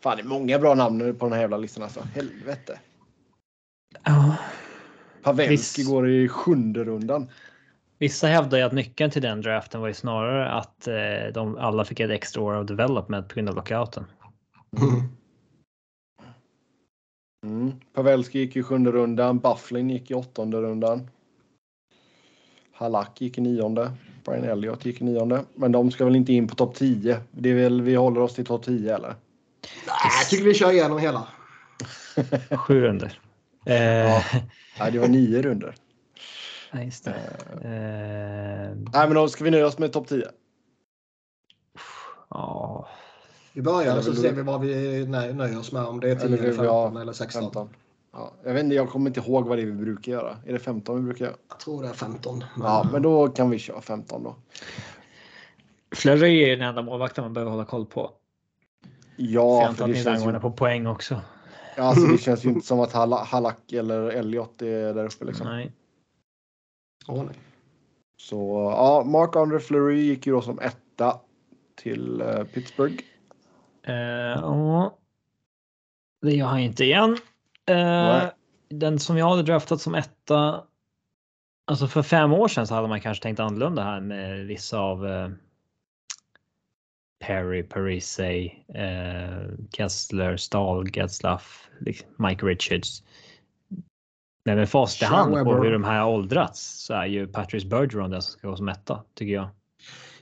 [0.00, 2.00] Fan, det är många bra namn på den här jävla listan alltså.
[2.00, 2.80] Helvete.
[4.04, 4.36] Ja.
[5.24, 5.88] Pavelski Viss...
[5.88, 7.28] går i sjunde rundan.
[7.98, 11.84] Vissa hävdar ju att nyckeln till den draften var ju snarare att eh, de alla
[11.84, 14.04] fick ett extra år av development på grund av lockouten.
[14.82, 15.02] Mm.
[17.46, 17.72] Mm.
[17.94, 19.38] Pavelski gick i sjunde rundan.
[19.38, 21.10] Bufflin gick i åttonde rundan.
[22.72, 23.92] Halak gick i nionde.
[24.24, 25.44] Brian Elliott gick i nionde.
[25.54, 27.20] Men de ska väl inte in på topp 10?
[27.30, 29.08] Det är väl vi håller oss till topp 10 eller?
[29.08, 31.28] Nej, jag tycker vi kör igenom hela.
[32.56, 33.20] Sju runder.
[33.66, 33.76] Eh.
[33.76, 34.22] Ja.
[34.78, 35.74] Nej, det var nio runder.
[36.72, 37.10] Ja, just det.
[37.10, 38.76] Eh.
[38.92, 40.28] Nej, men då ska vi nöja oss med topp 10.
[42.28, 42.88] Ja.
[43.52, 45.84] Vi börjar så ser vi vad vi nöjer oss med.
[45.84, 47.42] Om det är 10, eller 15 eller 16.
[47.42, 47.68] 15.
[48.12, 50.36] Ja, jag, vet inte, jag kommer inte ihåg vad det är vi brukar göra.
[50.46, 51.36] Är det 15 vi brukar göra?
[51.48, 52.38] Jag tror det är 15.
[52.38, 52.66] Men...
[52.66, 54.36] Ja, men då kan vi köra 15 då.
[55.94, 58.10] Flurry är den enda målvakten man behöver hålla koll på.
[59.16, 60.40] Ja, för det känns ju...
[60.40, 61.20] på poäng också.
[61.76, 62.92] Ja, alltså det känns ju inte som att
[63.28, 65.46] Halak eller Elliot är där uppe liksom.
[65.46, 65.72] Nej.
[67.06, 67.34] Oh, nej.
[68.16, 71.20] Så ja, Mark Andre Fleury gick ju då som etta
[71.74, 73.04] till uh, Pittsburgh.
[73.88, 74.98] Uh, ja.
[76.22, 77.16] Det gör han inte igen.
[77.70, 78.22] Uh,
[78.68, 80.64] den som jag hade draftat som etta.
[81.66, 85.04] Alltså för fem år sedan så hade man kanske tänkt annorlunda här med vissa av
[85.04, 85.30] uh,
[87.26, 93.02] Perry, Parise, uh, Kessler, Stahl, Getzlaff, liksom Mike Richards.
[94.44, 98.10] Men med fast i hand på hur de här åldrats så är ju Patrice Bergeron
[98.10, 99.48] den som ska gå som etta tycker jag.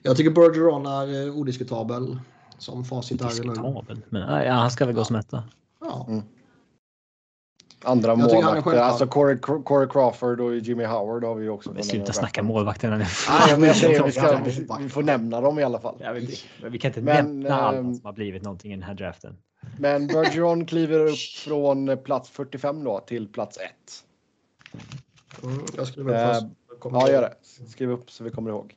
[0.03, 2.19] Jag tycker Bergeron är odiskutabel
[2.59, 3.97] som facit är.
[4.09, 5.45] Men ja, han ska väl gå som etta.
[5.81, 6.07] Ja.
[6.09, 6.23] Mm.
[7.85, 11.73] Andra målvakter, alltså Corey, Corey, Crawford och Jimmy Howard har vi också.
[11.73, 13.05] Vi slutar snacka målvakterna nu.
[13.29, 14.41] Nej, men jag säger, vi, ska,
[14.79, 15.97] vi, får nämna dem i alla fall.
[15.99, 16.39] Ja, vi,
[16.71, 19.37] vi kan inte men, nämna alla ehm, som har blivit någonting i den här draften.
[19.79, 23.71] Men Bergeron kliver upp från plats 45 då till plats 1.
[25.43, 26.43] Mm, jag skriver upp.
[26.87, 27.35] Uh, ja, gör det.
[27.69, 28.75] Skriv upp så vi kommer ihåg.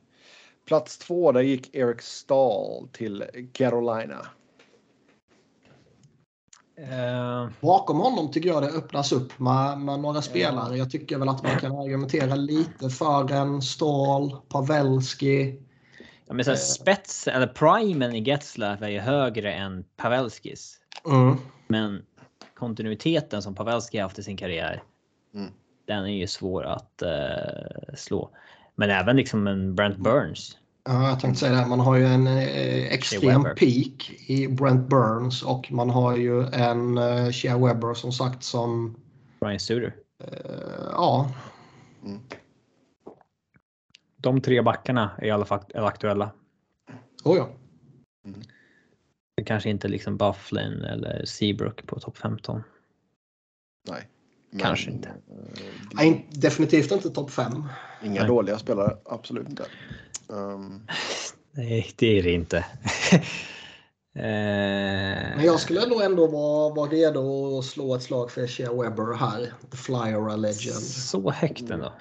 [0.66, 4.26] Plats 2, där gick Eric Stahl till Carolina.
[6.78, 10.76] Uh, Bakom honom tycker jag det öppnas upp med, med några spelare.
[10.76, 15.62] Jag tycker väl att man kan argumentera lite för en Stahl, Pavelski.
[16.26, 20.78] Ja, men så uh, spets eller primen i Getzlaff är ju högre än Pavelskis.
[21.06, 21.36] Mm.
[21.66, 22.02] Men
[22.54, 24.82] kontinuiteten som Pavelski haft i sin karriär.
[25.34, 25.50] Mm.
[25.86, 28.30] Den är ju svår att uh, slå.
[28.74, 30.58] Men även liksom en Brent Burns.
[30.88, 31.66] Ja, jag tänkte säga det.
[31.66, 36.98] Man har ju en eh, extrem peak i Brent Burns och man har ju en
[36.98, 38.96] eh, Shea Webber som sagt som...
[39.40, 39.96] Brian Suter.
[40.24, 40.28] Eh,
[40.92, 41.32] ja.
[42.04, 42.20] Mm.
[44.16, 46.30] De tre backarna är i alla fall aktuella.
[47.24, 47.48] Oh ja.
[48.26, 48.42] Mm.
[49.36, 52.62] Det kanske inte liksom Bufflin eller Seabrook på topp 15.
[53.88, 54.08] Nej.
[54.58, 55.14] Kanske inte.
[55.92, 57.52] Nej, definitivt inte topp 5.
[58.02, 58.28] Inga Nej.
[58.28, 59.64] dåliga spelare, absolut inte.
[60.28, 60.86] Um...
[61.50, 62.66] Nej, det är det inte.
[64.12, 69.14] Men jag skulle nog ändå vara, vara redo att slå ett slag för Shea Webber
[69.14, 69.52] här.
[69.70, 70.82] The Flyer Legend.
[70.82, 71.92] Så högt ändå?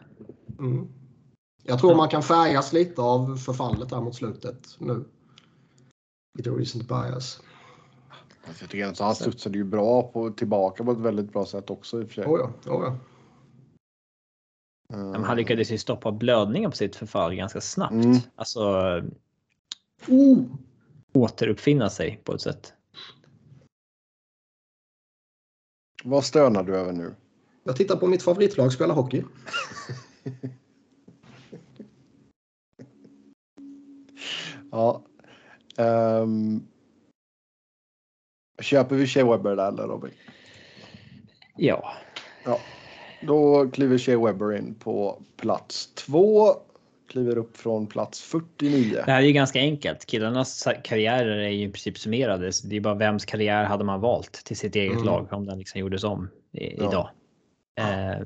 [0.60, 0.88] Mm.
[1.64, 5.06] Jag tror man kan färgas lite av förfallet här mot slutet nu.
[6.38, 7.42] Lite recent bias.
[8.48, 11.70] Alltså, jag tycker att han studsade ju bra på, tillbaka på ett väldigt bra sätt
[11.70, 12.26] också i och för sig.
[12.26, 12.98] Oh ja, oh ja.
[14.88, 17.94] Men han lyckades ju stoppa blödningen på sitt förfall ganska snabbt.
[17.94, 18.18] Mm.
[18.36, 18.62] Alltså
[20.08, 20.44] Oh!
[21.14, 22.74] återuppfinna sig på ett sätt.
[26.04, 27.16] Vad stönar du över nu?
[27.64, 29.24] Jag tittar på mitt favoritlag spela hockey.
[34.72, 35.02] Ja.
[35.78, 36.68] Um,
[38.62, 40.12] köper vi Shea Webber där eller Robin?
[41.58, 41.94] Ja,
[43.28, 46.48] Då kliver Shea Webber in på plats två.
[47.10, 49.02] Kliver upp från plats 49.
[49.06, 50.06] det här är ju ganska enkelt.
[50.06, 52.54] Killarnas karriärer är ju i princip summerade.
[52.54, 55.06] Så det är bara vems karriär hade man valt till sitt eget Mm.
[55.06, 56.88] lag om den liksom gjordes om i, Ja.
[56.90, 57.10] idag.
[57.80, 58.24] Eh,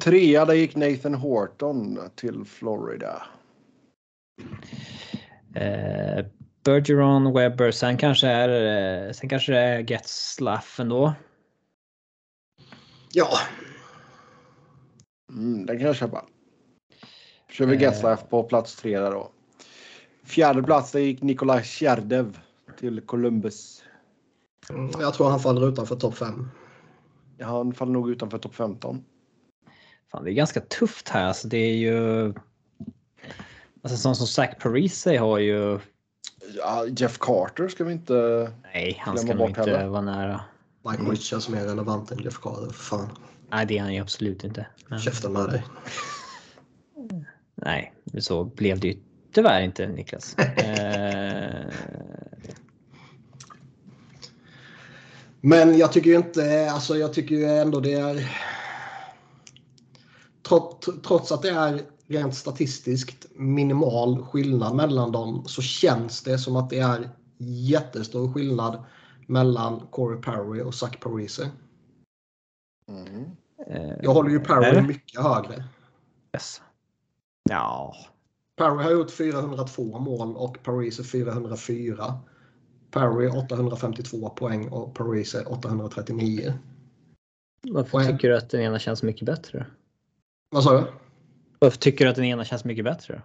[0.00, 3.22] Trea där gick Nathan Horton till Florida.
[5.54, 6.24] eh,
[6.64, 11.12] Bergeron, Webber, sen kanske är eh, sen kanske det är Getzlaff ändå.
[13.14, 13.38] Ja,
[15.32, 16.24] Mm, den kan jag köpa.
[17.50, 17.82] Kör vi Eh.
[17.82, 19.30] Getzlaff på plats tre där då.
[20.24, 22.38] Fjärde plats där gick Nikolaj Tjärdev
[22.78, 23.82] till Columbus.
[24.70, 26.48] Mm, jag tror han faller utanför topp 5.
[27.38, 29.04] Ja, Han faller nog utanför topp 15.
[30.10, 31.24] Fan, det är ganska tufft här.
[31.24, 32.26] Alltså, det är ju...
[33.82, 35.78] Alltså sån som Zach Parise har ju...
[36.56, 38.50] Ja, Jeff Carter ska vi inte...
[38.74, 39.86] Nej, han ska nog bort inte heller.
[39.86, 40.40] vara nära.
[40.84, 41.10] Mike Mm.
[41.10, 42.66] Rich känns mer relevant än Jeff Carter.
[42.66, 43.08] För fan.
[43.50, 44.66] Nej, det är han ju absolut inte.
[44.88, 45.64] Men, Käften med dig.
[47.54, 48.96] nej, så blev det ju
[49.32, 50.36] tyvärr inte Niklas.
[50.56, 51.72] Eh,
[55.46, 58.30] Men jag tycker ju inte, alltså jag tycker ju ändå det är...
[60.48, 66.56] Trots, trots att det är rent statistiskt minimal skillnad mellan dem så känns det som
[66.56, 68.84] att det är jättestor skillnad
[69.26, 71.50] mellan Corey Perry och Zach Parise.
[72.88, 73.24] Mm.
[74.02, 75.64] Jag håller ju Perry mycket högre.
[76.34, 76.62] yes.
[77.50, 77.94] Ja,
[78.56, 82.20] Perry har gjort 402 mål och Parise 404.
[82.90, 86.52] Perry 852 poäng och Parise 839.
[87.62, 88.06] varför Poäng.
[88.06, 89.66] tycker du att den ena känns mycket bättre?
[90.50, 90.86] Vad sa du?
[91.58, 93.22] Varför tycker du att den ena känns mycket bättre?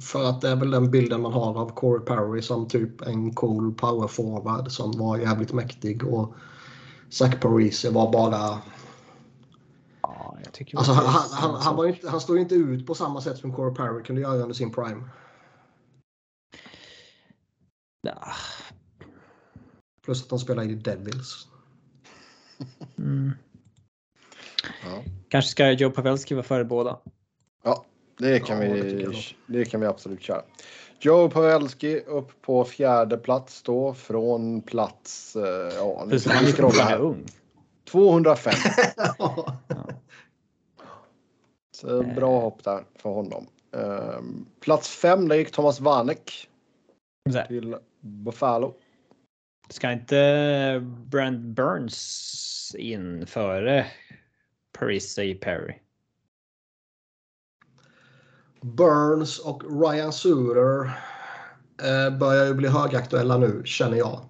[0.00, 3.34] För att det är väl den bilden man har av Corey Perry som typ en
[3.34, 6.34] cool power forward som var jävligt mäktig och
[7.08, 8.58] Zach Parise var bara...
[10.02, 12.94] Ja, jag tycker Alltså han, han, han, var inte, han stod ju inte ut på
[12.94, 15.08] samma sätt som Corey Perry kunde göra under sin prime.
[18.02, 18.32] Ja,
[20.04, 21.48] Plus att han spelade i Devils.
[22.98, 23.32] mm.
[24.84, 25.04] Ja.
[25.28, 26.98] Kanske ska Joe Pavelski vara före båda.
[28.18, 29.16] Det kan, Ja, vi,
[29.46, 30.42] det kan vi absolut köra.
[31.00, 35.36] Joe Pavelski upp på fjärde plats då från plats...
[35.36, 36.98] eh, Ja, nu ska han vi scrolla här.
[37.00, 37.26] ung.
[37.84, 38.52] 205.
[39.18, 39.56] Ja.
[41.76, 43.46] Så bra hopp där för honom.
[43.76, 46.48] Ehm, plats fem, där gick Thomas Vanek
[47.48, 48.74] till Buffalo.
[49.68, 53.86] Ska inte Brent Burns in före
[54.78, 55.74] Parise Perry?
[58.64, 60.84] Burns och Ryan Suter
[61.82, 64.20] eh, börjar ju bli högaktuella nu känner jag.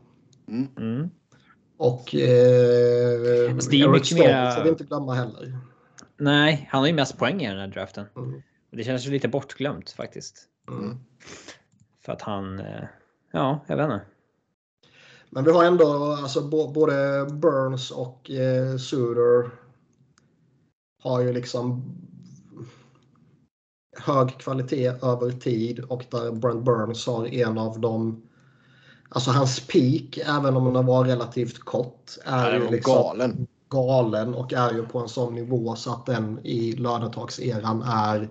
[0.48, 1.10] Mm.
[1.76, 2.26] Och eh, det
[3.26, 5.58] är Eric mycket Stone mera- får vi inte glömma heller.
[6.16, 8.06] Nej, han har ju mest poäng i den här draften.
[8.16, 8.42] Mm.
[8.70, 10.48] Det känns ju lite bortglömt faktiskt.
[10.68, 10.98] Mm.
[12.04, 12.84] För att han, eh,
[13.32, 14.00] ja, jag vet inte.
[15.30, 19.50] Men vi har ändå alltså, både Burns och eh, Suter
[21.02, 21.94] har ju liksom
[24.04, 28.22] hög kvalitet över tid och där Brent Burns har en av de
[29.08, 33.46] Alltså hans peak, även om den var relativt kort, är ju liksom galen.
[33.68, 38.28] galen och är ju på en sån nivå så att den i lönetagseran är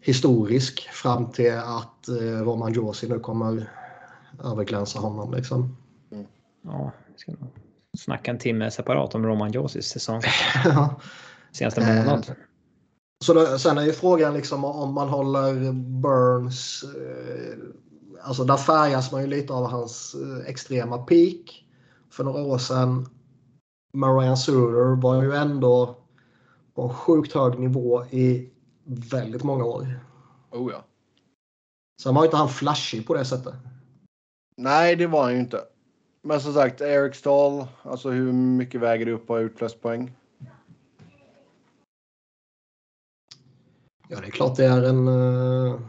[0.00, 2.14] historisk fram till att eh,
[2.44, 3.70] Roman Josi nu kommer
[4.44, 5.34] överglänsa honom.
[5.34, 5.76] Liksom.
[6.62, 7.50] Ja, vi ska nog
[7.98, 10.22] snacka en timme separat om Roman Josis säsong.
[11.52, 12.26] Senaste Eh, månad.
[13.24, 16.84] Så då, sen är ju frågan liksom om man håller Burns...
[16.84, 17.58] Eh,
[18.22, 21.64] alltså där färgas man ju lite av hans eh, extrema peak.
[22.10, 23.06] För några år sedan.
[23.92, 25.96] Marian Suter var ju ändå
[26.74, 28.50] på en sjukt hög nivå i
[28.84, 30.00] väldigt många år.
[30.50, 30.84] Oh, ja.
[32.02, 33.54] Sen var ju inte han flashig på det sättet.
[34.56, 35.60] Nej, det var han ju inte.
[36.22, 40.17] Men som sagt, Eric Stahl, alltså hur mycket väger det upp att ha utlöst poäng?
[44.08, 45.80] Ja, det är klart det är en uh,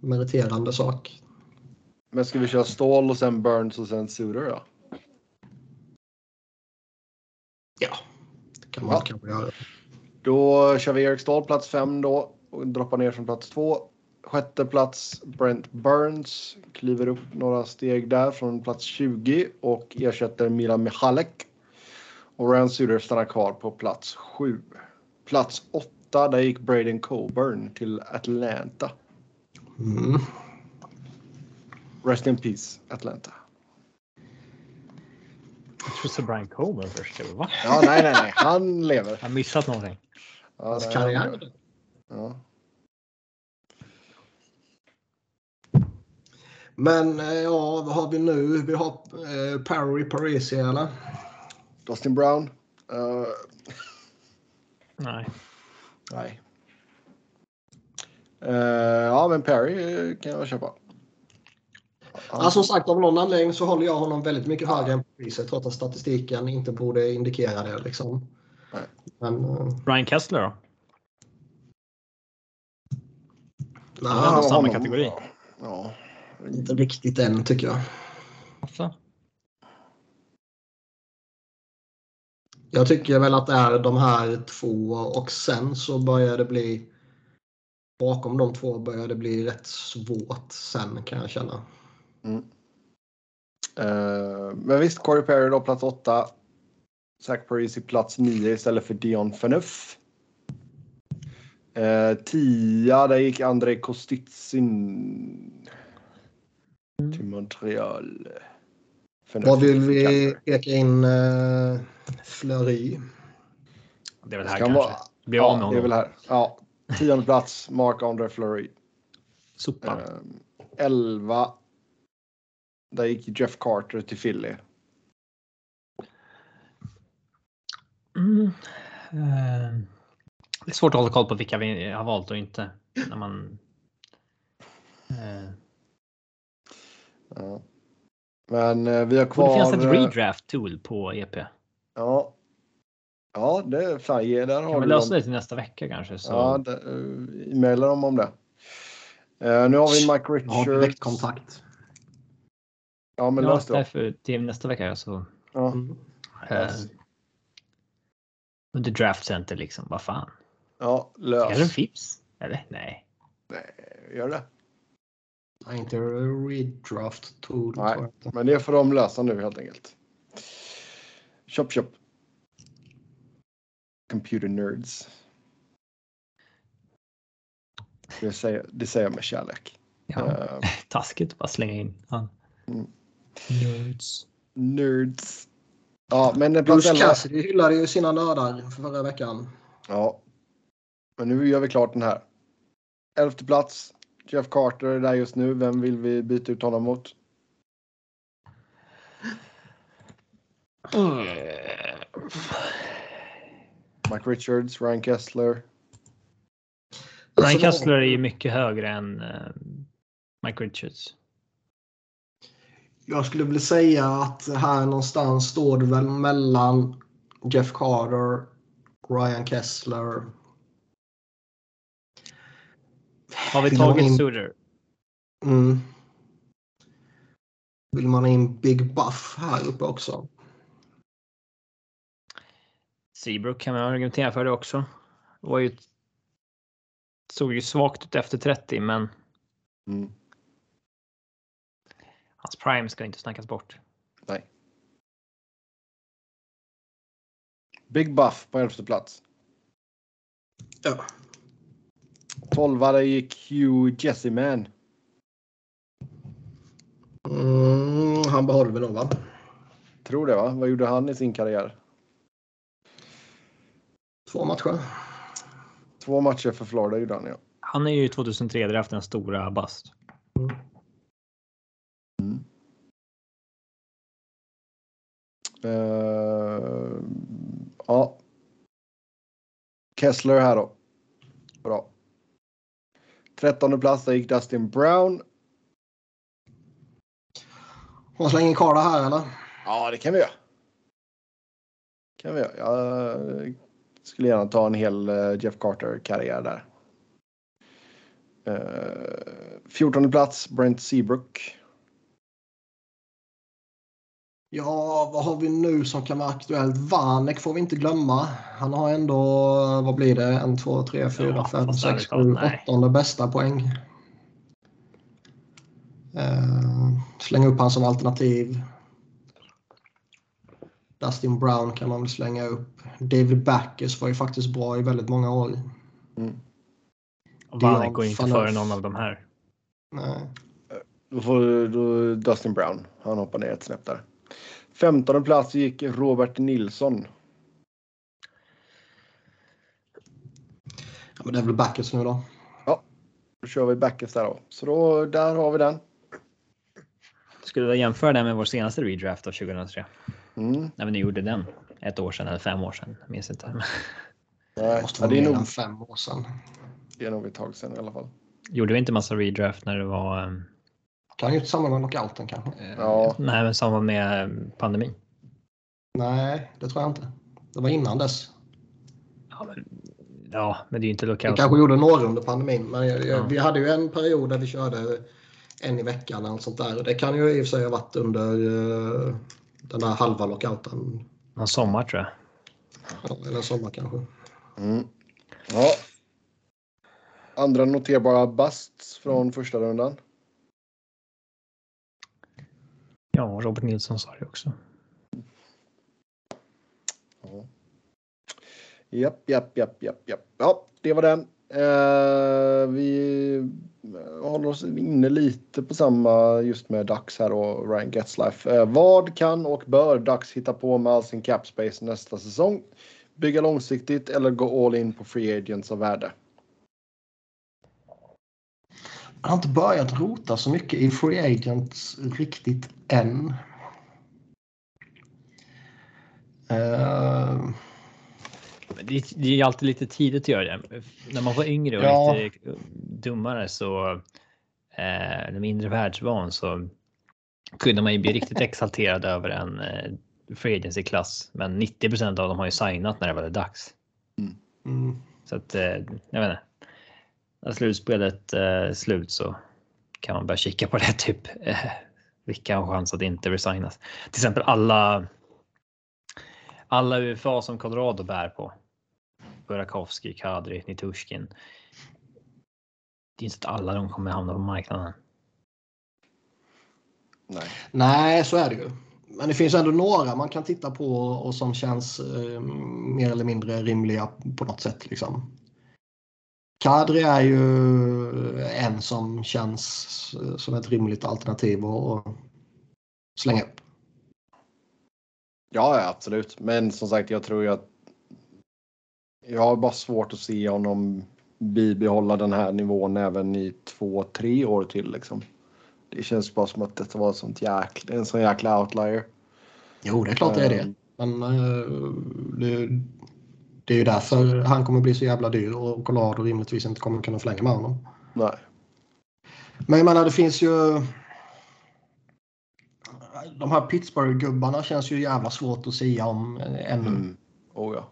[0.00, 1.22] meriterande sak.
[2.12, 4.62] Men ska vi köra Stål och sen Burns och sen Suter då?
[7.80, 7.96] Ja,
[8.60, 9.00] det kan man ja.
[9.00, 9.50] kanske göra.
[10.22, 13.78] Då kör vi Erik Ståhl plats 5 då och droppar ner från plats 2.
[14.22, 20.82] Sjätte plats Brent Burns kliver upp några steg där från plats 20 och ersätter Milan
[20.82, 21.46] Michalek.
[22.36, 24.62] Och Ryan Suter stannar kvar på plats 7.
[25.24, 28.90] Plats 8 där gick Braden Coburn till Atlanta.
[29.78, 30.20] Mm.
[32.04, 33.32] Rest in peace Atlanta.
[35.84, 37.20] Jag trodde så Brian Coburn först.
[37.34, 37.50] Va?
[37.64, 38.32] Ja, nej, nej, nej.
[38.34, 39.10] Han lever.
[39.10, 39.98] Jag har missat någonting.
[40.56, 41.52] Ja, Hans karriär.
[42.08, 42.40] Ja.
[46.74, 48.62] Men eh, ja, vad har vi nu?
[48.62, 50.88] Vi har eh, Parry Parisi eller?
[51.84, 52.50] Dustin Brown.
[52.92, 53.26] Uh...
[54.96, 55.26] Nej.
[56.12, 56.40] Nej.
[58.46, 58.54] Uh,
[59.04, 60.72] ja, men Perry kan jag köpa.
[62.12, 62.44] Han...
[62.44, 65.48] Ja, som sagt, av någon anledning så håller jag honom väldigt mycket högre än priset
[65.48, 67.78] trots att statistiken inte borde indikera det.
[67.78, 68.26] Liksom.
[68.72, 68.82] Nej.
[69.18, 69.78] Men, uh...
[69.84, 70.52] Brian Kessler då?
[74.00, 74.72] Nej, han är samma honom...
[74.72, 75.12] kategori.
[75.62, 75.92] Ja.
[76.46, 77.80] Inte riktigt än tycker jag.
[78.60, 78.94] Alltså.
[82.70, 86.88] Jag tycker väl att det är de här två och sen så börjar det bli
[87.98, 91.62] bakom de två börjar det bli rätt svårt sen kan jag känna.
[92.22, 92.44] Mm.
[93.80, 96.26] Uh, men visst, Corey Perry då plats 8.
[97.22, 99.98] Zach Parisi plats 9 istället för Dion Phaneuf.
[101.78, 105.52] Uh, tia, där gick Andrei Kostitsin
[107.12, 108.28] till Montreal.
[109.32, 111.80] Vad vill vi peka in uh,
[112.24, 113.00] Fleury?
[114.24, 114.74] Det är väl här kanske.
[114.74, 114.96] Vara,
[115.26, 115.74] Bli av med honom.
[115.74, 116.16] Det är väl här.
[116.28, 116.58] Ja,
[116.98, 118.70] tionde plats, Mark-André Fleury.
[119.56, 119.96] Sopa.
[119.96, 120.02] Uh,
[120.76, 121.54] elva.
[122.90, 124.54] Där gick Jeff Carter till Philly.
[128.16, 128.42] Mm.
[128.42, 128.50] Uh,
[130.64, 132.70] det är svårt att hålla koll på vilka vi har valt och inte.
[133.08, 133.58] När man...
[135.10, 135.50] Uh.
[138.50, 139.58] Men eh, vi har kvar...
[139.58, 141.36] Det finns ett redraft tool på EP.
[141.94, 142.34] Ja.
[143.32, 146.18] Ja, det är fan, ge, där har kan vi lösa det till nästa vecka kanske?
[146.18, 146.32] Så...
[146.32, 148.28] Ja, det, uh, e-maila dem om det.
[149.44, 150.66] Uh, nu har vi Mike Richards.
[150.66, 151.62] Ja, direktkontakt.
[153.16, 153.72] Ja, men ja, lös det.
[153.72, 155.24] Därför till nästa vecka så.
[155.52, 155.72] Ja.
[155.72, 155.90] Mm.
[156.50, 156.68] Uh,
[158.72, 160.30] under draft center liksom, vad fan.
[160.78, 161.50] Ja, lös.
[161.50, 162.22] Är det en Fips?
[162.38, 162.66] Eller?
[162.68, 163.06] Nej.
[163.48, 163.74] Nej,
[164.14, 164.42] gör det.
[165.66, 167.74] Nej, inte redraft tool.
[167.76, 167.96] Nej,
[168.32, 169.96] men det får de lösa nu helt enkelt.
[171.46, 171.86] Chop chop.
[174.12, 175.08] Computer nerds.
[178.20, 179.78] Det säger, det säger jag med kärlek.
[180.06, 182.28] Ja, uh, taskigt bara slänga in han.
[182.66, 182.86] Mm.
[183.48, 184.26] Nerds.
[184.54, 185.48] Nerds.
[186.10, 189.48] Ja, men Bruce Cassidy hyllade ju sina nördar förra veckan.
[189.88, 190.20] Ja.
[191.16, 192.22] Men nu gör vi klart den här.
[193.18, 193.94] Elfte plats.
[194.32, 195.54] Jeff Carter är där just nu.
[195.54, 197.14] Vem vill vi byta ut honom mot?
[200.94, 201.26] Mm.
[204.10, 205.62] Mike Richards, Ryan Kessler.
[207.36, 209.52] Ryan Kessler är ju mycket högre än uh,
[210.42, 211.14] Mike Richards.
[213.06, 217.02] Jag skulle vilja säga att här någonstans står det väl mellan
[217.52, 218.46] Jeff Carter,
[219.08, 220.22] Ryan Kessler.
[223.52, 224.16] Har vi tagit in...
[224.16, 224.52] Suter?
[225.44, 225.78] Mm.
[227.96, 230.28] Vill man ha in Big Buff här uppe också?
[233.16, 234.84] Seabrook kan man argumentera för det också.
[235.40, 235.76] Det var ju,
[237.32, 239.08] såg ju svagt ut efter 30 men
[239.86, 240.12] mm.
[242.36, 243.78] hans prime ska inte snackas bort.
[244.26, 244.46] Nej.
[247.88, 249.22] Big Buff på elfte plats.
[250.82, 251.04] Ja.
[252.50, 254.68] Tolvare gick Hugh Jesseman.
[257.30, 259.08] Mm, han behåller väl nog va?
[260.02, 260.50] Tror det va?
[260.50, 261.76] Vad gjorde han i sin karriär?
[264.32, 264.78] Två matcher.
[265.98, 267.36] Två matcher för Florida gjorde han ja.
[267.60, 269.92] Han är ju 2003 draft den stora bast.
[270.38, 270.56] Mm.
[272.22, 272.44] Mm.
[275.64, 277.02] Uh,
[277.86, 278.18] ja.
[280.00, 280.72] Kessler här då.
[281.62, 281.89] Bra.
[283.40, 285.22] Trettonde plats där gick Dustin Brown.
[288.30, 289.22] Slänger in Karla här eller?
[289.66, 290.30] Ja, det kan vi göra.
[292.22, 292.56] Kan vi göra.
[292.56, 293.54] Jag
[294.02, 296.64] skulle gärna ta en hel eh, Jeff Carter-karriär där.
[298.44, 301.59] Eh, 14 plats, Brent Seabrook.
[304.52, 306.76] Ja, vad har vi nu som kan vara aktuellt?
[306.76, 308.28] Vanek får vi inte glömma.
[308.58, 309.16] Han har ändå,
[309.80, 313.70] vad blir det, en, två, tre, fyra, Ja, fem, sex, sju, åttonde bästa poäng.
[316.14, 318.60] Eh, slänga upp han som alternativ.
[320.98, 322.82] Dustin Brown kan man väl slänga upp.
[322.98, 325.50] David Backes var ju faktiskt bra i väldigt många år.
[326.16, 326.40] Dion
[327.50, 329.24] Vanek går inte före någon av de här.
[329.96, 330.20] Nej.
[331.10, 332.86] Då får då Dustin Brown.
[333.02, 334.02] Han hoppar ner ett snäpp där.
[334.80, 337.06] 15 plats gick Robert Nilsson.
[341.18, 342.22] Ja, men det är väl Backes nu då.
[343.42, 344.40] Då kör vi backes där då.
[344.48, 345.78] Så då, där har vi den.
[347.44, 349.84] Skulle du jämföra det med vår senaste redraft av 2003?
[350.36, 350.70] Mm.
[350.76, 351.44] När vi nu gjorde den.
[351.80, 352.96] Ett år sedan eller fem år sedan.
[353.00, 353.46] Jag minns inte.
[353.46, 356.24] Det Nej, måste ja, vara det, är mer nog, än fem år sedan.
[356.98, 358.08] det är nog ett tag sedan i alla fall.
[358.50, 360.22] Gjorde vi inte massa redraft när det var?
[360.22, 360.44] ehm,
[361.20, 362.50] Kan ha gjort samma med lockouten kanske.
[362.50, 363.14] eh, Ja.
[363.18, 364.94] Nej, men samma med ehm, pandemin.
[365.98, 367.12] Nej, det tror jag inte.
[367.54, 368.28] Det var innan dess.
[369.30, 369.64] Ja, men,
[370.32, 371.36] ja, men det är ju inte Vi lockout.
[371.36, 373.26] kanske gjorde några under pandemin, men jag, jag, Ja.
[373.28, 374.78] vi hade ju en period där vi körde
[375.62, 376.78] en i veckan eller något sånt där.
[376.78, 379.14] Och Det kan ju i och för sig ha varit under eh,
[379.62, 381.04] den där halva lockouten.
[381.34, 382.10] Någon sommar tror jag.
[383.08, 383.96] Ja, Eller sommar kanske.
[384.58, 384.86] Mm.
[385.52, 385.66] Ja.
[387.34, 389.96] Andra noterbara busts från första rundan.
[393.10, 394.52] Ja, Robert Nilsson sa det också.
[397.22, 397.44] Ja.
[398.90, 400.26] Japp, japp, japp, japp, japp.
[400.38, 401.26] Ja, det var den.
[401.54, 403.50] Eh, vi
[404.22, 408.56] håller oss inne lite på samma just med Dax här och Ryan Getzlife.
[408.56, 412.62] Eh, vad kan och bör Dax hitta på med all sin cap space nästa säsong?
[413.14, 416.12] Bygga långsiktigt eller gå all in på free agents av värde?
[419.22, 423.34] Han har inte börjat rota så mycket i Free Agents riktigt än.
[428.76, 430.82] Men Det, är- det är alltid lite tidigt att göra det.
[431.12, 432.14] När man var yngre och Ja.
[432.14, 432.38] lite
[432.82, 433.92] dummare så
[434.76, 436.68] eh, eller mindre världsvan så
[437.58, 439.90] kunde man ju bli riktigt exalterad över en eh,
[440.36, 441.30] free agency-klass.
[441.32, 443.74] Men 90% av dem har ju signat när det var dags.
[444.64, 444.96] mm.
[445.24, 445.62] Så att eh,
[446.10, 446.38] jag vet inte.
[447.42, 449.36] När slutspelet är slut så
[450.00, 451.28] kan man börja kika på det typ.
[451.40, 451.56] Eh,
[452.24, 453.78] vilka har chans att inte resignas?
[454.10, 455.06] Till exempel alla.
[456.68, 458.52] Alla UFA som Colorado bär på.
[459.46, 461.28] Burakovsky, Kadri, Nitushkin.
[463.16, 464.92] Det är inte att alla de kommer hamna på marknaden.
[467.26, 467.48] Nej.
[467.70, 468.70] Nej, så är det ju.
[469.06, 473.24] Men det finns ändå några man kan titta på och som känns eh, mer eller
[473.24, 474.90] mindre rimliga på något sätt.
[474.90, 475.39] Liksom.
[476.60, 477.38] Kadri är ju
[478.42, 479.64] en som känns
[480.36, 482.04] som ett rimligt alternativ att
[483.20, 483.60] slänga upp.
[485.54, 486.40] Ja, absolut.
[486.40, 487.68] Men som sagt, jag tror ju att
[489.26, 491.02] jag har bara svårt att se honom
[491.38, 494.92] bibehålla den här nivån även i två, tre år till.
[494.92, 495.22] Liksom.
[495.88, 499.04] Det känns bara som att detta var sånt jäkla, en sån jäkla outlier.
[499.82, 500.74] Jo, det är klart det är det.
[501.02, 501.66] Ehm, Men eh,
[502.38, 502.68] det,
[503.70, 507.02] det är ju därför han kommer bli så jävla dyr och Colorado rimligtvis inte kommer
[507.02, 507.86] kunna förlänga med honom.
[508.12, 508.34] Nej.
[509.58, 510.50] Men jag menar, det finns ju...
[513.38, 516.88] De här Pittsburgh-gubbarna känns ju jävla svårt att säga om eh, ännu.
[516.88, 517.16] Mm.
[517.54, 517.88] Oh, ja.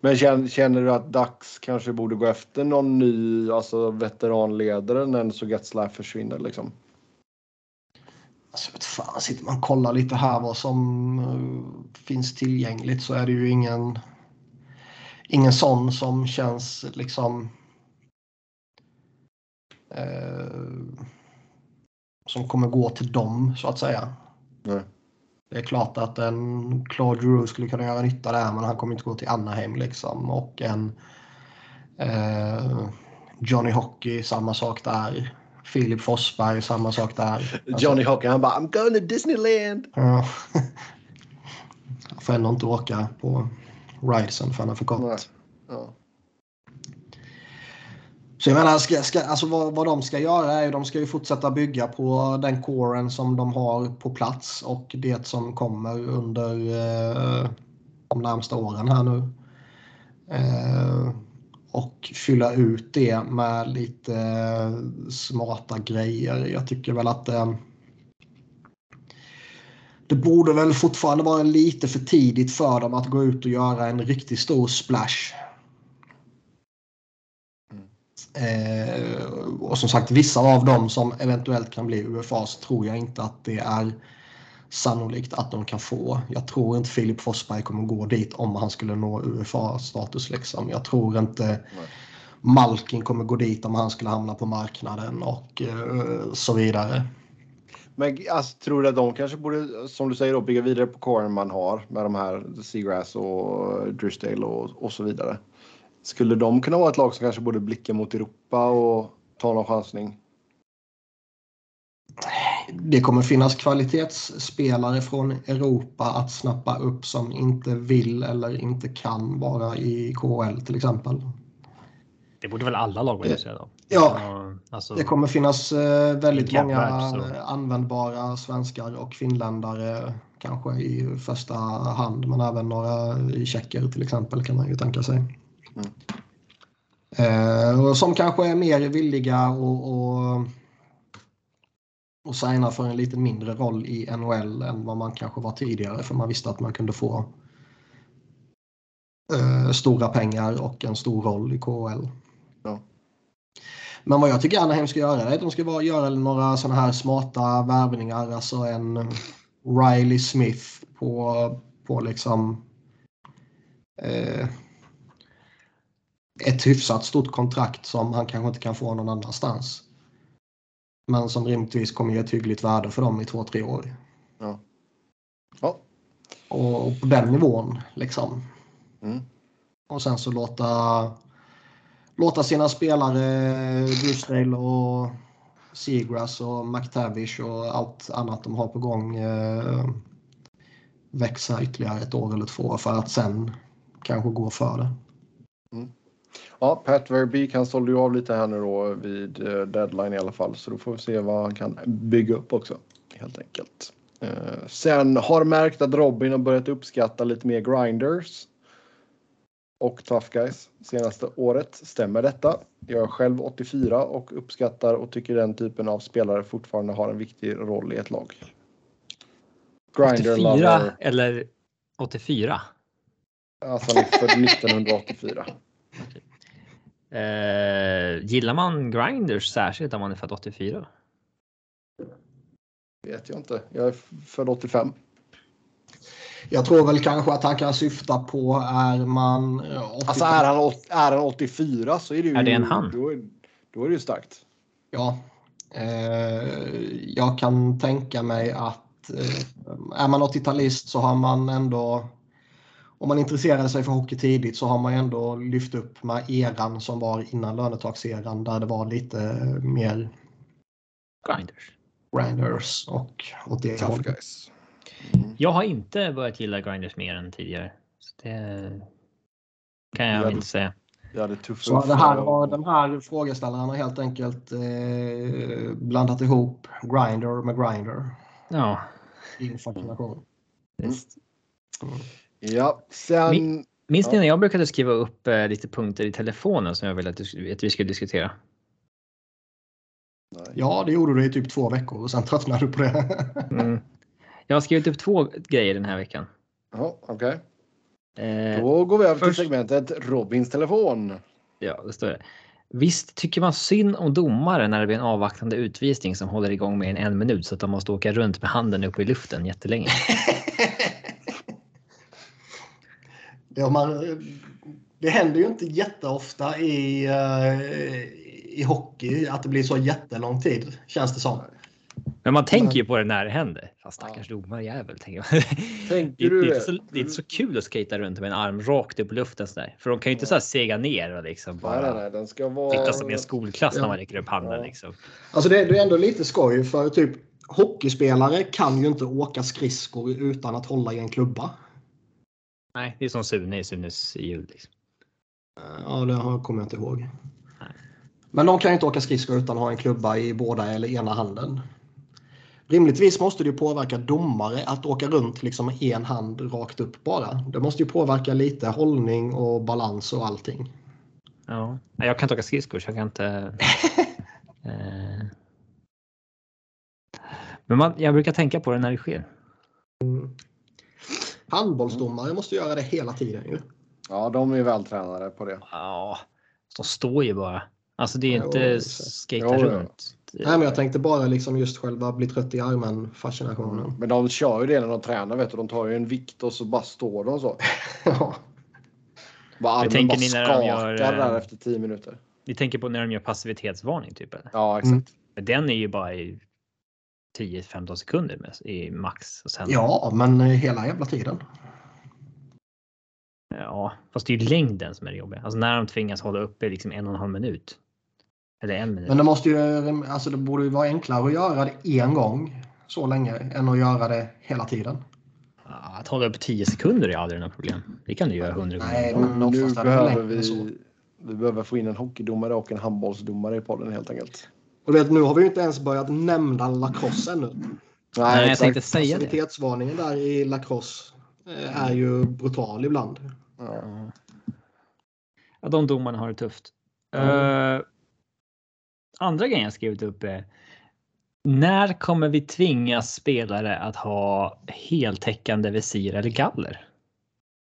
[0.00, 5.30] Men känner, känner du att Dax kanske borde gå efter någon ny alltså veteranledare när
[5.30, 6.38] så Getzlaff försvinner?
[6.38, 6.72] Liksom?
[8.50, 13.14] Alltså, vet fan, sitter man och kollar lite här vad som eh, finns tillgängligt så
[13.14, 13.98] är det ju ingen,
[15.28, 17.48] ingen sån som känns liksom
[19.90, 20.46] eh,
[22.26, 24.14] som kommer gå till dem så att säga.
[24.62, 24.80] Nej.
[25.50, 28.92] Det är klart att en Claude Giroux skulle kunna göra nytta där men han kommer
[28.92, 30.92] inte gå till Anaheim liksom och en
[31.98, 32.88] eh,
[33.40, 35.34] Johnny Hockey samma sak där.
[35.64, 37.24] Filip Forsberg samma sak där.
[37.32, 39.86] Alltså- Johnny Hockey, han bara I'm going to Disneyland.
[39.94, 40.24] Ja.
[42.10, 43.48] Han får ändå inte åka på
[44.02, 45.28] ridesen för han är för kort.
[45.68, 45.94] Ja.
[48.38, 50.98] Så jag menar, ska, ska, alltså vad, vad de ska göra är ju de ska
[50.98, 56.08] ju fortsätta bygga på den kåren som de har på plats och det som kommer
[56.08, 57.50] under eh,
[58.08, 59.28] de närmsta åren här nu.
[60.30, 61.10] Eh,
[61.70, 66.46] och fylla ut det med lite eh, smarta grejer.
[66.46, 67.54] Jag tycker väl att eh,
[70.08, 73.86] det borde väl fortfarande vara lite för tidigt för dem att gå ut och göra
[73.86, 75.34] en riktigt stor splash.
[78.34, 79.22] Eh,
[79.60, 83.44] och som sagt, vissa av dem som eventuellt kan bli UFAs tror jag inte att
[83.44, 83.92] det är
[84.70, 86.20] sannolikt att de kan få.
[86.28, 90.30] Jag tror inte Filip Forsberg kommer gå dit om han skulle nå UFA-status.
[90.30, 90.68] Liksom.
[90.68, 91.86] Jag tror inte Nej.
[92.40, 97.02] Malkin kommer gå dit om han skulle hamna på marknaden och eh, så vidare.
[97.98, 100.98] Men alltså, tror du att de kanske borde, som du säger, då, bygga vidare på
[100.98, 105.38] kåren man har med de här Seagrass och Drysdale och, och så vidare?
[106.02, 109.64] Skulle de kunna vara ett lag som kanske borde blicka mot Europa och ta någon
[109.64, 110.16] chansning?
[112.72, 119.40] Det kommer finnas kvalitetsspelare från Europa att snappa upp som inte vill eller inte kan
[119.40, 121.22] vara i KHL till exempel.
[122.40, 123.68] Det borde väl alla lag vara intresserade av?
[123.88, 124.20] Ja,
[124.70, 126.78] alltså, det kommer finnas eh, väldigt många
[127.46, 134.44] användbara svenskar och finländare kanske i första hand, men även några i tjecker till exempel
[134.44, 135.16] kan man ju tänka sig.
[135.76, 135.88] Mm.
[137.16, 140.40] Eh, som kanske är mer villiga och, och,
[142.24, 146.02] och signa för en lite mindre roll i NHL än vad man kanske var tidigare
[146.02, 147.24] för man visste att man kunde få
[149.34, 152.08] eh, stora pengar och en stor roll i KHL.
[154.04, 156.80] Men vad jag tycker Anaheim ska göra är att de ska bara göra några sådana
[156.80, 158.32] här smarta värvningar.
[158.32, 159.12] Alltså en
[159.64, 160.64] Riley Smith
[160.98, 162.64] på, på liksom
[164.02, 164.48] eh,
[166.44, 169.82] ett hyfsat stort kontrakt som han kanske inte kan få någon annanstans.
[171.10, 173.94] Men som rimligtvis kommer ge ett hyggligt värde för dem i två, tre år.
[174.38, 174.58] Ja.
[175.60, 175.78] ja.
[176.48, 178.42] Och på den nivån liksom.
[179.02, 179.20] Mm.
[179.88, 180.66] Och sen så låta
[182.18, 185.10] låta sina spelare, Drysdale och
[185.72, 189.90] Seagrass och McTavish och allt annat de har på gång eh,
[191.10, 193.50] växa ytterligare ett år eller två för att sen
[194.02, 194.88] kanske gå för det.
[195.72, 195.88] Mm.
[196.58, 200.18] Ja, Pat Verbeek han sålde ju av lite här nu då vid eh, deadline i
[200.18, 202.78] alla fall så då får vi se vad han kan bygga upp också
[203.14, 203.92] helt enkelt.
[204.20, 208.46] Eh, sen har märkt att Robin har börjat uppskatta lite mer grinders
[209.78, 211.74] och Tough Guys senaste året.
[211.74, 212.60] Stämmer detta?
[212.86, 217.18] Jag är själv 84 och uppskattar och tycker den typen av spelare fortfarande har en
[217.18, 218.34] viktig roll i ett lag.
[219.96, 220.96] Grinder 84 lover.
[221.00, 221.48] eller
[221.98, 222.60] 84?
[223.66, 225.46] Alltså han är född 1984.
[227.10, 230.86] Eh, gillar man grinders särskilt om man är född 84?
[233.06, 233.62] Vet jag inte.
[233.72, 233.92] Jag är
[234.26, 234.92] född 85.
[236.50, 239.60] Jag tror väl kanske att han kan syfta på är man...
[239.60, 242.34] 80, alltså är han, är han 84 så är det ju...
[242.34, 242.90] Är det en han?
[242.92, 243.12] Då,
[243.74, 244.34] då är det ju starkt.
[244.90, 245.18] Ja.
[245.70, 246.48] Eh,
[247.06, 252.08] jag kan tänka mig att eh, är man 80-talist så har man ändå...
[253.00, 256.80] Om man intresserade sig för hockey tidigt så har man ändå lyft upp med eran
[256.80, 259.18] som var innan lönetakseran där det var lite
[259.62, 260.08] mer...
[261.28, 261.72] Grinders.
[262.16, 264.50] Grinders och åt det Tough guys.
[265.14, 265.30] Mm.
[265.38, 267.72] Jag har inte börjat gilla grinders mer än tidigare.
[267.98, 268.80] Så det
[269.96, 270.72] kan jag inte säga.
[271.14, 276.68] Ja, det så det här har, den här frågeställaren har helt enkelt eh, blandat ihop
[276.82, 278.10] grinder med grinder.
[278.48, 278.80] Ja.
[279.38, 280.24] I fascination.
[280.82, 280.94] Mm.
[282.40, 283.64] Ja, sen...
[283.88, 284.20] Minns ni ja.
[284.20, 287.20] när jag brukade skriva upp eh, lite punkter i telefonen som jag ville att,
[287.52, 288.30] att vi skulle diskutera?
[290.36, 290.46] Nej.
[290.54, 292.90] Ja, det gjorde du i typ två veckor och sen tröttnade du på det.
[293.50, 293.80] mm.
[294.50, 296.26] Jag har skrivit upp två grejer den här veckan.
[296.72, 297.40] Ja, okej.
[298.16, 298.26] Okay.
[298.26, 299.36] Eh, Då går vi över först...
[299.36, 301.14] till segmentet Robins telefon.
[301.58, 302.22] Ja, det står det.
[302.70, 306.78] Visst tycker man synd om domare när det blir en avvaktande utvisning som håller igång
[306.78, 309.46] med en en minut så att de måste åka runt med handen uppe i luften
[309.46, 309.88] jättelänge.
[313.48, 314.18] ja, man,
[314.98, 317.62] det händer ju inte jätteofta i, uh,
[318.44, 321.40] i hockey att det blir så jättelång tid känns det som.
[322.28, 323.72] Men man tänker ju på det när det händer.
[323.82, 324.36] Fast stackars ja.
[324.36, 324.98] domarjävel.
[324.98, 325.42] Tänker man.
[325.88, 328.26] Tänker det, det, är inte så, det är inte så kul att skata runt med
[328.32, 329.76] en arm rakt upp i luften sådär.
[329.78, 332.26] För de kan ju inte så här sega ner och liksom bara nej, nej, den
[332.26, 332.70] ska vara...
[332.70, 333.80] sitta som i en skolklass ja.
[333.80, 334.52] när man räcker upp handen.
[334.52, 334.62] Ja.
[334.62, 334.94] Liksom.
[335.30, 337.10] Alltså det, det är ändå lite skoj för typ
[337.48, 341.50] hockeyspelare kan ju inte åka skridskor utan att hålla i en klubba.
[342.74, 344.50] Nej, det är som Sune i Sunes ljud.
[344.50, 344.72] Liksom.
[345.86, 346.98] Ja, det kommer jag inte ihåg.
[347.60, 347.68] Nej.
[348.30, 350.88] Men de kan ju inte åka skridskor utan att ha en klubba i båda eller
[350.88, 351.60] ena handen.
[352.70, 357.34] Rimligtvis måste det påverka domare att åka runt liksom med en hand rakt upp bara.
[357.34, 360.72] Det måste ju påverka lite hållning och balans och allting.
[361.46, 363.24] Ja, jag kan inte åka skridskor så jag kan inte...
[364.64, 365.26] eh...
[367.66, 369.26] Men man, jag brukar tänka på det när det sker.
[370.04, 370.36] Mm.
[371.48, 373.58] Handbollsdomare måste göra det hela tiden ju.
[374.08, 375.58] Ja, de är vältränade på det.
[375.70, 376.18] Ja,
[376.76, 377.62] de står ju bara.
[377.96, 378.80] Alltså det är Jo, inte
[379.36, 379.58] ja.
[379.58, 380.17] runt.
[380.32, 383.94] Nej, men jag tänkte bara liksom just själva bli trött i armen fascinationen.
[383.98, 385.56] Men de kör ju det när de tränar vet du.
[385.56, 387.58] De tar ju en vikt och så bara står de så.
[388.04, 388.36] Ja.
[389.58, 392.18] Bara armen tänker bara ni när de skakar gör, där eh, efter 10 minuter.
[392.46, 394.34] Ni tänker på när de gör passivitetsvarning typ?
[394.34, 394.50] Eller?
[394.52, 394.92] Ja exakt.
[395.36, 395.44] Mm.
[395.44, 396.40] Den är ju bara i
[397.38, 399.42] 10-15 sekunder med, i max.
[399.44, 401.42] Och sen, ja, men eh, hela jävla tiden.
[403.54, 405.40] ja, fast det är ju längden som är det jobbiga.
[405.40, 407.78] Alltså när de tvingas hålla uppe liksom en och en halv minut.
[408.62, 409.08] Eller en minut.
[409.08, 409.58] Men det måste ju,
[410.08, 413.78] alltså det borde ju vara enklare att göra det en gång så länge än att
[413.78, 414.96] göra det hela tiden.
[415.64, 417.80] Ja, Att hålla upp 10 sekunder är aldrig något problem.
[418.06, 419.28] Det kan du göra 100 Nej, gånger.
[419.28, 420.76] men nu behöver vi,
[421.22, 424.48] vi behöver få in en hockeydomare och en handbollsdomare i podden helt enkelt.
[424.86, 427.50] Och vet, nu har vi ju inte ens börjat nämna lacrosse ännu.
[428.16, 429.24] Nej, jag tänkte säga det.
[429.24, 431.14] Passivitetsvarningen där i lacrosse
[431.46, 433.20] eh, är ju brutal ibland.
[433.58, 433.84] Ja.
[435.60, 435.68] Ja.
[435.68, 436.68] De domarna har det tufft.
[437.10, 437.74] Ja.
[437.74, 437.82] Eh,
[439.18, 440.44] andra grejen jag skrivit upp är.
[441.44, 446.88] När kommer vi tvinga spelare att ha heltäckande visir eller galler?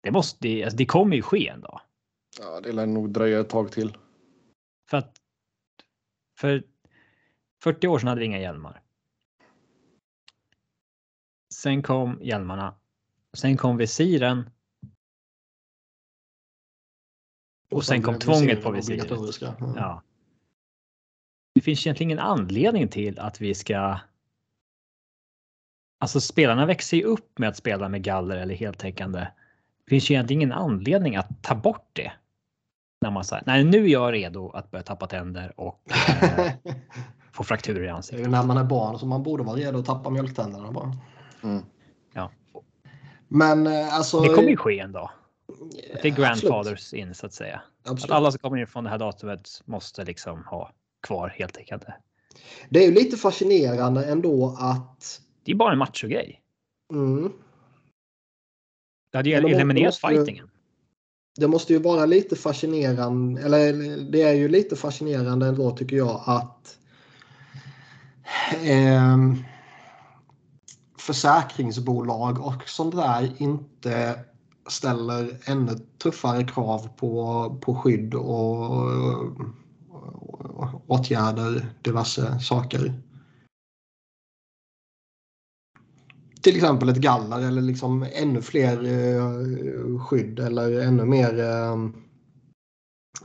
[0.01, 1.81] Det måste, alltså det kommer ju ske en dag.
[2.39, 3.97] ja, det lär nog dröja ett tag till.
[4.89, 5.21] För att
[6.37, 6.63] för
[7.63, 8.81] 40 år sedan hade vi inga hjälmar.
[11.53, 12.75] Sen kom hjälmarna.
[13.33, 14.49] Sen kom visiren.
[17.71, 19.03] Och sen kom tvånget på visiret.
[19.03, 19.55] Obligatoriska.
[19.75, 20.01] Ja.
[21.65, 23.99] Finns egentligen ingen anledning till att vi ska.
[25.99, 29.19] Alltså spelarna växer ju upp med att spela med galler eller heltäckande.
[29.19, 32.11] Det finns ju egentligen ingen anledning att ta bort det.
[33.01, 35.81] När man säger nej, nu är jag redo att börja tappa tänder och
[36.21, 36.51] eh,
[37.31, 38.29] få frakturer i Det är ansiktet.
[38.29, 40.91] när man är barn som man borde vara redo att tappa mjölktänderna bara.
[41.43, 41.63] Mm.
[42.13, 42.31] Ja.
[43.27, 44.21] Men eh, alltså.
[44.21, 45.09] Det kommer ju ske en dag.
[45.47, 46.15] Det är Absolut.
[46.15, 47.61] grandfathers in så att säga.
[47.83, 48.11] Att Absolut.
[48.11, 50.71] alla som kommer in från det här datumet måste liksom ha
[51.05, 51.85] kvar heltäckande.
[52.69, 55.21] Det är ju lite fascinerande ändå att.
[55.43, 56.41] Det är bara en machogrej.
[56.93, 57.31] Mm,
[59.11, 60.49] Det hade ju eliminerat fightingen.
[61.37, 63.41] det måste ju vara lite fascinerande.
[63.41, 63.73] Eller
[64.11, 66.77] det är ju lite fascinerande ändå tycker jag att.
[68.63, 69.43] ehm,
[70.97, 74.19] försäkringsbolag och sånt där inte
[74.69, 78.91] ställer ännu tuffare krav på, på skydd och
[80.87, 82.93] åtgärder, diverse saker.
[86.41, 91.89] Till exempel ett galler eller liksom ännu fler eh, skydd eller ännu mer eh,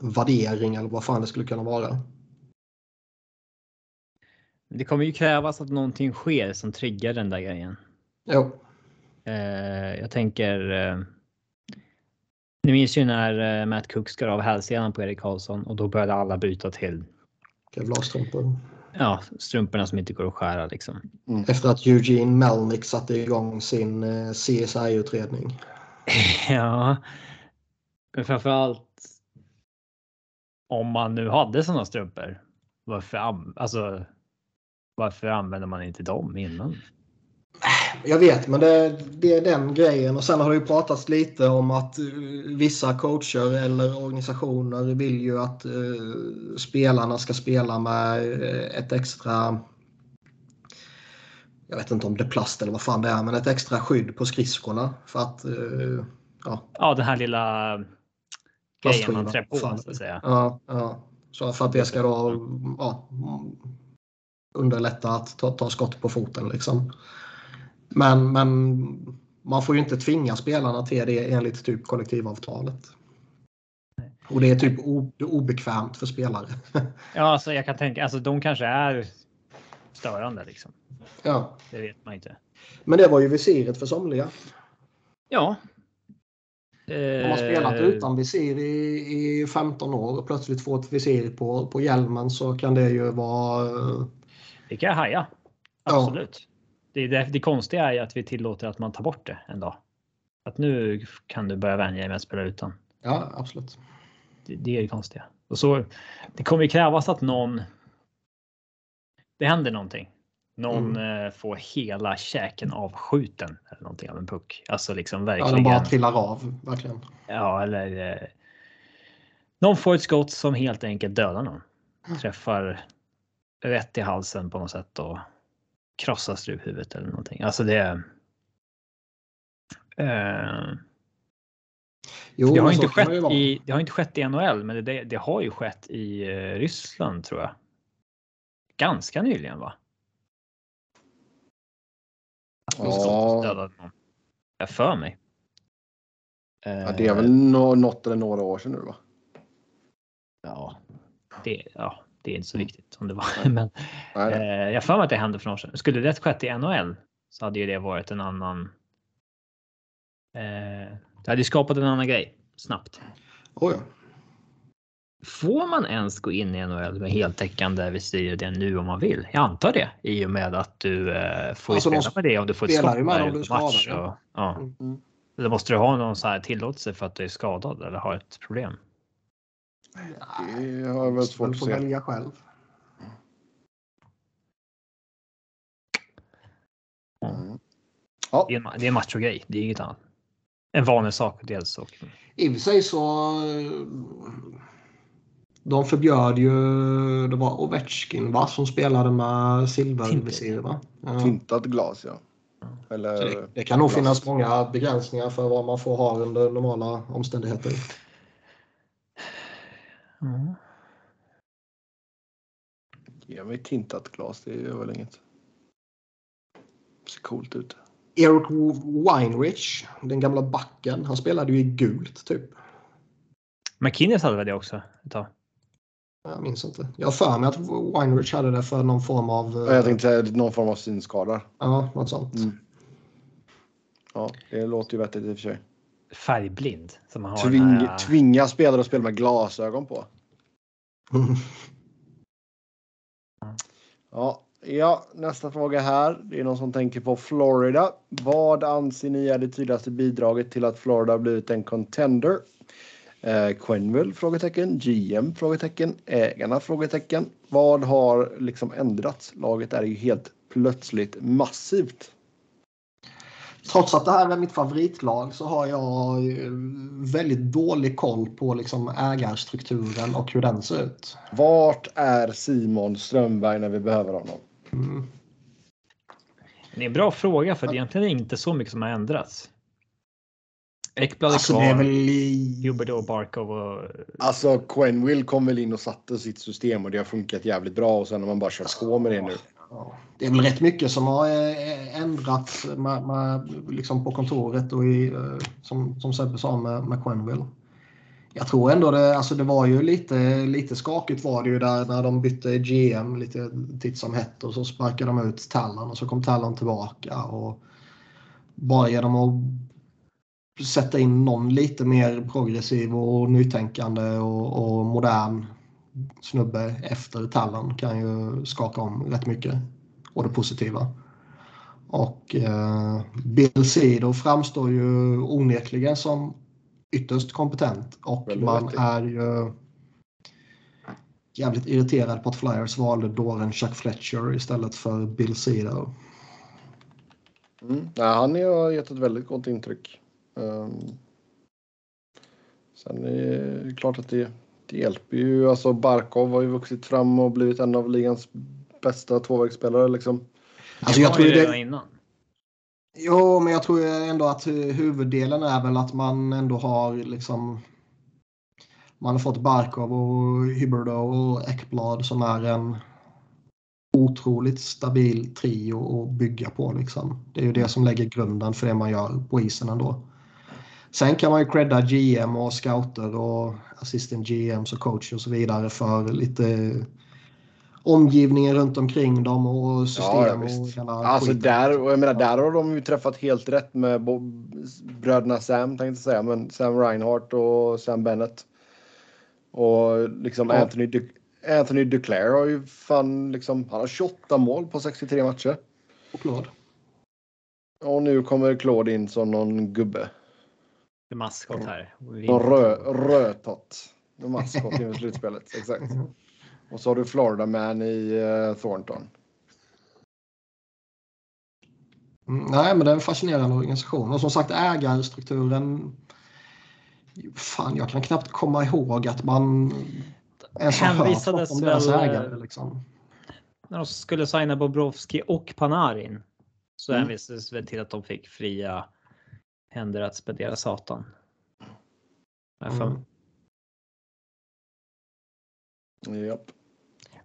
[0.00, 1.98] värdering eller vad fan det skulle kunna vara.
[4.68, 7.76] Det kommer ju krävas att någonting sker som triggar den där grejen.
[8.24, 8.60] Jo,
[9.24, 10.70] Eh, jag tänker.
[10.70, 10.98] Eh,
[12.62, 15.88] ni minns ju när eh, Matt Cook skar av hälsenan på Erik Karlsson och då
[15.88, 17.04] började alla byta till
[17.74, 18.56] kevlarstrumpor.
[18.92, 21.00] ja, strumporna som inte går att skära liksom.
[21.48, 25.60] Efter att Eugene Melnick satte igång sin eh, CSI-utredning.
[26.48, 26.96] ja,
[28.16, 28.86] men framförallt.
[30.68, 32.40] Om man nu hade sådana strumpor.
[32.84, 33.18] Varför,
[33.56, 34.04] alltså,
[34.94, 36.76] varför använder man inte dem innan?
[38.04, 40.16] Jag vet, men det, det är den grejen.
[40.16, 42.04] Och sen har det ju pratats lite om att eh,
[42.46, 45.72] vissa coacher eller organisationer vill ju att eh,
[46.56, 49.60] spelarna ska spela med eh, ett extra
[51.70, 53.80] jag vet inte om det är plast eller vad fan det är, men ett extra
[53.80, 54.94] skydd på skridskorna.
[55.06, 56.04] För att, eh,
[56.44, 57.76] ja, Ja, den här lilla
[58.82, 59.78] grejen man trär på Fan.
[59.78, 60.20] så att säga.
[60.22, 60.98] ja, ja.
[61.32, 62.48] Så för att det ska då
[62.78, 63.08] ja,
[64.54, 66.92] underlätta att ta, ta skott på foten liksom.
[67.90, 72.86] Men, men man får ju inte tvinga spelarna till det enligt typ kollektivavtalet.
[74.28, 74.78] Och det är typ
[75.20, 76.46] obekvämt för spelare.
[77.14, 79.06] Ja, alltså jag kan tänka, alltså de kanske är
[79.92, 80.72] störande liksom.
[81.22, 81.56] ja.
[81.70, 82.36] Det vet man inte.
[82.84, 84.28] Men det var ju visiret för somliga.
[85.28, 85.56] Ja.
[86.86, 91.30] De har spelat Eh, utan visir i, i 15 år och plötsligt få ett visir
[91.30, 93.68] på, på hjälmen så kan det ju vara...
[94.68, 95.26] Det kan jag haja.
[95.84, 96.26] Ja.
[96.92, 99.60] Det, det, det konstiga är ju att vi tillåter att man tar bort det en
[99.60, 99.76] dag.
[100.44, 102.72] Att nu kan du börja vänja dig med att spela utan.
[103.02, 103.78] Ja, absolut.
[104.46, 105.24] Det, det är det konstiga.
[105.48, 105.84] Och så,
[106.36, 107.62] det kommer ju krävas att någon.
[109.38, 110.10] Det händer någonting.
[110.56, 114.62] Någon eh, får hela käken avskjuten eller någonting av en puck.
[114.68, 115.54] Alltså liksom Ja, verkligen.
[115.54, 117.00] den bara trillar av, verkligen.
[117.26, 118.10] Ja, eller.
[118.10, 118.28] Eh,
[119.58, 121.62] någon får ett skott som helt enkelt dödar någon.
[122.20, 122.80] Träffar
[123.64, 125.18] rätt i halsen på något sätt och
[126.00, 127.42] krossar struphuvudet eller någonting.
[127.42, 128.02] Alltså det.
[129.96, 130.72] Eh,
[132.36, 134.84] Jo, det, har men inte det skett i, det har inte skett i NHL, men
[134.84, 137.54] det, det har ju skett i eh, Ryssland tror jag.
[138.76, 139.74] Ganska nyligen va?
[142.72, 143.40] Att Ja.
[143.42, 143.90] dödade någon.
[144.58, 145.18] Jag för mig.
[146.64, 148.96] Ja, det är väl nå- något eller några år sedan nu va?
[150.42, 150.76] Ja,
[151.44, 152.66] det, ja, det är inte så Mm.
[152.66, 153.24] viktigt som det var.
[153.48, 153.70] Men
[154.14, 155.76] Nej, eh, jag för mig att det hände för några år sedan.
[155.76, 156.96] Skulle det skett i NHL
[157.30, 158.70] så hade ju det varit en annan.
[160.34, 163.00] Eh, det hade ju skapat en annan grej snabbt.
[163.54, 163.80] Oj, ja.
[165.24, 169.26] Får man ens gå in i NHL med heltäckande visir det nu om man vill?
[169.32, 172.46] Jag antar det i och med att du eh, får Alltså, spela med det om
[172.46, 173.88] du får ett skott varje om match.
[173.88, 174.56] Och, ja.
[174.80, 175.00] Mm.
[175.38, 178.14] Eller måste du ha någon så här tillåtelse för att du är skadad eller har
[178.14, 178.76] ett problem?
[179.94, 181.72] Det har jag väl svårt att får se.
[181.72, 182.30] välja själv.
[187.26, 187.58] Mm.
[188.32, 189.98] Ja, Det är en, det är en machogrej, det är inget annat.
[190.72, 192.04] En vanlig sak, dels och
[192.36, 193.32] I och för sig så...
[195.62, 197.28] De förbjöd ju...
[197.28, 200.80] Det var Ovechkin va, som spelade med silvervisir va?
[201.00, 201.20] Ja.
[201.20, 202.18] tintat glas ja.
[202.90, 203.96] Eller, det, det kan nog glas.
[203.98, 207.72] finnas många begränsningar för vad man får ha under normala omständigheter.
[210.22, 210.54] Mm.
[213.26, 215.20] Ge mig tintat glas, det gör väl inget.
[217.06, 217.76] Ser coolt ut.
[218.14, 218.50] Eric
[219.06, 222.50] Weinrich, den gamla backen, han spelade ju i gult typ.
[223.78, 225.26] McKinnis hade väl det också ett tag?
[226.22, 226.88] Jag minns inte.
[226.96, 227.58] Jag har för mig att
[227.94, 229.52] Weinrich hade det för någon form av...
[229.52, 231.42] Jag tänkte säga någon form av synskada.
[231.58, 232.34] Ja, något sånt.
[232.34, 232.58] Mm.
[234.14, 235.58] Ja, det låter ju vettigt i och för sig.
[236.12, 236.92] Färgblind.
[237.08, 240.04] Som man har Tving, här, Tvinga spelare att spela med glasögon på.
[244.12, 246.20] Ja, ja, nästa fråga här.
[246.22, 247.92] Det är någon som tänker på Florida.
[248.08, 252.38] Vad anser ni är det tydligaste bidraget till att Florida blivit en contender?
[253.20, 254.12] Eh, Quenville?
[254.12, 254.78] Frågetecken.
[254.78, 255.34] GM?
[255.34, 255.94] Frågetecken.
[256.06, 256.60] Ägarna?
[256.60, 257.26] Frågetecken.
[257.48, 259.32] Vad har liksom ändrats?
[259.36, 262.12] Laget är ju helt plötsligt massivt.
[263.68, 266.50] Trots att det här är mitt favoritlag så har jag eh,
[267.12, 271.16] väldigt dålig koll på liksom ägarstrukturen och hur den ser ut.
[271.32, 274.38] Vart är Simon Strömberg när vi behöver honom?
[274.72, 275.06] Mm.
[276.74, 279.48] Det är en bra fråga för det är egentligen inte så mycket som har ändrats.
[280.94, 282.84] Ekblad är Alltså kvar.
[282.84, 282.90] väl...
[282.90, 287.04] och Barkov och Alltså Quenville kom väl in och satte sitt system och det har
[287.04, 289.32] funkat jävligt bra och sen har man bara kört på med det nu.
[289.70, 294.72] Ja, det är väl rätt mycket som har eh, ändrats med, med, liksom på kontoret
[294.72, 297.44] och i, eh, som, som Sebbe sa med, med Quenville.
[298.32, 301.84] Jag tror ändå det, alltså det var ju lite, lite skakigt var det ju där
[301.84, 305.98] när de bytte GM lite titt som hett och så sparkade de ut Talon och
[305.98, 307.62] så kom Talon tillbaka och
[308.54, 315.46] bara genom att sätta in någon lite mer progressiv och nytänkande och, och modern
[316.22, 319.54] snubbe efter Talon kan ju skaka om rätt mycket.
[320.12, 320.86] Och det positiva.
[321.88, 326.34] Och eh, Bill Cedar framstår ju onekligen som
[326.92, 328.78] ytterst kompetent och Väldigt man vettig.
[328.80, 329.52] är ju
[331.34, 335.94] jävligt irriterad på att Flyers valde dåren Chuck Fletcher istället för Bill Cedar.
[337.62, 337.88] Mm.
[337.94, 340.00] Ja, han har gett ett väldigt gott intryck.
[340.34, 340.80] Um,
[342.74, 344.30] sen är det klart att det,
[344.70, 345.50] det hjälper ju.
[345.50, 348.28] Alltså Barkov har ju vuxit fram och blivit en av ligans
[348.82, 349.88] bästa tvåvägsspelare.
[349.88, 350.24] Liksom.
[350.80, 351.80] Alltså jag tror ju det, innan.
[352.98, 357.60] Jo, men jag tror ändå att hu- huvuddelen är väl att man ändå har liksom
[358.98, 362.76] man har fått Barkov och Huberdeau och Ekblad som är en
[363.92, 366.72] otroligt stabil trio att bygga på.
[366.72, 367.24] Liksom.
[367.34, 370.09] Det är ju det som lägger grunden för det man gör på isen ändå.
[370.90, 375.30] Sen kan man ju credda GM och scouter och assistant GMs och coach och så
[375.30, 376.74] vidare för lite
[377.82, 381.42] omgivningen runt omkring dem och system Ja, ja, och hela Alltså skiten.
[381.42, 384.54] där, och jag menar, där har de ju träffat helt rätt med Bob,
[385.00, 388.44] bröderna Sam tänkte jag säga, men Sam Reinhardt och Sam Bennett.
[389.52, 390.56] Och liksom Ja.
[390.56, 391.08] Anthony, du,
[391.48, 395.56] Anthony Duclair har ju fan liksom, han har 28 mål på 63 matcher.
[396.12, 396.48] Och Claude.
[397.84, 400.08] Och nu kommer Claude in som någon gubbe.
[401.10, 401.94] Det är maskot här.
[402.38, 403.94] Rö, rödtott.
[404.16, 405.42] Någon maskot inför slutspelet.
[405.58, 405.92] Exakt.
[406.70, 409.08] Och så har du Florida Man i uh, Thornton.
[412.28, 414.12] Mm, nej, men det är en fascinerande organisation.
[414.12, 415.96] Och som sagt ägarstrukturen.
[417.34, 419.72] Fan, jag kan knappt komma ihåg att man
[420.60, 422.36] ens har hört något om deras väl, eh, ägare.
[422.36, 422.84] Liksom.
[423.68, 426.22] När de skulle signa Bobrovski och Panarin
[426.76, 427.02] så Mm.
[427.02, 428.84] hänvisades väl till att de fick fria
[429.70, 431.04] händer att spendera satan.
[432.64, 433.04] Mm.
[436.26, 436.50] Japp.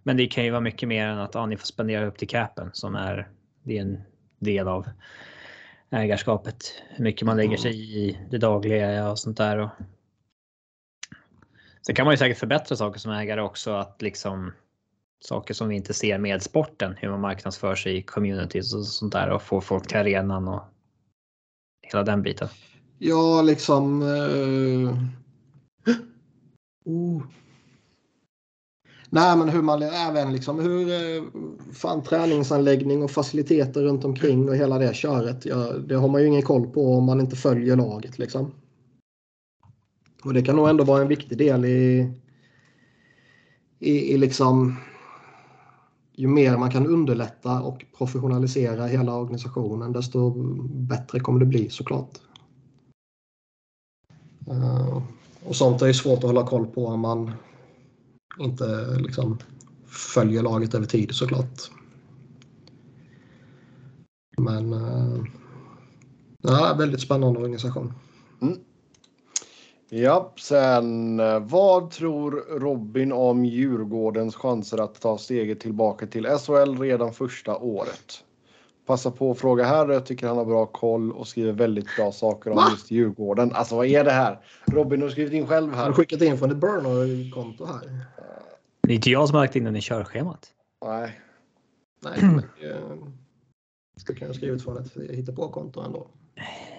[0.02, 2.28] Men det kan ju vara mycket mer än att ja, ni får spendera upp till
[2.28, 3.28] capen som är,
[3.62, 4.02] det är en
[4.38, 4.88] del av
[5.90, 6.82] ägarskapet.
[6.88, 9.58] Hur mycket man lägger sig i det dagliga och sånt där.
[9.58, 9.70] Och...
[11.86, 13.72] Sen kan man ju säkert förbättra saker som ägare också.
[13.72, 14.52] Att liksom
[15.20, 16.96] saker som vi inte ser med sporten.
[16.96, 20.62] Hur man marknadsför sig i communities och sånt där och får folk till arenan och
[21.92, 22.48] hela den biten.
[22.98, 24.02] Ja, liksom.
[24.02, 24.98] Uh...
[26.84, 27.22] Oh.
[29.10, 31.22] Nej, men hur man även liksom hur eh,
[31.72, 35.44] fan träningsanläggning och faciliteter runt omkring och hela det köret.
[35.44, 38.52] Ja, det har man ju ingen koll på om man inte följer laget liksom.
[40.24, 42.12] Och det kan nog ändå vara en viktig del i,
[43.78, 44.76] i, i liksom
[46.16, 50.30] ju mer man kan underlätta och professionalisera hela organisationen desto
[50.68, 52.18] bättre kommer det bli såklart.
[54.46, 55.02] Eh,
[55.44, 57.32] och sånt är ju svårt att hålla koll på om man
[58.38, 59.38] inte liksom
[59.86, 61.70] följer laget över tid såklart.
[64.38, 65.24] Men eh,
[66.42, 67.92] ja, väldigt spännande organisation.
[69.88, 76.78] Ja, sen eh, vad tror Robin om Djurgårdens chanser att ta steget tillbaka till SHL
[76.78, 78.24] redan första året?
[78.86, 79.88] Passa på att fråga här.
[79.88, 82.68] Jag tycker han har bra koll och skriver väldigt bra saker om Va?
[82.70, 83.52] just Djurgården.
[83.54, 84.38] Alltså vad är det här?
[84.66, 85.82] Robin har skrivit in själv här.
[85.82, 88.06] Har du skickat in från ett burner-konto här?
[88.80, 90.46] Det är inte jag som har lagt in den i körschemat.
[90.84, 91.20] Nej.
[92.00, 92.42] Nej, men
[94.06, 96.06] det kan jag skrivit från ett hittepå-konto ändå.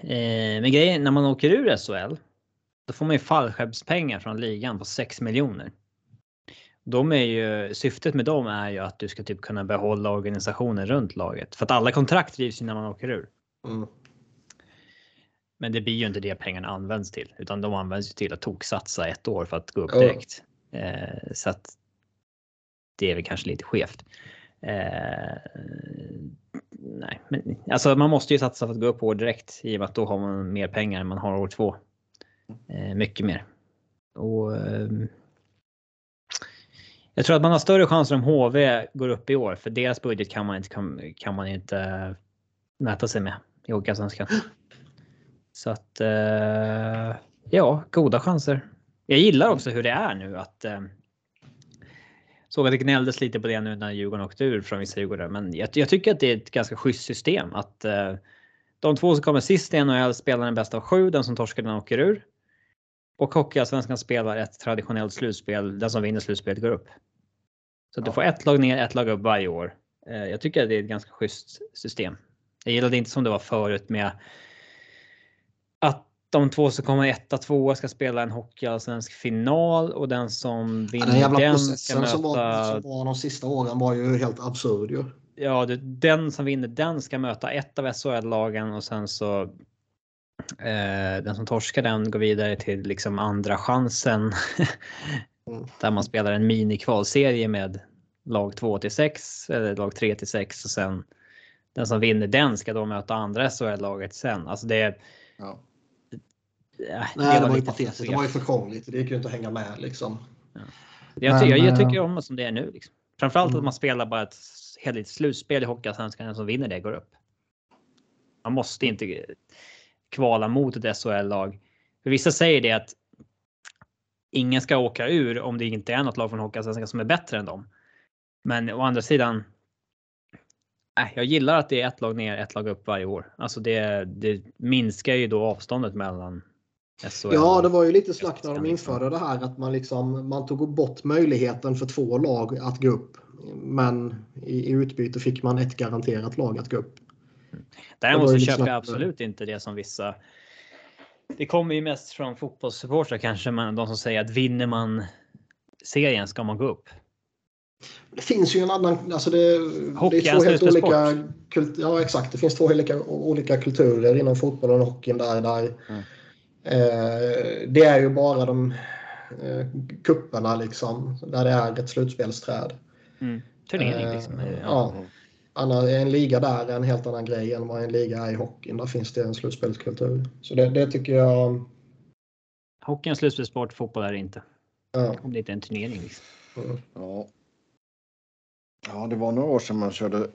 [0.02, 2.16] Eh, men grejen när man åker ur SHL
[2.88, 5.72] då får man ju fallskärmspengar från ligan på 6 miljoner.
[6.84, 10.86] De är ju, syftet med dem är ju att du ska typ kunna behålla organisationen
[10.86, 11.56] runt laget.
[11.56, 13.30] För att alla kontrakt drivs ju när man åker ur.
[13.68, 13.88] Mm.
[15.58, 17.34] Men det blir ju inte det pengarna används till.
[17.38, 20.44] Utan de används ju till att toksatsa ett år för att gå upp direkt.
[20.72, 20.94] Mm.
[20.94, 21.70] Eh, så att
[22.96, 24.06] det är väl kanske lite skevt.
[24.62, 25.38] Eh,
[26.80, 29.80] nej, men alltså man måste ju satsa för att gå upp år direkt i och
[29.80, 31.76] med att då har man mer pengar än man har år två.
[32.68, 33.46] Eh, mycket mer.
[34.16, 35.08] Och, ehm,
[37.14, 40.02] jag tror att man har större chanser om HV går upp i år för deras
[40.02, 42.16] budget kan man inte, kan, kan man inte
[42.80, 43.34] mäta sig med
[43.68, 44.28] i Hockeyallsvenskan.
[45.52, 47.16] Så att eh,
[47.50, 48.68] ja, goda chanser.
[49.06, 50.90] Jag gillar också hur det är nu att ehm,
[52.50, 55.30] Såg att det gnälldes lite på det nu när Djurgården åkte ur från vissa Djurgårdare,
[55.30, 58.14] men jag, jag, tycker att det är ett ganska schysst system att eh,
[58.80, 61.64] de två som kommer sist i NHL spelar den bästa av sju, den som torskar
[61.64, 62.26] den åker ur.
[63.18, 65.80] Och Hockeyallsvenskan spelar ett traditionellt slutspel.
[65.80, 66.88] Den som vinner slutspelet går upp.
[67.96, 68.06] Så ja.
[68.06, 69.74] du får ett lag ner, ett lag upp varje år.
[70.08, 72.18] Eh, jag tycker att det är ett ganska schysst system.
[72.66, 74.12] Jag gillade inte som det var förut med
[75.80, 80.88] att de två som kommer etta, tvåa ska spela en hockeyallsvensk final och den som
[80.88, 82.12] vinner ja, den, jävla den ska möta...
[82.12, 85.04] Som var, som var de sista åren var ju helt absurd ju.
[85.36, 89.50] Ja, den som vinner den ska möta ett av SHL-lagen och sen så
[90.60, 94.34] Eh, den som torskar den går vidare till liksom andra chansen.
[95.48, 95.66] Mm.
[95.82, 97.80] Där man spelar en minikvalserie med
[98.26, 101.04] lag 2 till 6 eller lag 3 till 6 och sen
[101.74, 104.48] den som vinner den ska då möta andra SHL-laget sen.
[104.48, 104.98] Alltså det.
[105.38, 105.60] Ja.
[106.78, 108.10] Det, Nej, det var, ju patetiskt.
[108.10, 108.86] Det var ju för krångligt.
[108.86, 110.18] Det gick ju inte att hänga med liksom.
[110.54, 110.62] Ja.
[111.16, 112.72] Jag, Men, jag, jag, tycker eh, om det som det är nu.
[112.72, 112.94] Liksom.
[113.20, 113.58] Framförallt mm.
[113.58, 114.36] att man spelar bara ett
[114.80, 116.26] heligt slutspel i Hockeyallsvenskan.
[116.26, 117.10] Den som vinner det går upp.
[118.44, 119.26] Man måste inte
[120.10, 121.60] kvala mot ett SHL-lag.
[122.04, 122.94] För vissa säger det att
[124.32, 127.38] ingen ska åka ur om det inte är något lag från Hockeyallsvenskan som är bättre
[127.38, 127.68] än dem.
[128.44, 129.44] Men å andra sidan.
[131.00, 133.34] Äh, jag gillar att det är ett lag ner, ett lag upp varje år.
[133.38, 136.42] Alltså det, det minskar ju då avståndet mellan
[137.04, 140.30] SHL Ja, det var ju lite snack när de införde det här att man liksom
[140.30, 143.18] man tog bort möjligheten för två lag att gå upp.
[143.56, 144.16] Men
[144.46, 146.96] i, i utbyte fick man ett garanterat lag att gå upp.
[148.00, 150.16] Däremot så köper jag absolut inte det som vissa.
[151.38, 155.04] Det kommer ju mest från fotbollssupportrar kanske, men de som säger att vinner man
[155.84, 156.90] serien ska man gå upp.
[158.12, 159.58] Det finns ju en annan, alltså det,
[159.98, 161.18] Hockey, det är två helt olika,
[161.50, 165.42] kult, ja exakt, det finns två olika, olika kulturer inom fotbollen och hockeyn där.
[165.42, 166.02] där mm.
[166.64, 168.74] eh, det är ju bara de
[169.44, 169.68] eh,
[170.04, 172.74] kupperna liksom, där det är ett slutspelsträd.
[173.20, 173.42] Mm.
[173.72, 174.40] Turnering liksom.
[174.40, 174.94] Eh, ja.
[175.58, 178.78] En liga där är en helt annan grej än vad en liga är i hockeyn.
[178.78, 180.26] Där finns det en slutspelskultur.
[180.42, 181.64] Så det, det tycker jag...
[182.86, 184.44] Hockey är en slutspelssport, fotboll är det inte.
[184.92, 185.16] Ja.
[185.22, 186.02] Om det inte är en turnering.
[186.02, 186.24] Liksom.
[186.56, 186.78] Mm.
[186.94, 187.28] Ja.
[188.88, 190.28] ja, det var några år sedan man körde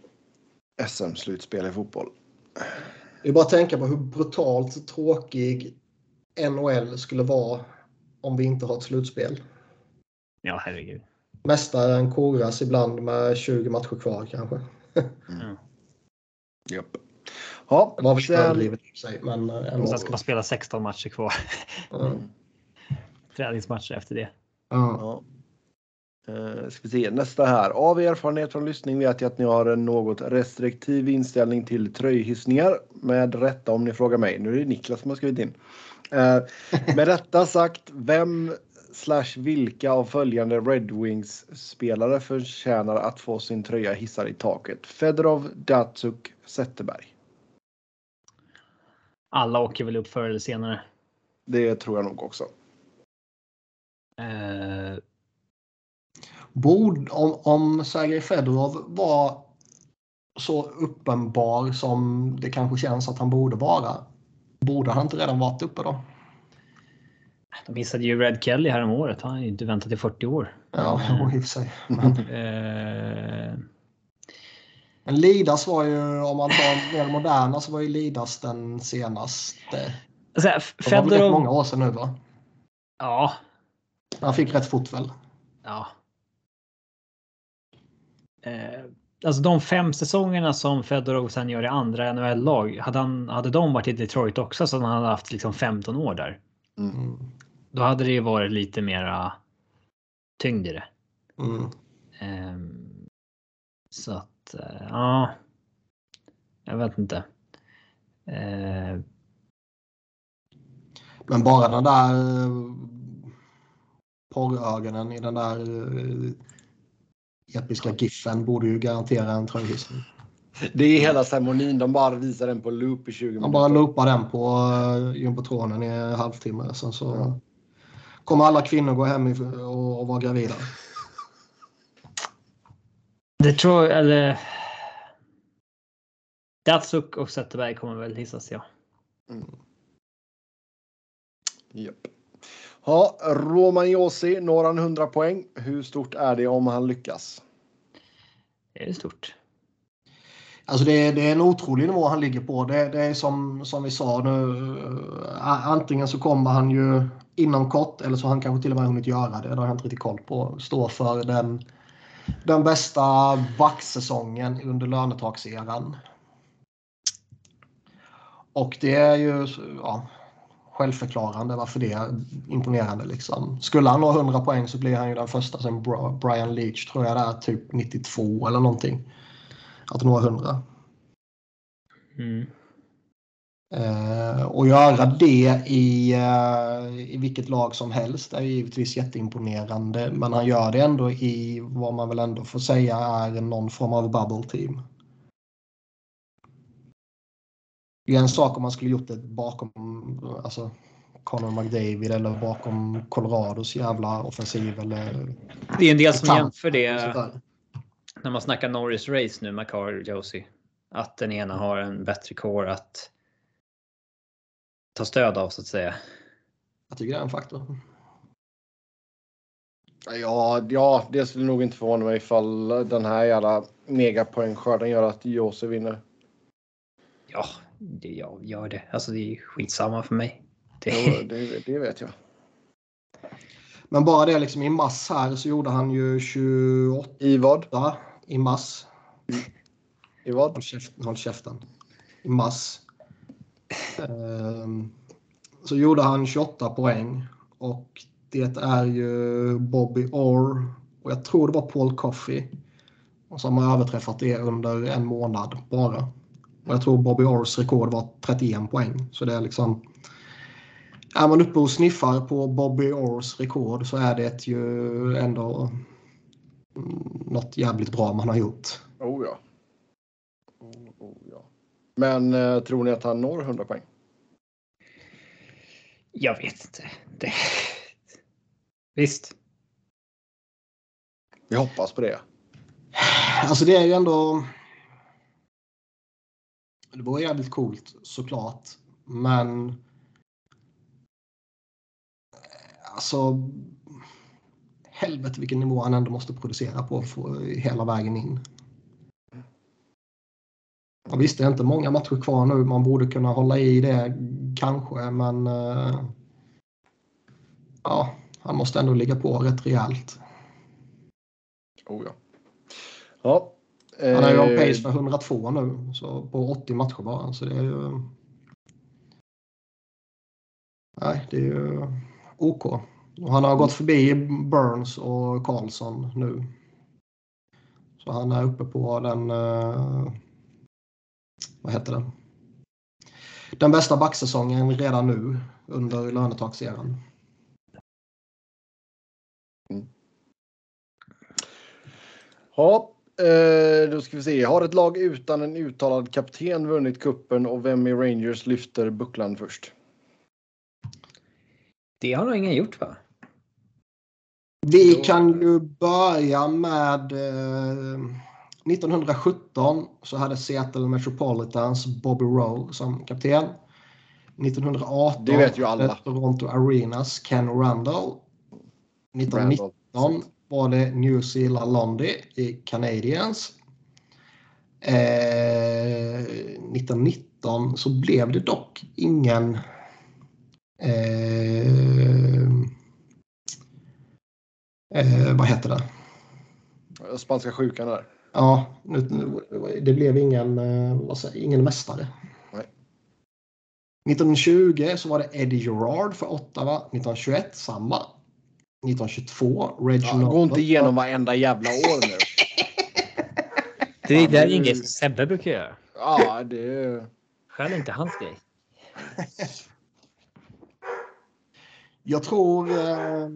[0.87, 2.11] SM-slutspel i fotboll.
[3.23, 5.75] Det är bara att tänka på hur brutalt tråkig
[6.51, 7.65] NHL skulle vara
[8.21, 9.41] om vi inte har ett slutspel.
[10.41, 11.03] Ja, herregud.
[11.45, 14.61] Mästaren koras ibland med 20 matcher kvar kanske.
[14.97, 15.57] Mm.
[16.71, 16.97] Japp.
[17.69, 19.87] Ja, Det var väl sen, överdrivet i sig, men eh, ändå.
[19.87, 21.33] sen ska man spela 16 matcher kvar.
[21.91, 22.13] Ja.
[23.37, 24.29] Träningsmatcher efter det.
[24.71, 24.99] Ja.
[25.01, 25.23] ja.
[26.29, 27.71] Eh, ska vi se, nästa här.
[27.71, 32.79] Av erfarenhet från lyssning vet jag att ni har en något restriktiv inställning till tröjhissningar.
[32.91, 34.39] Med rätta om ni frågar mig.
[34.39, 35.55] Nu är det Niklas som har skrivit in.
[36.11, 36.43] Eh,
[36.97, 38.53] med detta sagt, vem
[38.93, 44.87] slash vilka av följande Red Wings-spelare förtjänar att få sin tröja hissad i taket?
[44.87, 47.15] Fedorov, Datsuk, Zetterberg.
[49.31, 50.81] Alla åker väl upp förr eller senare.
[51.45, 52.45] Det tror jag nog också.
[54.19, 54.99] Eh,
[56.53, 59.43] Bord, om, om Sergej Fedorov var
[60.41, 64.05] så uppenbar som det kanske känns att han borde vara.
[64.61, 66.01] Borde han inte redan varit uppe då?
[67.67, 69.23] De missade ju Red Kelly här om året.
[69.23, 70.57] Han har ju inte väntat i 40 år.
[70.71, 71.31] Ja, Mm.
[71.37, 71.73] i och för sig.
[71.89, 73.55] Men, Eh,
[75.05, 79.93] men Lidas var ju, om man tar mer moderna, så var ju Lidas den senaste.
[80.35, 80.49] alltså,
[80.91, 82.15] Det var väl rätt många år sedan nu va?
[82.99, 83.33] Ja,
[84.21, 85.11] Han fick rätt fort väl?
[85.65, 85.87] ja.
[88.43, 88.81] Eh,
[89.25, 92.79] alltså de fem säsongerna som Fedorov sen gör i andra NHL-lag.
[92.83, 96.15] Hade, han, hade de varit i Detroit också så han hade haft liksom 15 år
[96.15, 96.39] där.
[96.79, 97.19] Mm.
[97.73, 99.33] Då hade det ju varit lite mera
[100.39, 100.85] tyngd i det.
[101.39, 101.71] Mm.
[102.21, 103.09] Ehm,
[103.91, 105.31] så att, eh, ja.
[106.65, 107.25] Jag vet inte.
[108.27, 109.01] Eh,
[111.27, 112.51] Men bara den där eh,
[114.35, 115.67] porrögonen i den där
[117.55, 120.01] episka giffen borde ju garantera en tröjhissning.
[120.75, 121.79] Det är hela ceremonin.
[121.79, 123.41] De bara visar den på loop i 20 minuter.
[123.41, 126.75] Man bara loopar den på uh, jumbotronen i en halvtimme.
[126.75, 127.41] Sen så
[128.25, 130.55] kommer alla kvinnor gå hem och, och vara gravida.
[133.39, 134.41] det tror jag, eller.
[136.65, 138.65] Datsuk och Zetterberg kommer väl hissas ja.
[141.73, 142.07] Japp.
[142.85, 145.45] Ja, Romagnosi når han 100 poäng.
[145.55, 147.43] Hur stort är det om han lyckas?
[148.73, 149.35] Det är stort.
[150.73, 152.65] Alltså det, är- det är en otrolig nivå han ligger på.
[152.65, 154.77] Det, det är som, som vi sa nu.
[155.41, 158.77] Eh, antingen så kommer han ju inom kort eller så har han kanske till och
[158.79, 159.49] med hunnit göra det.
[159.49, 160.59] Det har jag inte riktigt koll på.
[160.61, 161.65] Stå för den,
[162.45, 163.03] den bästa
[163.59, 165.97] backsäsongen under lönetakseran.
[168.53, 169.47] Och det är ju
[169.83, 170.07] ja,
[170.73, 172.09] självförklarande varför det är
[172.49, 173.05] imponerande.
[173.05, 173.61] Liksom.
[173.61, 175.83] Skulle han ha 100 poäng så blir han ju den första sen
[176.21, 179.13] Brian Leach tror jag det är typ 92 eller någonting.
[179.95, 180.63] Att nå 100.
[182.19, 182.47] Mm.
[183.75, 190.13] Eh, och göra det i, eh, i vilket lag som helst är givetvis jätteimponerande.
[190.13, 193.93] Men han gör det ändå i vad man väl ändå får säga är någon form
[193.93, 194.83] av bubble team.
[198.07, 199.71] Det är en sak om man skulle gjort det bakom
[200.45, 200.71] alltså,
[201.25, 205.35] Conor McDavid eller bakom Colorados jävla offensiv eller
[205.79, 207.41] Det är en del som jämför det.
[208.23, 210.47] När man snackar Norris race nu, Makar och Josie.
[210.91, 213.11] Att den ena har en bättre core att
[214.93, 215.95] ta stöd av så att säga.
[216.89, 217.77] Jag tycker det är en faktor.
[220.07, 225.25] Ja, ja, det skulle nog inte förvåna mig ifall den här jävla megapoängskörden gör att
[225.25, 226.01] Jose vinner.
[227.27, 227.45] Ja,
[227.79, 228.83] det jag gör det.
[228.91, 230.43] Alltså det är skitsamma för mig.
[230.81, 232.11] Det, Jo, det, det vet jag.
[233.89, 237.97] Men bara det liksom i mass här så gjorde han ju 28 I vad?
[238.27, 238.87] I mass.
[240.25, 240.53] I vad?
[240.53, 241.05] Håll käften.
[241.05, 241.65] Håll käften.
[242.23, 242.81] I mass.
[243.99, 244.91] Ehm,
[245.65, 247.27] så gjorde han 28 poäng.
[247.59, 247.89] Och
[248.31, 252.49] det är ju Bobby Orr och jag tror det var Paul Coffey
[253.37, 256.09] som har överträffat det under en månad bara.
[256.67, 259.09] Och jag tror Bobby Orrs rekord var 31 poäng.
[259.13, 259.83] Så det är liksom...
[261.15, 265.71] Är man uppe och sniffar på Bobby Orrs rekord så är det ju ändå
[267.27, 268.69] något jävligt bra man har gjort.
[268.99, 269.39] Oh ja.
[270.59, 271.45] Oh, oh, ja.
[271.97, 273.83] Men eh, tror ni att han når 100 poäng?
[276.13, 276.91] jag vet inte.
[277.19, 277.33] Det,
[278.95, 279.37] visst.
[281.49, 282.21] Vi hoppas på det.
[283.43, 284.47] Alltså det är ju ändå...
[286.93, 288.69] Det vore jävligt coolt såklart.
[289.05, 289.83] Men...
[292.95, 293.51] Alltså...
[295.03, 298.41] Helvete vilken nivå han ändå måste producera på för hela vägen in.
[301.11, 302.55] Och visst, det är inte många matcher kvar nu.
[302.55, 304.15] Man borde kunna hålla i det
[304.57, 305.47] kanske, men...
[305.47, 306.01] eh,
[307.83, 310.21] ja, han måste ändå ligga på rätt rejält.
[311.87, 312.13] Oh, ja.
[313.23, 313.53] Ja.
[313.99, 317.33] Han är ju on eh, pace för 102 nu, så på 80 matcher bara.
[317.33, 318.01] Så det är ju...
[321.01, 321.87] Nej, det är ju
[322.37, 322.83] OK.
[323.21, 324.15] Och han har gått förbi
[324.51, 326.45] Burns och Karlsson nu.
[327.99, 329.31] Så han är uppe på den...
[329.31, 330.13] eh,
[331.63, 332.11] vad heter det?
[333.57, 336.97] Den bästa backsäsongen redan nu under lönetakseran.
[342.57, 344.45] Ja, eh, då ska vi se.
[344.45, 349.37] Har ett lag utan en uttalad kapten vunnit kuppen och vem i Rangers lyfter bucklan
[349.37, 349.73] först?
[352.01, 352.97] Det har nog ingen gjort va?
[354.67, 358.01] Vi kan ju börja med eh,
[358.73, 363.45] 1917 så hade Seattle Metropolitans Bobby Rowe som kapten.
[364.47, 365.95] 1918 Det vet ju alla.
[365.95, 368.13] Toronto Arenas Ken Randall.
[369.17, 370.23] 1919 Randall.
[370.49, 373.53] var det New Zealand Lundy i Canadiens.
[374.81, 379.59] Eh, 1919 så blev det dock ingen
[380.83, 382.42] eh,
[384.95, 385.83] eh, vad heter det?
[387.19, 388.07] Spanska sjukan där.
[388.33, 392.07] Ja, nu, nu- det blev ingen, eh, vad säger, ingen mästare.
[392.53, 392.67] Nej.
[394.11, 396.77] 1920 så var det Eddie Gerard för Ottawa.
[396.77, 397.97] 1921 samma.
[398.87, 402.17] 1922 Reggie Ja, gå inte igenom varenda jävla år nu.
[404.09, 405.77] Det det är inget som Sebbe brukar göra.
[405.95, 407.07] Ja, det är...
[407.49, 408.39] Själv inte hans grej.
[412.03, 412.71] Jag tror...
[412.71, 413.29] Eh,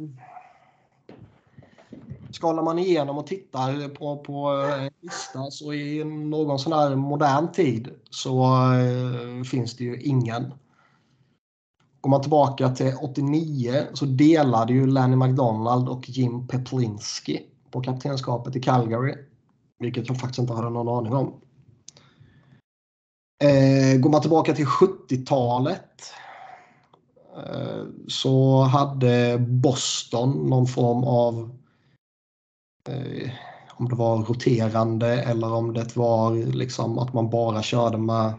[2.31, 7.53] skalar man igenom och tittar på, på eh, lista så i någon sån här modern
[7.53, 8.45] tid så
[8.75, 10.55] eh, finns det ju ingen.
[12.01, 18.57] Går man tillbaka till 89 så delade ju Lanny McDonald och Jim Peplinski på kaptenskapet
[18.57, 19.15] i Calgary.
[19.79, 21.41] Vilket jag faktiskt inte hade någon aning om.
[23.45, 26.13] Eh, går man tillbaka till 70-talet
[27.37, 31.57] eh, så hade Boston någon form av
[33.77, 38.35] om det var roterande eller om det var liksom att man bara körde med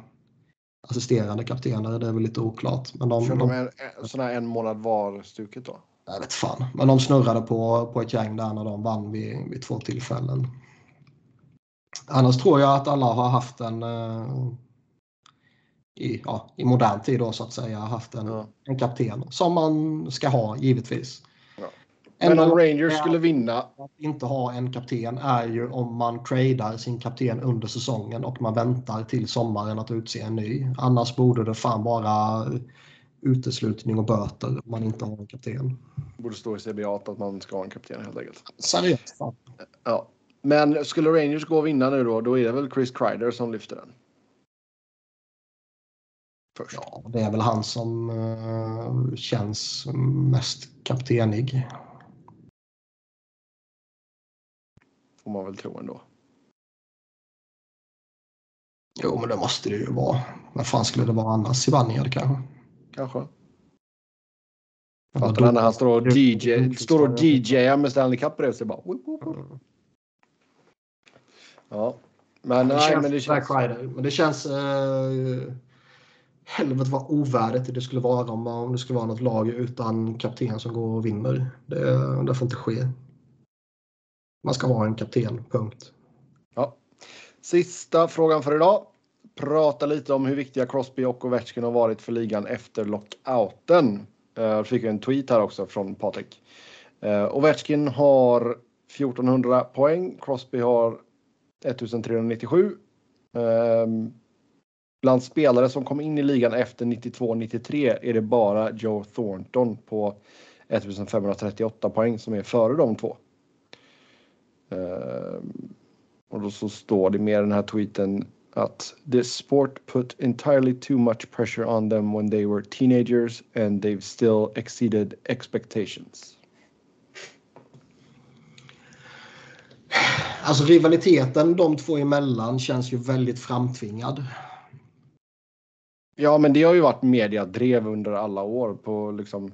[0.88, 2.00] assisterande kaptener.
[2.00, 2.94] Det är väl lite oklart.
[2.94, 3.70] Men de, Kör de, de en,
[4.02, 5.78] en, sån här en månad var-stuket då?
[6.06, 6.66] jag vet fan.
[6.74, 10.48] Men de snurrade på, på ett gäng där när de vann vid, vid två tillfällen.
[12.08, 14.28] Annars tror jag att alla har haft en eh,
[16.00, 18.46] i, ja, i modern tid då så att säga haft en, Ja.
[18.64, 21.22] en kapten som man ska ha givetvis.
[22.20, 26.78] Men om Rangers skulle vinna, att inte ha en kapten är ju om man tradar
[26.78, 30.68] sin kapten under säsongen och man väntar till sommaren att utse en ny.
[30.78, 32.46] Annars borde det fan vara
[33.22, 35.78] uteslutning och böter om man inte har en kapten.
[36.18, 38.44] borde stå i CBA att man ska ha en kapten helt enkelt.
[38.58, 39.18] Seriöst.
[39.18, 39.36] Fan.
[39.84, 40.08] Ja.
[40.42, 43.52] Men skulle Rangers gå och vinna nu då, då är det väl Chris Kreider som
[43.52, 43.94] lyfter den?
[46.58, 46.80] Först.
[46.82, 49.88] Ja, det är väl han som eh, känns
[50.32, 51.68] mest kaptenig.
[55.28, 56.02] Får man väl tro ändå.
[59.04, 60.20] Jo, men det måste det ju vara.
[60.54, 61.58] Vad fan skulle det vara annars?
[61.58, 62.42] Zibanejad kanske?
[62.92, 63.28] Kanske.
[65.20, 68.68] Fattar du när han står och DJ, står och DJar med Stanley Cup bredvid sig
[68.68, 68.82] bara.
[68.82, 69.60] Mm.
[71.70, 71.96] Ja.
[72.42, 73.48] Men det nej, känns, men det känns...
[73.48, 73.84] Kreider.
[73.84, 74.46] Men det känns...
[74.46, 75.54] Eh,
[76.44, 80.60] helvete vad ovärdigt det skulle vara om, om det skulle vara något lag utan kapten
[80.60, 81.50] som går och vinner.
[81.66, 82.88] Det, det får inte ske.
[84.48, 85.92] Man ska vara en kapten, punkt.
[86.56, 86.76] Ja.
[87.42, 88.86] Sista frågan för idag.
[89.36, 94.08] Prata lite om hur viktiga Crosby och Ovechkin har varit för ligan efter lockouten.
[94.38, 96.42] Eh, jag fick en tweet här också från Patrik.
[97.02, 98.58] Eh, Ovechkin har
[98.96, 100.18] 1400 poäng.
[100.22, 100.98] Crosby har
[101.66, 102.78] 1397.
[103.38, 104.14] Ehm,
[105.02, 110.16] bland spelare som kom in i ligan efter 92-93 är det bara Joe Thornton på
[110.68, 113.18] 1538 poäng som är före de två.
[114.70, 115.74] Ehm,
[116.30, 120.98] och då så står det med den här tweeten att this sport put entirely too
[120.98, 126.38] much pressure on them when they were teenagers and they've still exceeded expectations.
[130.44, 134.24] Alltså rivaliteten de två emellan känns ju väldigt framtvingad.
[136.16, 139.52] Ja, men det har ju varit mediadrev under alla år på liksom.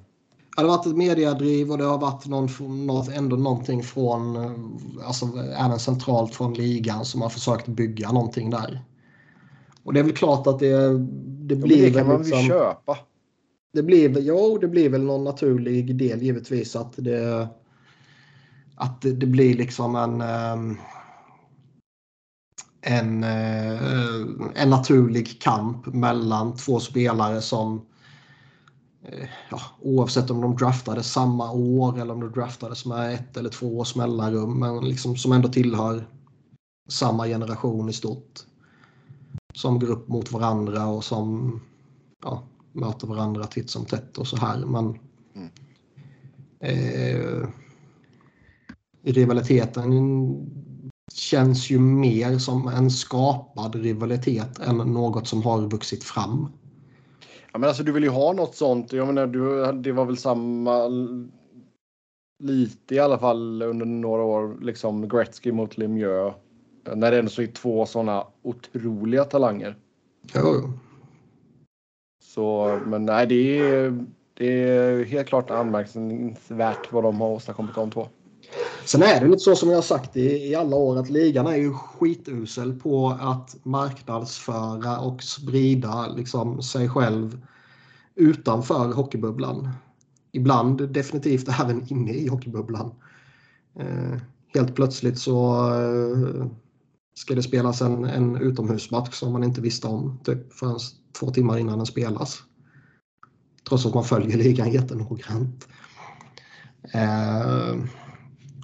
[0.56, 2.48] Ja, Det har varit ett mediadriv och det har varit någon,
[2.86, 4.52] något, ändå någonting från, eh,
[5.06, 5.26] alltså
[5.58, 8.84] även centralt från ligan som har försökt bygga någonting där.
[9.84, 10.98] Och det är väl klart att det,
[11.48, 12.98] det Ja, blir det kan man väl liksom, köpa.
[13.72, 17.48] det blir, jo, det blir väl någon naturlig del givetvis att det,
[18.76, 20.76] att det, det blir liksom en, ehm,
[22.80, 23.82] en, eh,
[24.54, 27.82] en naturlig kamp mellan två spelare som eh,
[29.50, 33.78] ja, oavsett om de draftades samma år eller om de draftades med ett eller två
[33.78, 36.08] års mellanrum men liksom som ändå tillhör
[36.88, 38.40] samma generation i stort.
[39.54, 41.60] Som går upp mot varandra och som
[42.24, 44.58] ja, möter varandra titt som tätt och så här.
[44.58, 44.98] Men
[45.34, 45.50] mm.
[46.60, 47.48] eh,
[49.02, 49.92] rivaliteten
[51.12, 56.48] känns ju mer som en skapad rivalitet än något som har vuxit fram.
[57.54, 58.92] Ja, men alltså, du vill ju ha något sånt.
[58.92, 60.88] Jag menar, du, det var väl samma
[62.42, 66.34] lite i alla fall under några år, liksom Gretzky mot Lemieux.
[66.94, 69.76] När det ändå är två sådana otroliga talanger.
[70.34, 70.72] Jo.
[72.22, 74.04] Så, men nej, det är,
[74.34, 78.08] det är helt klart anmärkningsvärt vad de har åstadkommit de två.
[78.86, 81.46] Sen är det lite så som jag har sagt i, i alla år att ligan
[81.46, 87.46] är ju skitusel på att marknadsföra och sprida liksom, sig själv
[88.14, 89.70] utanför hockeybubblan.
[90.32, 92.94] Ibland definitivt även inne i hockeybubblan.
[93.78, 94.20] Eh,
[94.54, 96.46] helt plötsligt så eh,
[97.14, 100.78] ska det spelas en, en utomhusmatch som man inte visste om typ förrän
[101.20, 102.42] två timmar innan den spelas.
[103.68, 105.68] Trots att man följer ligan jättenoggrant.
[106.92, 107.74] Eh,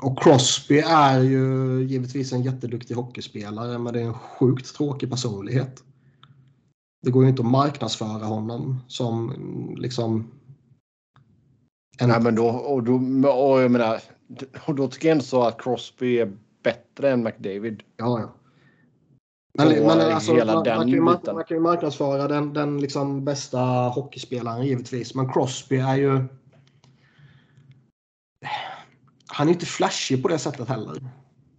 [0.03, 5.85] och Crosby är ju givetvis en jätteduktig hockeyspelare men det är en sjukt tråkig personlighet.
[7.03, 9.33] Det går ju inte att marknadsföra honom som
[9.79, 10.31] liksom...
[11.99, 12.09] En...
[12.09, 12.95] Nej men då, och då,
[13.29, 14.01] och jag menar,
[14.67, 17.83] och då tycker jag ändå så att Crosby är bättre än McDavid.
[17.97, 18.35] Ja, ja.
[19.53, 23.59] Men, men alltså, man, man, kan ju, man, kan ju marknadsföra den, den liksom bästa
[23.95, 25.15] hockeyspelaren givetvis.
[25.15, 26.25] Men Crosby är ju
[29.32, 31.11] han är inte flashig på det sättet heller.